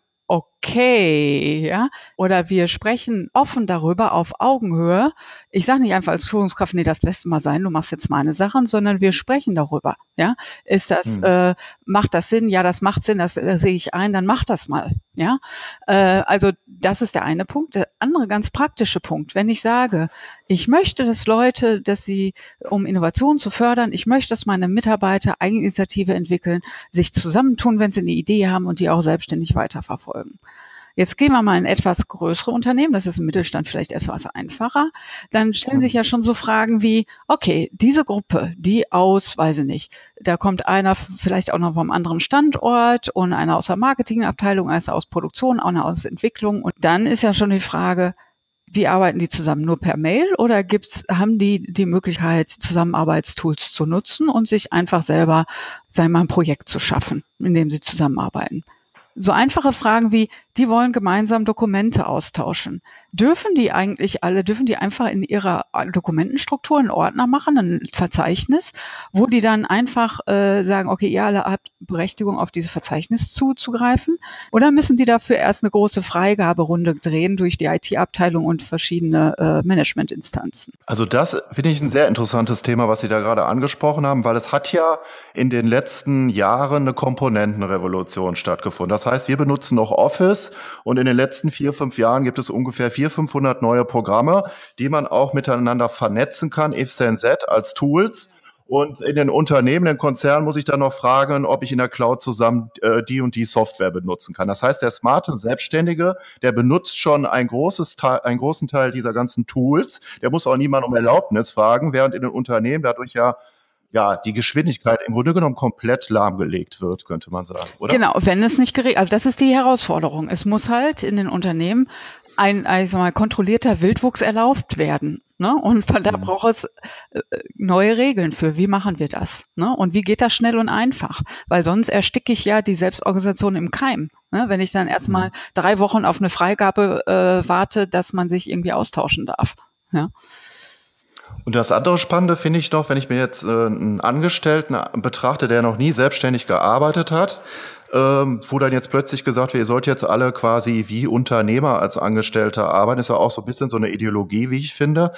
okay, 0.64 1.68
ja, 1.68 1.90
oder 2.18 2.50
wir 2.50 2.68
sprechen 2.68 3.30
offen 3.34 3.68
darüber 3.68 4.14
auf 4.14 4.34
Augenhöhe. 4.40 5.12
Ich 5.50 5.66
sage 5.66 5.82
nicht 5.82 5.94
einfach 5.94 6.12
als 6.12 6.30
Führungskraft, 6.30 6.74
nee, 6.74 6.84
das 6.84 7.02
lässt 7.02 7.26
mal 7.26 7.42
sein, 7.42 7.64
du 7.64 7.70
machst 7.70 7.92
jetzt 7.92 8.10
meine 8.10 8.34
Sachen, 8.34 8.68
sondern 8.68 9.02
wir 9.02 9.12
sprechen 9.12 9.56
darüber, 9.56 9.96
ja. 10.16 10.36
Ist 10.66 10.92
das, 10.92 11.06
hm. 11.06 11.24
äh, 11.24 11.56
macht 11.86 12.14
das 12.14 12.30
Sinn? 12.30 12.50
Ja, 12.50 12.64
das 12.64 12.82
macht 12.82 13.04
Sinn, 13.04 13.18
das, 13.18 13.34
das 13.34 13.62
sehe 13.62 13.74
ich 13.74 13.94
ein, 13.94 14.14
dann 14.14 14.26
mach 14.26 14.44
das 14.44 14.68
mal, 14.68 14.94
ja. 15.16 15.40
Äh, 15.88 16.24
also 16.26 16.52
das 16.68 17.02
ist 17.02 17.16
der 17.16 17.26
eine 17.26 17.46
Punkt. 17.46 17.76
Der 17.76 17.88
andere 18.00 18.28
ganz 18.28 18.50
praktische 18.50 19.00
Punkt, 19.00 19.36
wenn 19.36 19.50
ich 19.50 19.62
sage, 19.62 20.10
ich 20.48 20.68
möchte, 20.68 21.06
dass 21.06 21.26
Leute, 21.26 21.82
dass 21.82 22.06
sie, 22.06 22.34
um 22.70 22.86
Innovation 22.86 23.38
zu 23.38 23.50
fördern, 23.50 23.92
ich 23.92 24.06
möchte, 24.06 24.30
dass 24.30 24.46
meine 24.46 24.68
Mitarbeiter 24.68 25.36
Eigeninitiative 25.40 26.14
entwickeln, 26.14 26.62
sich 26.92 27.14
zusammentun, 27.14 27.80
wenn 27.80 27.92
sie 27.92 28.02
eine 28.02 28.12
Idee 28.12 28.48
haben 28.48 28.68
und 28.68 28.80
die 28.80 28.90
auch 28.90 29.02
selbstständig 29.02 29.56
weiterverfolgen 29.56 30.12
folgen. 30.12 30.40
Jetzt 30.96 31.18
gehen 31.18 31.32
wir 31.32 31.42
mal 31.42 31.58
in 31.58 31.66
etwas 31.66 32.08
größere 32.08 32.52
Unternehmen, 32.52 32.94
das 32.94 33.06
ist 33.06 33.18
im 33.18 33.26
Mittelstand 33.26 33.68
vielleicht 33.68 33.92
etwas 33.92 34.26
einfacher. 34.26 34.90
Dann 35.32 35.54
stellen 35.54 35.82
sich 35.82 35.94
ja 35.94 36.04
schon 36.04 36.22
so 36.22 36.34
Fragen 36.34 36.82
wie, 36.82 37.06
okay, 37.28 37.70
diese 37.74 38.04
Gruppe, 38.06 38.54
die 38.58 38.92
aus, 38.92 39.38
weiß 39.38 39.60
ich 39.60 39.66
nicht, 39.66 39.96
da 40.20 40.38
kommt 40.38 40.68
einer 40.68 40.96
vielleicht 40.96 41.54
auch 41.54 41.60
noch 41.60 41.74
vom 41.74 41.92
anderen 41.92 42.20
Standort 42.20 43.10
und 43.10 43.34
einer 43.34 43.58
aus 43.58 43.68
der 43.68 43.78
Marketingabteilung, 43.78 44.70
einer 44.70 44.94
aus 44.94 45.06
Produktion, 45.06 45.60
einer 45.60 45.86
aus 45.86 46.06
Entwicklung. 46.06 46.64
Und 46.64 46.74
dann 46.80 47.06
ist 47.08 47.22
ja 47.22 47.34
schon 47.34 47.50
die 47.50 47.60
Frage, 47.60 48.14
wie 48.74 48.88
arbeiten 48.88 49.20
die 49.20 49.30
zusammen? 49.30 49.64
Nur 49.64 49.78
per 49.78 49.98
Mail 49.98 50.34
oder 50.38 50.64
gibt's, 50.64 51.04
haben 51.12 51.38
die 51.38 51.62
die 51.72 51.86
Möglichkeit, 51.86 52.50
Zusammenarbeitstools 52.50 53.74
zu 53.74 53.86
nutzen 53.86 54.30
und 54.30 54.48
sich 54.48 54.72
einfach 54.72 55.04
selber, 55.04 55.46
wir 55.94 56.10
mal, 56.10 56.22
ein 56.22 56.28
Projekt 56.28 56.70
zu 56.70 56.80
schaffen, 56.80 57.24
in 57.40 57.54
dem 57.54 57.70
sie 57.70 57.82
zusammenarbeiten? 57.82 58.64
So 59.16 59.34
einfache 59.34 59.74
Fragen 59.74 60.14
wie, 60.14 60.30
die 60.58 60.70
wollen 60.70 60.92
gemeinsam 60.92 61.46
Dokumente 61.46 62.08
austauschen. 62.08 62.82
Dürfen 63.12 63.56
die 63.56 63.72
eigentlich 63.72 64.24
alle, 64.24 64.44
dürfen 64.44 64.66
die 64.66 64.78
einfach 64.78 65.10
in 65.10 65.24
ihrer 65.24 65.66
Dokumentenstruktur 65.92 66.80
einen 66.80 66.92
Ordner 66.92 67.28
machen, 67.28 67.58
ein 67.58 67.82
Verzeichnis, 67.94 68.72
wo 69.12 69.28
die 69.28 69.42
dann 69.42 69.66
einfach 69.66 70.20
äh, 70.28 70.64
sagen, 70.64 70.90
okay, 70.90 71.08
ihr 71.08 71.24
alle 71.24 71.44
habt 71.44 71.72
Berechtigung, 71.80 72.38
auf 72.38 72.52
dieses 72.52 72.72
Verzeichnis 72.72 73.34
zuzugreifen? 73.34 74.18
Oder 74.52 74.72
müssen 74.72 74.98
die 74.98 75.06
dafür 75.06 75.38
erst 75.38 75.64
eine 75.64 75.72
große 75.72 76.04
Freigaberunde 76.04 76.96
drehen 76.96 77.38
durch 77.38 77.58
die 77.58 77.66
IT-Abteilung 77.66 78.46
und 78.46 78.62
verschiedene 78.62 79.36
äh, 79.38 79.68
Managementinstanzen? 79.68 80.74
Also 80.86 81.06
das 81.06 81.42
finde 81.52 81.70
ich 81.72 81.82
ein 81.82 81.92
sehr 81.92 82.08
interessantes 82.08 82.62
Thema, 82.62 82.88
was 82.88 83.02
Sie 83.02 83.08
da 83.08 83.20
gerade 83.20 83.46
angesprochen 83.46 84.06
haben, 84.06 84.24
weil 84.24 84.36
es 84.36 84.52
hat 84.52 84.72
ja 84.72 85.00
in 85.34 85.50
den 85.50 85.68
letzten 85.68 86.30
Jahren 86.30 86.84
eine 86.84 86.94
Komponentenrevolution 86.94 88.36
stattgefunden. 88.36 88.90
Das 88.90 89.06
heißt, 89.06 89.28
wir 89.28 89.38
benutzen 89.38 89.76
noch 89.76 89.92
Office 89.92 90.41
und 90.84 90.98
in 90.98 91.06
den 91.06 91.16
letzten 91.16 91.52
vier, 91.52 91.74
fünf 91.74 91.98
Jahren 91.98 92.24
gibt 92.24 92.40
es 92.40 92.50
ungefähr 92.50 92.90
400, 92.90 93.14
500 93.14 93.62
neue 93.62 93.86
Programme, 93.86 94.44
die 94.80 94.90
man 94.90 95.06
auch 95.06 95.34
miteinander 95.34 95.90
vernetzen 95.90 96.50
kann, 96.50 96.74
if 96.74 96.92
Z 96.92 97.48
als 97.48 97.74
Tools. 97.74 98.32
Und 98.72 99.02
in 99.02 99.18
den 99.18 99.30
Unternehmen, 99.30 99.84
den 99.84 99.98
Konzernen 99.98 100.46
muss 100.46 100.56
ich 100.56 100.64
dann 100.64 100.80
noch 100.80 100.94
fragen, 100.94 101.46
ob 101.46 101.62
ich 101.62 101.74
in 101.74 101.78
der 101.78 101.90
Cloud 101.90 102.22
zusammen 102.22 102.72
äh, 102.82 103.04
die 103.04 103.20
und 103.20 103.36
die 103.36 103.44
Software 103.44 103.92
benutzen 103.92 104.34
kann. 104.34 104.48
Das 104.48 104.64
heißt, 104.64 104.82
der 104.82 104.92
smarte 104.92 105.36
Selbstständige, 105.36 106.16
der 106.42 106.54
benutzt 106.54 106.98
schon 106.98 107.26
ein 107.26 107.48
großes 107.48 107.98
Teil, 107.98 108.22
einen 108.24 108.38
großen 108.38 108.70
Teil 108.70 108.94
dieser 108.94 109.12
ganzen 109.12 109.46
Tools. 109.46 110.00
Der 110.22 110.30
muss 110.30 110.48
auch 110.48 110.56
niemand 110.56 110.86
um 110.86 110.96
Erlaubnis 110.96 111.52
fragen, 111.52 111.92
während 111.92 112.16
in 112.16 112.22
den 112.22 112.32
Unternehmen 112.32 112.82
dadurch 112.82 113.12
ja 113.12 113.36
ja, 113.92 114.18
die 114.18 114.34
Geschwindigkeit 114.34 115.00
im 115.06 115.14
Grunde 115.14 115.34
genommen 115.34 115.56
komplett 115.56 116.10
lahmgelegt 116.10 116.82
wird, 116.82 117.06
könnte 117.06 117.30
man 117.30 117.46
sagen, 117.46 117.70
oder? 117.80 117.94
Genau, 117.94 118.14
wenn 118.20 118.42
es 118.44 118.58
nicht 118.58 118.74
geregelt, 118.74 118.98
also 118.98 119.10
das 119.10 119.26
ist 119.26 119.40
die 119.40 119.54
Herausforderung. 119.54 120.30
Es 120.30 120.46
muss 120.46 120.70
halt 120.70 121.04
in 121.04 121.18
den 121.18 121.28
Unternehmen 121.28 121.90
ein, 122.38 122.66
ein 122.66 122.86
sag 122.86 123.00
mal, 123.00 123.12
kontrollierter 123.12 123.82
Wildwuchs 123.82 124.22
erlaubt 124.22 124.78
werden. 124.78 125.22
Ne? 125.38 125.56
Und 125.56 125.86
von 125.86 126.04
da 126.04 126.16
mhm. 126.16 126.22
braucht 126.22 126.50
es 126.50 126.64
äh, 127.10 127.22
neue 127.56 127.98
Regeln 127.98 128.32
für, 128.32 128.58
wie 128.58 128.68
machen 128.68 129.00
wir 129.00 129.10
das? 129.10 129.44
Ne? 129.56 129.76
Und 129.76 129.94
wie 129.94 130.04
geht 130.04 130.22
das 130.22 130.34
schnell 130.34 130.58
und 130.58 130.70
einfach? 130.70 131.22
Weil 131.48 131.64
sonst 131.64 131.90
ersticke 131.90 132.32
ich 132.32 132.46
ja 132.46 132.62
die 132.62 132.76
Selbstorganisation 132.76 133.56
im 133.56 133.72
Keim. 133.72 134.10
Ne? 134.30 134.46
Wenn 134.48 134.60
ich 134.60 134.72
dann 134.72 134.88
erstmal 134.88 135.30
mhm. 135.30 135.34
drei 135.56 135.80
Wochen 135.80 136.06
auf 136.06 136.20
eine 136.20 136.30
Freigabe 136.30 137.04
äh, 137.08 137.48
warte, 137.50 137.88
dass 137.88 138.14
man 138.14 138.30
sich 138.30 138.50
irgendwie 138.50 138.72
austauschen 138.72 139.26
darf. 139.26 139.56
Ja. 139.92 140.10
Und 141.44 141.56
das 141.56 141.72
andere 141.72 141.98
Spannende 141.98 142.38
finde 142.38 142.60
ich 142.60 142.72
noch, 142.72 142.90
wenn 142.90 142.98
ich 142.98 143.10
mir 143.10 143.18
jetzt 143.18 143.44
äh, 143.44 143.48
einen 143.48 144.02
Angestellten 144.02 144.78
betrachte, 145.02 145.48
der 145.48 145.62
noch 145.62 145.78
nie 145.78 145.92
selbstständig 145.92 146.48
gearbeitet 146.48 147.12
hat, 147.12 147.42
ähm, 147.94 148.42
wo 148.48 148.60
dann 148.60 148.72
jetzt 148.72 148.90
plötzlich 148.90 149.24
gesagt 149.24 149.54
wird, 149.54 149.62
ihr 149.62 149.66
sollt 149.66 149.88
jetzt 149.88 150.04
alle 150.04 150.32
quasi 150.32 150.86
wie 150.88 151.08
Unternehmer 151.08 151.80
als 151.80 151.98
Angestellter 151.98 152.74
arbeiten, 152.74 153.00
ist 153.00 153.10
ja 153.10 153.16
auch 153.16 153.32
so 153.32 153.42
ein 153.42 153.46
bisschen 153.46 153.70
so 153.70 153.78
eine 153.78 153.90
Ideologie, 153.90 154.50
wie 154.50 154.58
ich 154.58 154.74
finde. 154.74 155.14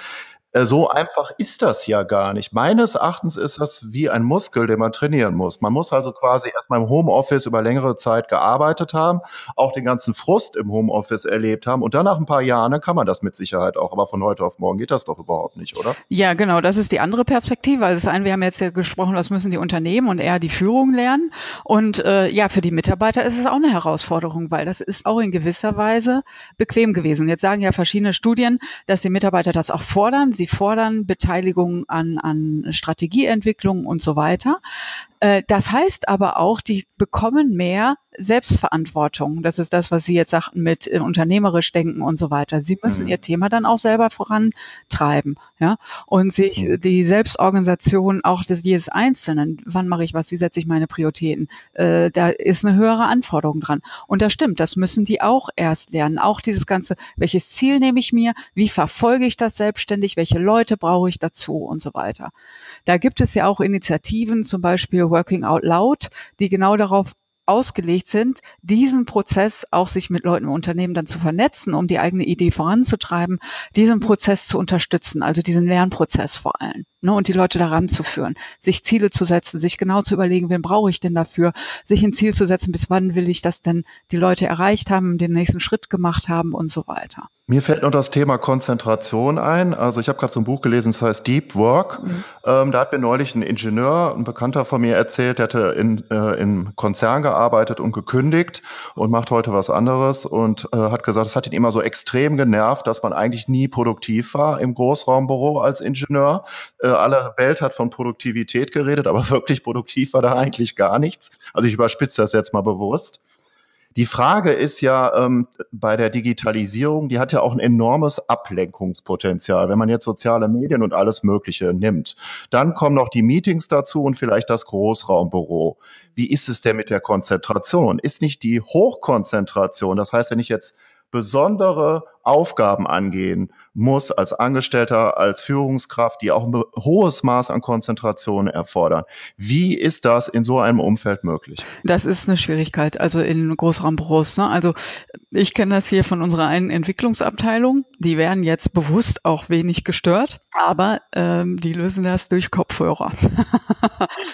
Äh, 0.54 0.66
so 0.66 0.90
einfach 0.90 1.32
ist 1.38 1.62
das 1.62 1.88
ja 1.88 2.04
gar 2.04 2.34
nicht. 2.34 2.54
Meines 2.54 2.96
Erachtens 2.96 3.38
ist 3.38 3.60
das 3.60 3.92
wie 3.92 4.10
ein 4.10 4.24
Muskel, 4.24 4.68
den 4.68 4.80
man 4.80 4.92
trainieren 4.92 5.36
muss. 5.36 5.62
Man 5.62 5.74
muss 5.74 5.92
also 5.92 6.12
quasi 6.12 6.50
erstmal 6.50 6.82
im 6.82 6.90
Homeoffice 6.90 7.46
über 7.48 7.62
längere 7.62 7.98
Zeit 7.98 8.28
gearbeitet 8.28 8.94
haben, 8.94 9.20
auch 9.56 9.72
den 9.72 9.84
ganzen 9.84 10.14
Frust 10.14 10.56
im 10.56 10.72
Homeoffice 10.72 11.26
erlebt 11.26 11.68
haben 11.68 11.82
und 11.82 11.96
dann 11.96 12.06
nach 12.06 12.18
ein 12.18 12.26
paar 12.26 12.42
Jahren, 12.42 12.72
dann 12.72 12.82
kann 12.82 12.96
man 12.96 13.08
das 13.08 13.24
mit 13.24 13.36
Sicherheit 13.36 13.78
auch. 13.78 13.92
Aber 13.92 14.08
von 14.08 14.24
heute 14.24 14.46
auf 14.46 14.60
morgen 14.60 14.78
geht 14.78 14.92
das 14.92 15.06
doch 15.06 15.20
überhaupt 15.20 15.58
nicht, 15.58 15.78
oder? 15.78 15.96
Ja, 16.08 16.34
genau. 16.36 16.62
Das 16.62 16.78
ist 16.78 16.92
die 16.92 17.00
andere 17.00 17.26
Perspektive. 17.26 17.86
Also 17.86 18.06
das 18.06 18.14
eine, 18.14 18.26
wir 18.26 18.34
haben 18.34 18.44
jetzt 18.44 18.62
ja 18.62 18.70
gesprochen, 18.70 19.16
was 19.16 19.30
müssen 19.30 19.52
die 19.52 19.58
Unternehmen 19.58 20.08
und 20.08 20.20
eher 20.20 20.40
die 20.40 20.50
Führung 20.50 20.94
lernen. 20.94 21.32
Und 21.64 22.00
äh, 22.06 22.30
ja, 22.30 22.50
für 22.50 22.62
die 22.62 22.72
Mitarbeiter 22.72 23.24
ist 23.24 23.40
es 23.40 23.46
auch 23.46 23.56
eine 23.56 23.72
Herausforderung, 23.72 24.52
weil 24.52 24.66
das 24.66 24.82
ist 24.82 25.06
auch 25.06 25.20
in 25.20 25.32
gewisser 25.32 25.78
Weise 25.78 26.22
bequem 26.58 26.94
gewesen. 26.94 27.28
Jetzt 27.28 27.42
sagen 27.42 27.62
ja 27.62 27.72
verschiedene 27.72 28.14
Studien, 28.14 28.60
dass 28.86 29.02
die 29.02 29.10
Mitarbeiter 29.10 29.52
das 29.52 29.72
auch 29.72 29.82
fordern. 29.82 30.34
Sie 30.34 30.43
Sie 30.44 30.48
fordern 30.48 31.06
Beteiligung 31.06 31.86
an, 31.88 32.18
an 32.18 32.66
Strategieentwicklung 32.72 33.86
und 33.86 34.02
so 34.02 34.18
weiter. 34.18 34.60
Äh, 35.24 35.42
das 35.48 35.72
heißt 35.72 36.10
aber 36.10 36.38
auch, 36.38 36.60
die 36.60 36.84
bekommen 36.98 37.56
mehr 37.56 37.96
Selbstverantwortung. 38.18 39.42
Das 39.42 39.58
ist 39.58 39.72
das, 39.74 39.90
was 39.90 40.04
Sie 40.04 40.14
jetzt 40.14 40.32
sagten 40.32 40.62
mit 40.62 40.86
äh, 40.88 41.00
unternehmerisch 41.00 41.72
denken 41.72 42.02
und 42.02 42.18
so 42.18 42.30
weiter. 42.30 42.62
Sie 42.62 42.78
müssen 42.84 43.04
mhm. 43.04 43.10
ihr 43.10 43.22
Thema 43.22 43.48
dann 43.48 43.66
auch 43.66 43.78
selber 43.78 44.10
vorantreiben, 44.10 45.36
ja, 45.60 45.78
und 46.06 46.34
sich 46.34 46.64
mhm. 46.64 46.80
die 46.80 47.06
Selbstorganisation 47.06 48.22
auch 48.24 48.44
des 48.44 48.64
jedes 48.64 48.90
Einzelnen. 48.90 49.62
Wann 49.66 49.88
mache 49.88 50.04
ich 50.04 50.14
was? 50.14 50.30
Wie 50.32 50.38
setze 50.38 50.60
ich 50.60 50.68
meine 50.68 50.88
Prioritäten? 50.88 51.48
Äh, 51.72 52.12
da 52.12 52.30
ist 52.30 52.66
eine 52.66 52.76
höhere 52.76 53.06
Anforderung 53.06 53.62
dran. 53.62 53.82
Und 54.08 54.22
das 54.22 54.34
stimmt. 54.34 54.60
Das 54.60 54.76
müssen 54.76 55.06
die 55.06 55.22
auch 55.22 55.48
erst 55.56 55.92
lernen. 55.92 56.20
Auch 56.20 56.42
dieses 56.42 56.66
ganze, 56.66 56.96
welches 57.16 57.50
Ziel 57.50 57.80
nehme 57.80 58.00
ich 58.00 58.12
mir? 58.12 58.34
Wie 58.54 58.70
verfolge 58.70 59.26
ich 59.26 59.38
das 59.38 59.56
selbstständig? 59.56 60.18
Welche 60.18 60.33
Leute 60.40 60.78
brauche 60.78 61.10
ich 61.10 61.20
dazu 61.20 61.58
und 61.58 61.82
so 61.82 61.92
weiter? 61.94 62.32
Da 62.86 62.98
gibt 62.98 63.22
es 63.22 63.34
ja 63.34 63.48
auch 63.48 63.60
Initiativen, 63.60 64.44
zum 64.44 64.62
Beispiel 64.62 65.10
Working 65.10 65.44
Out 65.44 65.64
Loud, 65.64 66.08
die 66.40 66.50
genau 66.50 66.78
darauf 66.78 67.14
ausgelegt 67.46 68.08
sind, 68.08 68.40
diesen 68.62 69.06
Prozess 69.06 69.66
auch 69.72 69.90
sich 69.90 70.10
mit 70.10 70.24
Leuten 70.24 70.46
im 70.46 70.52
Unternehmen 70.52 70.94
dann 70.94 71.06
zu 71.06 71.20
vernetzen, 71.20 71.74
um 71.74 71.88
die 71.88 72.00
eigene 72.00 72.24
Idee 72.24 72.52
voranzutreiben, 72.52 73.40
diesen 73.76 74.00
Prozess 74.00 74.48
zu 74.48 74.58
unterstützen, 74.58 75.24
also 75.24 75.42
diesen 75.42 75.66
Lernprozess 75.66 76.38
vor 76.38 76.62
allem 76.62 76.86
ne, 77.04 77.14
und 77.14 77.28
die 77.28 77.34
Leute 77.34 77.60
daran 77.60 77.90
zu 77.90 78.04
führen, 78.04 78.36
sich 78.60 78.84
Ziele 78.84 79.10
zu 79.10 79.26
setzen, 79.26 79.60
sich 79.60 79.78
genau 79.78 80.02
zu 80.02 80.16
überlegen, 80.16 80.50
wen 80.50 80.62
brauche 80.62 80.90
ich 80.90 81.00
denn 81.00 81.14
dafür, 81.14 81.54
sich 81.86 82.04
ein 82.04 82.14
Ziel 82.14 82.34
zu 82.34 82.46
setzen, 82.46 82.72
bis 82.72 82.90
wann 82.90 83.16
will 83.16 83.30
ich 83.30 83.42
das 83.42 83.62
denn 83.62 83.84
die 84.12 84.18
Leute 84.18 84.48
erreicht 84.48 84.90
haben, 84.90 85.18
den 85.18 85.34
nächsten 85.34 85.60
Schritt 85.60 85.90
gemacht 85.90 86.30
haben 86.30 86.54
und 86.54 86.72
so 86.72 86.88
weiter. 86.88 87.30
Mir 87.46 87.62
fällt 87.62 87.84
noch 87.84 87.92
das 87.92 88.10
Thema 88.10 88.38
Konzentration 88.38 89.38
ein. 89.38 89.74
Also 89.74 90.00
ich 90.00 90.08
habe 90.08 90.18
gerade 90.18 90.32
so 90.32 90.40
ein 90.40 90.46
Buch 90.46 90.62
gelesen, 90.62 90.94
das 90.94 91.02
heißt 91.02 91.28
Deep 91.28 91.56
Work. 91.56 92.02
Mhm. 92.02 92.24
Ähm, 92.46 92.72
da 92.72 92.80
hat 92.80 92.94
mir 92.94 93.00
neulich 93.00 93.36
ein 93.36 93.42
Ingenieur, 93.42 94.16
ein 94.16 94.24
Bekannter 94.24 94.64
von 94.64 94.80
mir 94.80 94.96
erzählt, 94.96 95.40
der 95.40 95.44
hatte 95.44 95.76
in, 95.78 96.02
äh, 96.10 96.40
im 96.40 96.74
Konzern 96.78 97.22
gearbeitet 97.22 97.82
und 97.82 97.92
gekündigt 97.92 98.62
und 98.96 99.12
macht 99.12 99.30
heute 99.30 99.52
was 99.52 99.70
anderes 99.70 100.26
und 100.26 100.70
äh, 100.72 100.78
hat 100.78 101.04
gesagt, 101.04 101.28
es 101.28 101.36
hat 101.36 101.46
ihn 101.46 101.52
immer 101.52 101.74
so 101.74 101.82
extrem 101.82 102.38
genervt, 102.38 102.88
dass 102.88 103.04
man 103.04 103.12
eigentlich 103.12 103.50
nie 103.50 103.68
produktiv 103.68 104.36
war 104.36 104.62
im 104.62 104.74
Großraumbüro 104.74 105.60
als 105.60 105.82
Ingenieur. 105.82 106.46
Äh, 106.80 106.88
alle 107.00 107.34
Welt 107.38 107.62
hat 107.62 107.74
von 107.74 107.90
Produktivität 107.90 108.72
geredet, 108.72 109.08
aber 109.08 109.30
wirklich 109.30 109.64
produktiv 109.64 110.14
war 110.14 110.22
da 110.22 110.36
eigentlich 110.36 110.76
gar 110.76 111.00
nichts. 111.00 111.32
Also 111.54 111.68
ich 111.68 111.74
überspitze 111.74 112.22
das 112.22 112.34
jetzt 112.34 112.54
mal 112.54 112.62
bewusst. 112.62 113.22
Die 113.96 114.08
Frage 114.08 114.52
ist 114.52 114.82
ja 114.82 115.26
ähm, 115.26 115.48
bei 115.72 115.96
der 115.98 116.10
Digitalisierung, 116.10 117.10
die 117.10 117.20
hat 117.20 117.32
ja 117.32 117.42
auch 117.42 117.54
ein 117.54 117.60
enormes 117.60 118.28
Ablenkungspotenzial, 118.28 119.70
wenn 119.70 119.78
man 119.78 119.90
jetzt 119.90 120.06
soziale 120.06 120.48
Medien 120.48 120.82
und 120.82 120.94
alles 120.94 121.22
Mögliche 121.24 121.74
nimmt. 121.74 122.16
Dann 122.50 122.74
kommen 122.74 122.96
noch 122.96 123.10
die 123.10 123.22
Meetings 123.22 123.68
dazu 123.68 124.04
und 124.04 124.16
vielleicht 124.16 124.50
das 124.50 124.66
Großraumbüro. 124.66 125.78
Wie 126.16 126.28
ist 126.28 126.50
es 126.50 126.62
denn 126.62 126.76
mit 126.76 126.90
der 126.90 127.02
Konzentration? 127.02 128.00
Ist 128.00 128.22
nicht 128.22 128.42
die 128.42 128.62
Hochkonzentration, 128.62 129.96
das 129.96 130.12
heißt, 130.12 130.32
wenn 130.32 130.40
ich 130.40 130.50
jetzt 130.50 130.76
besondere 131.12 132.06
Aufgaben 132.24 132.88
angehen 132.88 133.54
muss 133.74 134.12
als 134.12 134.34
Angestellter, 134.34 135.18
als 135.18 135.42
Führungskraft, 135.42 136.22
die 136.22 136.32
auch 136.32 136.46
ein 136.46 136.54
hohes 136.78 137.24
Maß 137.24 137.50
an 137.50 137.62
Konzentration 137.62 138.48
erfordern. 138.48 139.04
Wie 139.36 139.76
ist 139.76 140.06
das 140.06 140.28
in 140.28 140.44
so 140.44 140.60
einem 140.60 140.80
Umfeld 140.80 141.24
möglich? 141.24 141.60
Das 141.84 142.06
ist 142.06 142.28
eine 142.28 142.38
Schwierigkeit, 142.38 143.00
also 143.00 143.20
in 143.20 143.56
Großraumbüros. 143.56 144.38
Ne? 144.38 144.48
Also 144.48 144.74
ich 145.32 145.54
kenne 145.54 145.76
das 145.76 145.88
hier 145.88 146.04
von 146.04 146.22
unserer 146.22 146.48
einen 146.48 146.70
Entwicklungsabteilung. 146.70 147.86
Die 148.00 148.18
werden 148.18 148.44
jetzt 148.44 148.74
bewusst 148.74 149.26
auch 149.26 149.50
wenig 149.50 149.84
gestört, 149.84 150.40
aber 150.52 151.02
ähm, 151.16 151.60
die 151.60 151.74
lösen 151.74 152.04
das 152.04 152.30
durch 152.30 152.52
Kopfhörer. 152.52 153.12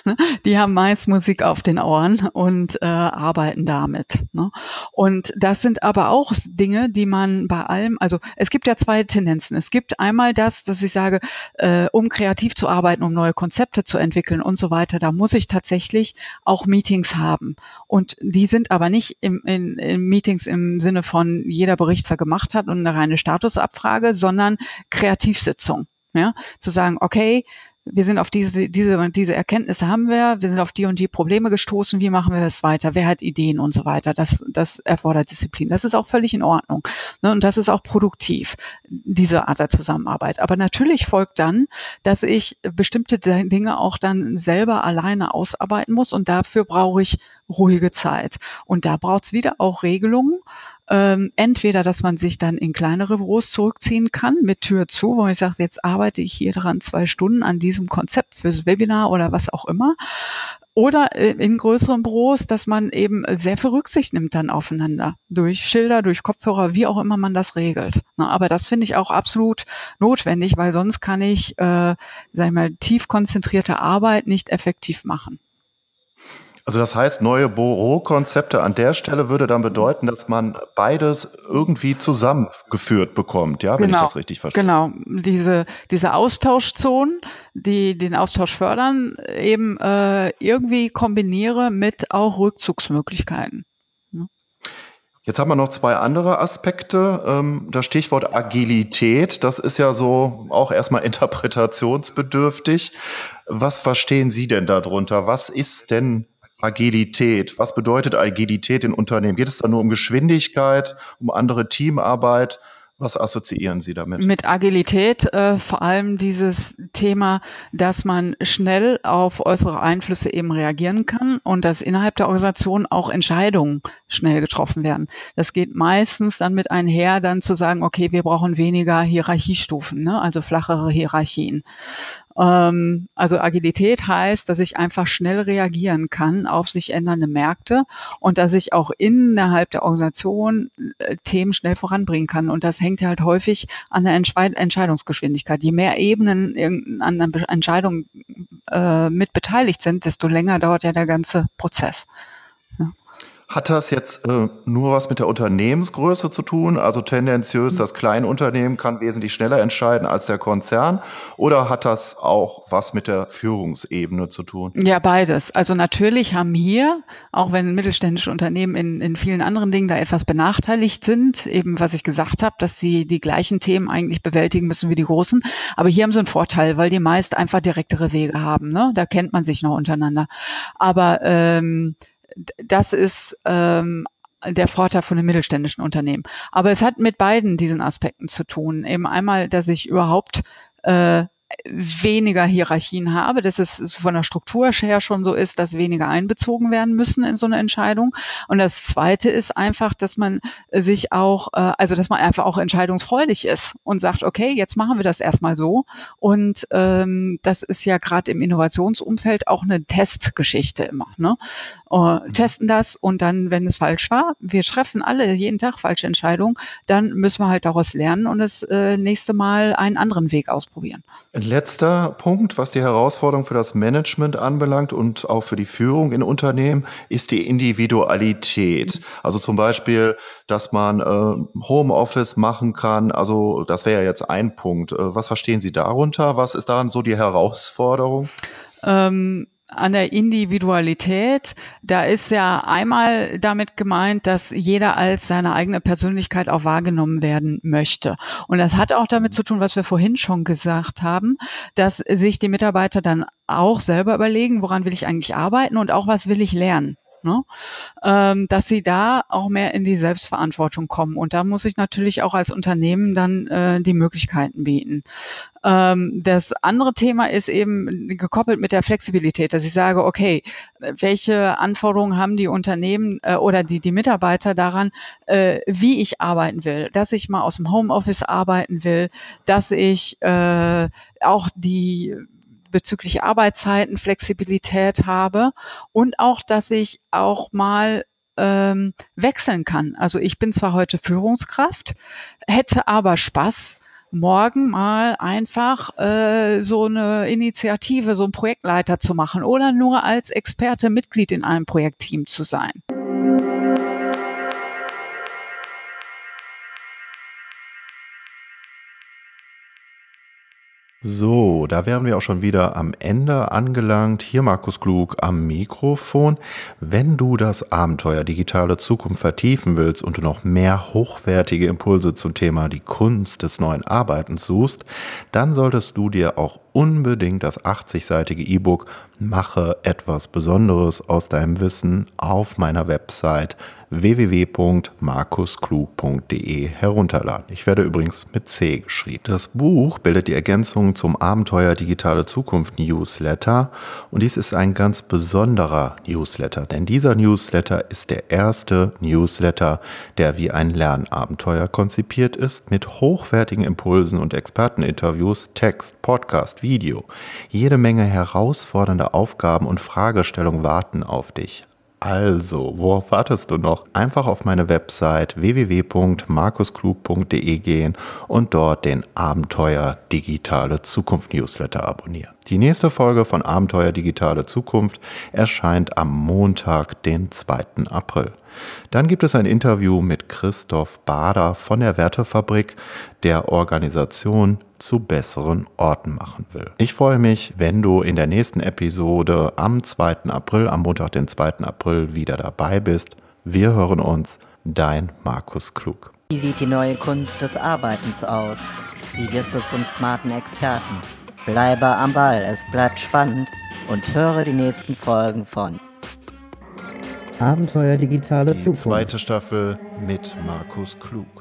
Ne? 0.05 0.15
die 0.45 0.57
haben 0.57 0.73
meist 0.73 1.07
Musik 1.07 1.43
auf 1.43 1.61
den 1.61 1.77
Ohren 1.79 2.29
und 2.33 2.81
äh, 2.81 2.85
arbeiten 2.85 3.65
damit. 3.65 4.23
Ne? 4.31 4.49
Und 4.91 5.33
das 5.37 5.61
sind 5.61 5.83
aber 5.83 6.09
auch 6.09 6.31
Dinge, 6.45 6.89
die 6.89 7.05
man 7.05 7.47
bei 7.47 7.61
allem, 7.61 7.97
also 7.99 8.19
es 8.35 8.49
gibt 8.49 8.67
ja 8.67 8.75
zwei 8.75 9.03
Tendenzen. 9.03 9.28
Es 9.29 9.69
gibt 9.69 9.99
einmal 9.99 10.33
das, 10.33 10.63
dass 10.63 10.81
ich 10.81 10.91
sage, 10.91 11.19
äh, 11.55 11.87
um 11.91 12.09
kreativ 12.09 12.55
zu 12.55 12.67
arbeiten, 12.67 13.03
um 13.03 13.13
neue 13.13 13.33
Konzepte 13.33 13.83
zu 13.83 13.97
entwickeln 13.97 14.41
und 14.41 14.57
so 14.57 14.71
weiter, 14.71 14.99
da 14.99 15.11
muss 15.11 15.33
ich 15.33 15.47
tatsächlich 15.47 16.15
auch 16.43 16.65
Meetings 16.65 17.15
haben. 17.15 17.55
Und 17.87 18.17
die 18.21 18.47
sind 18.47 18.71
aber 18.71 18.89
nicht 18.89 19.17
im, 19.21 19.41
in, 19.45 19.77
in 19.77 20.01
Meetings 20.01 20.47
im 20.47 20.81
Sinne 20.81 21.03
von 21.03 21.43
jeder 21.47 21.75
Berichter 21.75 22.17
gemacht 22.17 22.53
hat 22.53 22.67
und 22.67 22.79
eine 22.79 22.95
reine 22.95 23.17
Statusabfrage, 23.17 24.13
sondern 24.13 24.57
Kreativsitzung. 24.89 25.87
Ja, 26.13 26.33
zu 26.59 26.71
sagen, 26.71 26.97
okay, 26.99 27.45
wir 27.91 28.05
sind 28.05 28.17
auf 28.17 28.29
diese, 28.29 28.69
diese, 28.69 29.09
diese 29.11 29.35
Erkenntnisse 29.35 29.87
haben 29.87 30.07
wir, 30.09 30.37
wir 30.39 30.49
sind 30.49 30.59
auf 30.59 30.71
die 30.71 30.85
und 30.85 30.99
die 30.99 31.07
Probleme 31.07 31.49
gestoßen, 31.49 32.01
wie 32.01 32.09
machen 32.09 32.33
wir 32.33 32.41
das 32.41 32.63
weiter, 32.63 32.95
wer 32.95 33.07
hat 33.07 33.21
Ideen 33.21 33.59
und 33.59 33.73
so 33.73 33.85
weiter. 33.85 34.13
Das, 34.13 34.43
das 34.47 34.79
erfordert 34.79 35.31
Disziplin. 35.31 35.69
Das 35.69 35.83
ist 35.83 35.95
auch 35.95 36.07
völlig 36.07 36.33
in 36.33 36.43
Ordnung. 36.43 36.87
Ne? 37.21 37.31
Und 37.31 37.43
das 37.43 37.57
ist 37.57 37.69
auch 37.69 37.83
produktiv, 37.83 38.55
diese 38.87 39.47
Art 39.47 39.59
der 39.59 39.69
Zusammenarbeit. 39.69 40.39
Aber 40.39 40.55
natürlich 40.55 41.05
folgt 41.05 41.39
dann, 41.39 41.65
dass 42.03 42.23
ich 42.23 42.57
bestimmte 42.61 43.19
Dinge 43.19 43.79
auch 43.79 43.97
dann 43.97 44.37
selber 44.37 44.83
alleine 44.83 45.33
ausarbeiten 45.33 45.93
muss 45.93 46.13
und 46.13 46.29
dafür 46.29 46.65
brauche 46.65 47.01
ich 47.01 47.19
ruhige 47.49 47.91
Zeit. 47.91 48.37
Und 48.65 48.85
da 48.85 48.97
braucht 48.97 49.25
es 49.25 49.33
wieder 49.33 49.55
auch 49.57 49.83
Regelungen, 49.83 50.39
ähm, 50.89 51.31
entweder, 51.35 51.83
dass 51.83 52.01
man 52.01 52.17
sich 52.17 52.37
dann 52.37 52.57
in 52.57 52.73
kleinere 52.73 53.17
Büros 53.17 53.51
zurückziehen 53.51 54.11
kann 54.11 54.37
mit 54.41 54.61
Tür 54.61 54.87
zu, 54.87 55.17
wo 55.17 55.27
ich 55.27 55.37
sage, 55.37 55.55
jetzt 55.59 55.85
arbeite 55.85 56.21
ich 56.21 56.33
hier 56.33 56.51
dran 56.51 56.81
zwei 56.81 57.05
Stunden 57.05 57.43
an 57.43 57.59
diesem 57.59 57.87
Konzept 57.87 58.35
fürs 58.35 58.65
Webinar 58.65 59.11
oder 59.11 59.31
was 59.31 59.49
auch 59.49 59.65
immer. 59.65 59.95
Oder 60.73 61.15
äh, 61.15 61.31
in 61.31 61.57
größeren 61.57 62.03
Büros, 62.03 62.47
dass 62.47 62.65
man 62.65 62.89
eben 62.89 63.23
sehr 63.37 63.57
viel 63.57 63.69
Rücksicht 63.69 64.13
nimmt 64.13 64.33
dann 64.33 64.49
aufeinander. 64.49 65.15
Durch 65.29 65.65
Schilder, 65.65 66.01
durch 66.01 66.23
Kopfhörer, 66.23 66.73
wie 66.73 66.87
auch 66.87 66.99
immer 66.99 67.17
man 67.17 67.33
das 67.33 67.55
regelt. 67.55 68.01
aber 68.17 68.47
das 68.49 68.65
finde 68.65 68.85
ich 68.85 68.95
auch 68.95 69.11
absolut 69.11 69.65
notwendig, 69.99 70.57
weil 70.57 70.73
sonst 70.73 71.01
kann 71.01 71.21
ich, 71.21 71.57
äh, 71.57 71.95
sag 72.33 72.45
ich 72.47 72.51
mal, 72.51 72.71
tief 72.79 73.07
konzentrierte 73.07 73.79
Arbeit 73.79 74.25
nicht 74.27 74.49
effektiv 74.49 75.03
machen. 75.03 75.39
Also 76.69 76.77
das 76.77 76.93
heißt, 76.93 77.23
neue 77.23 77.49
Bürokonzepte 77.49 78.61
an 78.61 78.75
der 78.75 78.93
Stelle 78.93 79.27
würde 79.27 79.47
dann 79.47 79.63
bedeuten, 79.63 80.05
dass 80.05 80.27
man 80.27 80.55
beides 80.75 81.35
irgendwie 81.49 81.97
zusammengeführt 81.97 83.15
bekommt, 83.15 83.63
ja, 83.63 83.79
wenn 83.79 83.87
genau, 83.87 83.97
ich 83.97 84.01
das 84.03 84.15
richtig 84.15 84.39
verstehe. 84.39 84.61
Genau, 84.61 84.91
diese, 85.07 85.63
diese 85.89 86.13
Austauschzonen, 86.13 87.21
die 87.55 87.97
den 87.97 88.13
Austausch 88.13 88.55
fördern, 88.55 89.15
eben 89.35 89.79
äh, 89.79 90.29
irgendwie 90.37 90.91
kombiniere 90.91 91.71
mit 91.71 92.11
auch 92.11 92.37
Rückzugsmöglichkeiten. 92.37 93.65
Jetzt 95.23 95.39
haben 95.39 95.49
wir 95.49 95.55
noch 95.55 95.69
zwei 95.69 95.95
andere 95.95 96.39
Aspekte. 96.39 97.23
Ähm, 97.25 97.67
das 97.71 97.85
Stichwort 97.85 98.35
Agilität, 98.35 99.43
das 99.43 99.57
ist 99.57 99.79
ja 99.79 99.93
so 99.93 100.45
auch 100.49 100.71
erstmal 100.71 101.01
interpretationsbedürftig. 101.03 102.91
Was 103.47 103.79
verstehen 103.79 104.29
Sie 104.29 104.47
denn 104.47 104.67
darunter? 104.67 105.25
Was 105.25 105.49
ist 105.49 105.89
denn 105.89 106.27
Agilität. 106.61 107.57
Was 107.57 107.73
bedeutet 107.73 108.15
Agilität 108.15 108.83
in 108.83 108.93
Unternehmen? 108.93 109.35
Geht 109.35 109.47
es 109.47 109.59
da 109.59 109.67
nur 109.67 109.79
um 109.79 109.89
Geschwindigkeit, 109.89 110.95
um 111.19 111.29
andere 111.29 111.69
Teamarbeit? 111.69 112.59
Was 112.99 113.15
assoziieren 113.15 113.79
Sie 113.79 113.93
damit? 113.93 114.25
Mit 114.25 114.45
Agilität 114.45 115.33
äh, 115.33 115.57
vor 115.57 115.81
allem 115.81 116.17
dieses 116.17 116.75
Thema, 116.91 117.39
dass 117.71 118.03
man 118.03 118.35
schnell 118.41 118.99
auf 119.03 119.45
äußere 119.45 119.79
Einflüsse 119.79 120.33
eben 120.33 120.51
reagieren 120.51 121.05
kann 121.05 121.39
und 121.43 121.63
dass 121.63 121.81
innerhalb 121.81 122.17
der 122.17 122.27
Organisation 122.27 122.85
auch 122.85 123.09
Entscheidungen 123.09 123.81
schnell 124.09 124.41
getroffen 124.41 124.83
werden. 124.83 125.07
Das 125.37 125.53
geht 125.53 125.73
meistens 125.73 126.39
dann 126.39 126.53
mit 126.53 126.71
einher, 126.71 127.21
dann 127.21 127.41
zu 127.41 127.55
sagen, 127.55 127.83
okay, 127.83 128.11
wir 128.11 128.23
brauchen 128.23 128.57
weniger 128.57 129.01
Hierarchiestufen, 129.01 130.03
ne? 130.03 130.21
also 130.21 130.41
flachere 130.41 130.91
Hierarchien. 130.91 131.63
Ähm, 132.39 133.09
also 133.15 133.37
Agilität 133.39 134.07
heißt, 134.07 134.47
dass 134.47 134.59
ich 134.59 134.77
einfach 134.77 135.07
schnell 135.07 135.41
reagieren 135.41 136.09
kann 136.09 136.47
auf 136.47 136.69
sich 136.69 136.93
ändernde 136.93 137.27
Märkte 137.27 137.83
und 138.21 138.37
dass 138.37 138.53
ich 138.53 138.71
auch 138.71 138.91
innerhalb 138.97 139.71
der 139.71 139.83
Organisation 139.83 140.71
äh, 140.99 141.17
Themen 141.23 141.51
schnell 141.51 141.75
voranbringen 141.75 142.27
kann. 142.27 142.49
Und 142.49 142.63
das 142.63 142.79
hängt 142.79 142.88
halt 142.97 143.21
häufig 143.21 143.67
an 143.89 144.03
der 144.03 144.13
Entscheidungsgeschwindigkeit. 144.13 145.63
Je 145.63 145.71
mehr 145.71 145.97
Ebenen 145.97 147.01
an 147.01 147.21
einer 147.21 147.49
Entscheidung 147.49 148.05
äh, 148.71 149.09
mit 149.09 149.33
beteiligt 149.33 149.81
sind, 149.81 150.05
desto 150.05 150.27
länger 150.27 150.59
dauert 150.59 150.83
ja 150.83 150.91
der 150.91 151.05
ganze 151.05 151.45
Prozess. 151.57 152.07
Hat 153.49 153.71
das 153.71 153.89
jetzt 153.89 154.27
äh, 154.27 154.47
nur 154.65 154.91
was 154.91 155.09
mit 155.09 155.17
der 155.17 155.25
Unternehmensgröße 155.25 156.29
zu 156.29 156.43
tun? 156.43 156.77
Also 156.77 157.01
tendenziös, 157.01 157.77
das 157.77 157.95
Kleinunternehmen 157.95 158.77
kann 158.77 159.01
wesentlich 159.01 159.33
schneller 159.33 159.59
entscheiden 159.59 160.05
als 160.05 160.27
der 160.27 160.37
Konzern? 160.37 161.01
Oder 161.35 161.67
hat 161.67 161.83
das 161.83 162.15
auch 162.15 162.65
was 162.69 162.93
mit 162.93 163.07
der 163.07 163.25
Führungsebene 163.25 164.29
zu 164.29 164.43
tun? 164.43 164.71
Ja, 164.75 164.99
beides. 164.99 165.49
Also 165.49 165.73
natürlich 165.73 166.35
haben 166.35 166.53
hier, 166.53 167.01
auch 167.31 167.51
wenn 167.51 167.73
mittelständische 167.73 168.29
Unternehmen 168.29 168.75
in, 168.75 169.01
in 169.01 169.15
vielen 169.15 169.41
anderen 169.41 169.71
Dingen 169.71 169.87
da 169.87 169.97
etwas 169.97 170.25
benachteiligt 170.25 171.03
sind, 171.03 171.47
eben 171.47 171.79
was 171.79 171.95
ich 171.95 172.03
gesagt 172.03 172.43
habe, 172.43 172.55
dass 172.59 172.79
sie 172.79 173.07
die 173.07 173.19
gleichen 173.19 173.59
Themen 173.59 173.89
eigentlich 173.89 174.21
bewältigen 174.21 174.67
müssen 174.67 174.91
wie 174.91 174.95
die 174.95 175.05
großen. 175.05 175.41
Aber 175.75 175.89
hier 175.89 176.03
haben 176.03 176.11
sie 176.11 176.19
einen 176.19 176.27
Vorteil, 176.27 176.77
weil 176.77 176.91
die 176.91 176.99
meist 176.99 177.35
einfach 177.35 177.61
direktere 177.61 178.13
Wege 178.13 178.39
haben. 178.39 178.71
Ne? 178.71 178.91
Da 178.93 179.07
kennt 179.07 179.33
man 179.33 179.43
sich 179.43 179.63
noch 179.63 179.75
untereinander. 179.75 180.27
Aber 180.75 181.21
ähm, 181.23 181.95
das 182.57 182.93
ist 182.93 183.37
ähm, 183.45 184.05
der 184.45 184.67
Vorteil 184.67 185.01
von 185.01 185.17
einem 185.17 185.25
mittelständischen 185.25 185.83
Unternehmen. 185.83 186.23
Aber 186.51 186.71
es 186.71 186.81
hat 186.81 186.97
mit 186.97 187.17
beiden 187.17 187.57
diesen 187.57 187.81
Aspekten 187.81 188.27
zu 188.27 188.45
tun. 188.45 188.85
Eben 188.85 189.05
einmal, 189.05 189.49
dass 189.49 189.67
ich 189.67 189.87
überhaupt 189.87 190.41
äh, 190.83 191.25
weniger 191.65 192.45
Hierarchien 192.45 193.13
habe, 193.13 193.41
dass 193.41 193.59
es 193.59 193.93
von 193.93 194.13
der 194.13 194.23
Struktur 194.23 194.71
her 194.71 195.01
schon 195.01 195.23
so 195.23 195.33
ist, 195.33 195.59
dass 195.59 195.73
weniger 195.73 196.07
einbezogen 196.07 196.71
werden 196.71 196.95
müssen 196.95 197.23
in 197.23 197.35
so 197.35 197.45
eine 197.45 197.57
Entscheidung. 197.57 198.15
Und 198.47 198.59
das 198.59 198.85
Zweite 198.85 199.29
ist 199.29 199.57
einfach, 199.57 199.93
dass 199.93 200.17
man 200.17 200.39
sich 200.71 201.11
auch, 201.11 201.49
äh, 201.53 201.73
also 201.77 201.95
dass 201.95 202.09
man 202.09 202.19
einfach 202.19 202.45
auch 202.45 202.57
entscheidungsfreudig 202.57 203.45
ist 203.45 203.75
und 203.83 203.99
sagt, 203.99 204.23
okay, 204.23 204.51
jetzt 204.51 204.77
machen 204.77 204.97
wir 204.97 205.03
das 205.03 205.19
erstmal 205.19 205.57
so. 205.57 205.85
Und 206.17 206.67
ähm, 206.71 207.39
das 207.41 207.63
ist 207.63 207.85
ja 207.85 207.97
gerade 207.97 208.31
im 208.31 208.41
Innovationsumfeld 208.41 209.47
auch 209.47 209.63
eine 209.63 209.83
Testgeschichte 209.83 210.83
immer. 210.83 211.07
Ne? 211.17 211.35
Uh, 211.91 212.19
testen 212.33 212.67
das 212.67 212.95
und 212.95 213.21
dann, 213.21 213.49
wenn 213.49 213.65
es 213.65 213.77
falsch 213.77 214.11
war, 214.11 214.35
wir 214.39 214.61
treffen 214.61 215.01
alle 215.01 215.33
jeden 215.33 215.57
Tag 215.57 215.79
falsche 215.79 216.05
Entscheidungen, 216.05 216.55
dann 216.85 217.09
müssen 217.13 217.43
wir 217.43 217.49
halt 217.49 217.65
daraus 217.65 217.95
lernen 217.95 218.27
und 218.27 218.37
das 218.37 218.61
äh, 218.63 218.97
nächste 218.97 219.33
Mal 219.33 219.75
einen 219.75 219.97
anderen 219.97 220.31
Weg 220.31 220.49
ausprobieren. 220.49 221.03
Letzter 221.41 222.15
Punkt, 222.17 222.57
was 222.57 222.71
die 222.71 222.81
Herausforderung 222.81 223.45
für 223.45 223.53
das 223.53 223.75
Management 223.75 224.35
anbelangt 224.35 224.93
und 224.93 225.29
auch 225.29 225.43
für 225.43 225.55
die 225.55 225.65
Führung 225.65 226.11
in 226.11 226.23
Unternehmen, 226.23 226.85
ist 227.09 227.31
die 227.31 227.47
Individualität. 227.47 229.01
Also 229.23 229.39
zum 229.39 229.55
Beispiel, 229.55 230.17
dass 230.47 230.71
man 230.71 230.99
äh, 230.99 231.63
Homeoffice 231.67 232.37
machen 232.37 232.73
kann. 232.73 233.11
Also 233.11 233.63
das 233.63 233.85
wäre 233.85 234.03
jetzt 234.03 234.29
ein 234.29 234.55
Punkt. 234.55 234.91
Äh, 234.91 235.15
was 235.15 235.27
verstehen 235.27 235.61
Sie 235.61 235.71
darunter? 235.71 236.37
Was 236.37 236.55
ist 236.55 236.69
daran 236.69 236.89
so 236.89 237.01
die 237.01 237.17
Herausforderung? 237.17 238.27
Ähm 238.83 239.47
an 239.69 239.93
der 239.93 240.11
Individualität, 240.13 241.55
da 241.81 242.03
ist 242.03 242.31
ja 242.31 242.59
einmal 242.65 243.39
damit 243.39 243.77
gemeint, 243.77 244.27
dass 244.27 244.49
jeder 244.49 244.97
als 244.97 245.27
seine 245.27 245.53
eigene 245.53 245.79
Persönlichkeit 245.79 246.49
auch 246.49 246.63
wahrgenommen 246.63 247.21
werden 247.21 247.59
möchte. 247.63 248.15
Und 248.47 248.57
das 248.57 248.75
hat 248.75 248.93
auch 248.93 249.07
damit 249.07 249.33
zu 249.33 249.43
tun, 249.43 249.59
was 249.59 249.75
wir 249.75 249.83
vorhin 249.83 250.17
schon 250.17 250.43
gesagt 250.43 251.01
haben, 251.01 251.37
dass 251.75 251.97
sich 251.97 252.39
die 252.39 252.49
Mitarbeiter 252.49 253.01
dann 253.01 253.25
auch 253.47 253.79
selber 253.79 254.15
überlegen, 254.15 254.61
woran 254.61 254.85
will 254.85 254.93
ich 254.93 255.07
eigentlich 255.07 255.35
arbeiten 255.35 255.77
und 255.77 255.91
auch 255.91 256.07
was 256.07 256.27
will 256.27 256.41
ich 256.41 256.53
lernen 256.53 256.97
ne? 257.23 257.43
ähm, 258.03 258.47
dass 258.49 258.67
sie 258.67 258.83
da 258.83 259.21
auch 259.29 259.49
mehr 259.49 259.73
in 259.73 259.83
die 259.83 259.95
Selbstverantwortung 259.95 260.87
kommen. 260.87 261.17
Und 261.17 261.33
da 261.33 261.43
muss 261.43 261.65
ich 261.65 261.77
natürlich 261.77 262.21
auch 262.23 262.33
als 262.33 262.51
Unternehmen 262.51 263.15
dann 263.15 263.47
äh, 263.47 263.81
die 263.81 263.93
Möglichkeiten 263.93 264.63
bieten. 264.63 265.03
Ähm, 265.63 266.21
das 266.23 266.53
andere 266.61 266.93
Thema 266.93 267.29
ist 267.29 267.49
eben 267.49 268.07
gekoppelt 268.09 268.59
mit 268.59 268.71
der 268.71 268.83
Flexibilität, 268.83 269.53
dass 269.53 269.65
ich 269.65 269.73
sage, 269.73 270.05
okay, 270.05 270.43
welche 270.79 271.57
Anforderungen 271.57 272.17
haben 272.17 272.37
die 272.37 272.47
Unternehmen 272.47 273.19
äh, 273.23 273.35
oder 273.35 273.63
die, 273.63 273.79
die 273.79 273.91
Mitarbeiter 273.91 274.55
daran, 274.55 274.91
äh, 275.25 275.59
wie 275.67 276.01
ich 276.01 276.21
arbeiten 276.21 276.63
will, 276.65 276.89
dass 276.93 277.11
ich 277.11 277.29
mal 277.29 277.41
aus 277.41 277.57
dem 277.57 277.71
Homeoffice 277.71 278.23
arbeiten 278.23 278.83
will, 278.83 279.09
dass 279.45 279.71
ich 279.71 280.21
äh, 280.21 280.89
auch 281.21 281.49
die 281.55 282.15
bezüglich 282.69 283.23
Arbeitszeiten 283.23 283.97
Flexibilität 283.97 285.05
habe 285.05 285.51
und 285.91 286.19
auch, 286.19 286.41
dass 286.41 286.71
ich 286.71 287.01
auch 287.11 287.51
mal 287.51 288.05
ähm, 288.37 288.93
wechseln 289.15 289.63
kann. 289.63 289.95
Also 289.97 290.19
ich 290.19 290.39
bin 290.39 290.53
zwar 290.53 290.73
heute 290.73 290.97
Führungskraft, 290.97 291.93
hätte 292.47 292.87
aber 292.87 293.17
Spaß, 293.17 293.77
morgen 294.11 294.69
mal 294.69 295.15
einfach 295.19 295.97
äh, 295.97 296.61
so 296.61 296.85
eine 296.85 297.29
Initiative, 297.29 298.15
so 298.15 298.23
ein 298.23 298.31
Projektleiter 298.31 298.99
zu 298.99 299.13
machen 299.13 299.43
oder 299.43 299.71
nur 299.71 300.03
als 300.03 300.29
Experte 300.29 300.89
Mitglied 300.89 301.31
in 301.31 301.43
einem 301.43 301.65
Projektteam 301.65 302.25
zu 302.25 302.43
sein. 302.43 302.71
So, 311.01 311.65
da 311.65 311.85
wären 311.85 312.03
wir 312.03 312.17
auch 312.17 312.21
schon 312.21 312.41
wieder 312.41 312.75
am 312.75 312.93
Ende 312.99 313.53
angelangt. 313.53 314.21
Hier 314.21 314.41
Markus 314.41 314.81
Klug 314.81 315.15
am 315.21 315.47
Mikrofon. 315.47 316.37
Wenn 316.81 317.15
du 317.15 317.37
das 317.37 317.71
Abenteuer 317.71 318.25
digitale 318.25 318.75
Zukunft 318.75 319.21
vertiefen 319.21 319.77
willst 319.77 320.03
und 320.03 320.17
du 320.17 320.21
noch 320.21 320.43
mehr 320.43 320.93
hochwertige 320.93 321.67
Impulse 321.67 322.15
zum 322.15 322.33
Thema 322.33 322.67
die 322.67 322.81
Kunst 322.81 323.43
des 323.43 323.61
neuen 323.61 323.87
Arbeitens 323.87 324.45
suchst, 324.45 324.83
dann 325.31 325.55
solltest 325.55 325.95
du 325.95 326.09
dir 326.09 326.37
auch 326.37 326.59
unbedingt 326.73 327.43
das 327.43 327.63
80-seitige 327.63 328.45
E-Book 328.45 328.87
Mache 329.19 329.77
etwas 329.83 330.27
Besonderes 330.27 331.07
aus 331.07 331.29
deinem 331.29 331.61
Wissen 331.61 332.07
auf 332.17 332.57
meiner 332.57 332.89
Website 332.89 333.55
www.markusklug.de 333.89 336.67
herunterladen. 336.67 337.45
Ich 337.49 337.65
werde 337.65 337.81
übrigens 337.81 338.27
mit 338.33 338.49
C 338.49 338.79
geschrieben. 338.79 339.23
Das 339.25 339.47
Buch 339.47 339.99
bildet 339.99 340.27
die 340.27 340.33
Ergänzung 340.33 340.95
zum 340.95 341.15
Abenteuer 341.15 341.75
Digitale 341.75 342.25
Zukunft 342.25 342.77
Newsletter 342.77 343.71
und 344.11 344.21
dies 344.21 344.37
ist 344.37 344.53
ein 344.53 344.73
ganz 344.73 345.01
besonderer 345.01 345.95
Newsletter, 346.07 346.65
denn 346.65 346.85
dieser 346.85 347.15
Newsletter 347.15 347.89
ist 347.89 348.09
der 348.09 348.29
erste 348.29 348.91
Newsletter, 348.99 349.79
der 350.17 350.37
wie 350.37 350.51
ein 350.51 350.71
Lernabenteuer 350.71 351.67
konzipiert 351.67 352.35
ist, 352.35 352.71
mit 352.71 353.01
hochwertigen 353.01 353.63
Impulsen 353.63 354.19
und 354.19 354.33
Experteninterviews, 354.33 355.51
Text, 355.53 356.01
Podcast, 356.01 356.63
Video. 356.63 357.05
Jede 357.49 357.77
Menge 357.77 358.03
herausfordernde 358.03 359.13
Aufgaben 359.13 359.67
und 359.67 359.79
Fragestellungen 359.79 360.63
warten 360.63 361.03
auf 361.03 361.31
dich. 361.31 361.65
Also, 362.01 362.75
worauf 362.77 363.11
wartest 363.11 363.51
du 363.51 363.57
noch? 363.57 363.83
Einfach 363.91 364.25
auf 364.25 364.45
meine 364.45 364.69
Website 364.69 365.41
www.markusklug.de 365.41 367.59
gehen 367.59 367.97
und 368.29 368.53
dort 368.53 368.85
den 368.85 369.03
Abenteuer 369.15 369.97
Digitale 370.09 370.81
Zukunft 370.81 371.33
Newsletter 371.33 371.85
abonnieren. 371.85 372.33
Die 372.47 372.57
nächste 372.57 372.89
Folge 372.89 373.25
von 373.25 373.41
Abenteuer 373.41 373.91
Digitale 373.91 374.45
Zukunft 374.45 375.01
erscheint 375.33 375.97
am 375.97 376.09
Montag, 376.09 377.03
den 377.03 377.31
2. 377.31 377.65
April. 377.89 378.31
Dann 378.91 379.07
gibt 379.07 379.23
es 379.23 379.35
ein 379.35 379.45
Interview 379.45 380.01
mit 380.01 380.29
Christoph 380.29 380.99
Bader 380.99 381.55
von 381.55 381.79
der 381.79 381.97
Wertefabrik, 381.97 382.75
der 383.23 383.49
Organisation 383.49 384.59
zu 384.79 384.99
besseren 384.99 385.67
Orten 385.77 386.15
machen 386.15 386.45
will. 386.53 386.71
Ich 386.77 386.93
freue 386.93 387.19
mich, 387.19 387.53
wenn 387.57 387.81
du 387.81 388.01
in 388.01 388.15
der 388.15 388.27
nächsten 388.27 388.59
Episode 388.59 389.53
am 389.57 389.83
2. 389.83 390.29
April, 390.29 390.67
am 390.67 390.81
Montag, 390.81 391.11
den 391.11 391.27
2. 391.27 391.59
April 391.59 392.15
wieder 392.15 392.37
dabei 392.37 392.79
bist. 392.79 393.15
Wir 393.43 393.73
hören 393.73 393.99
uns, 393.99 394.39
dein 394.63 395.11
Markus 395.23 395.73
Klug. 395.73 396.13
Wie 396.31 396.37
sieht 396.37 396.59
die 396.59 396.65
neue 396.65 396.95
Kunst 396.95 397.41
des 397.41 397.57
Arbeitens 397.57 398.23
aus? 398.23 398.71
Wie 399.15 399.31
wirst 399.31 399.53
du 399.53 399.65
zum 399.65 399.83
smarten 399.85 400.31
Experten? 400.31 401.01
Bleibe 401.45 401.87
am 401.87 402.13
Ball, 402.13 402.43
es 402.43 402.63
bleibt 402.71 402.99
spannend 402.99 403.49
und 403.89 404.13
höre 404.13 404.43
die 404.43 404.53
nächsten 404.53 404.95
Folgen 404.95 405.45
von 405.45 405.79
Abenteuer 407.39 407.97
digitale 407.97 408.53
Die 408.53 408.59
Zukunft. 408.59 408.83
zweite 408.83 409.19
Staffel 409.19 409.77
mit 410.05 410.35
Markus 410.45 410.99
Klug. 410.99 411.38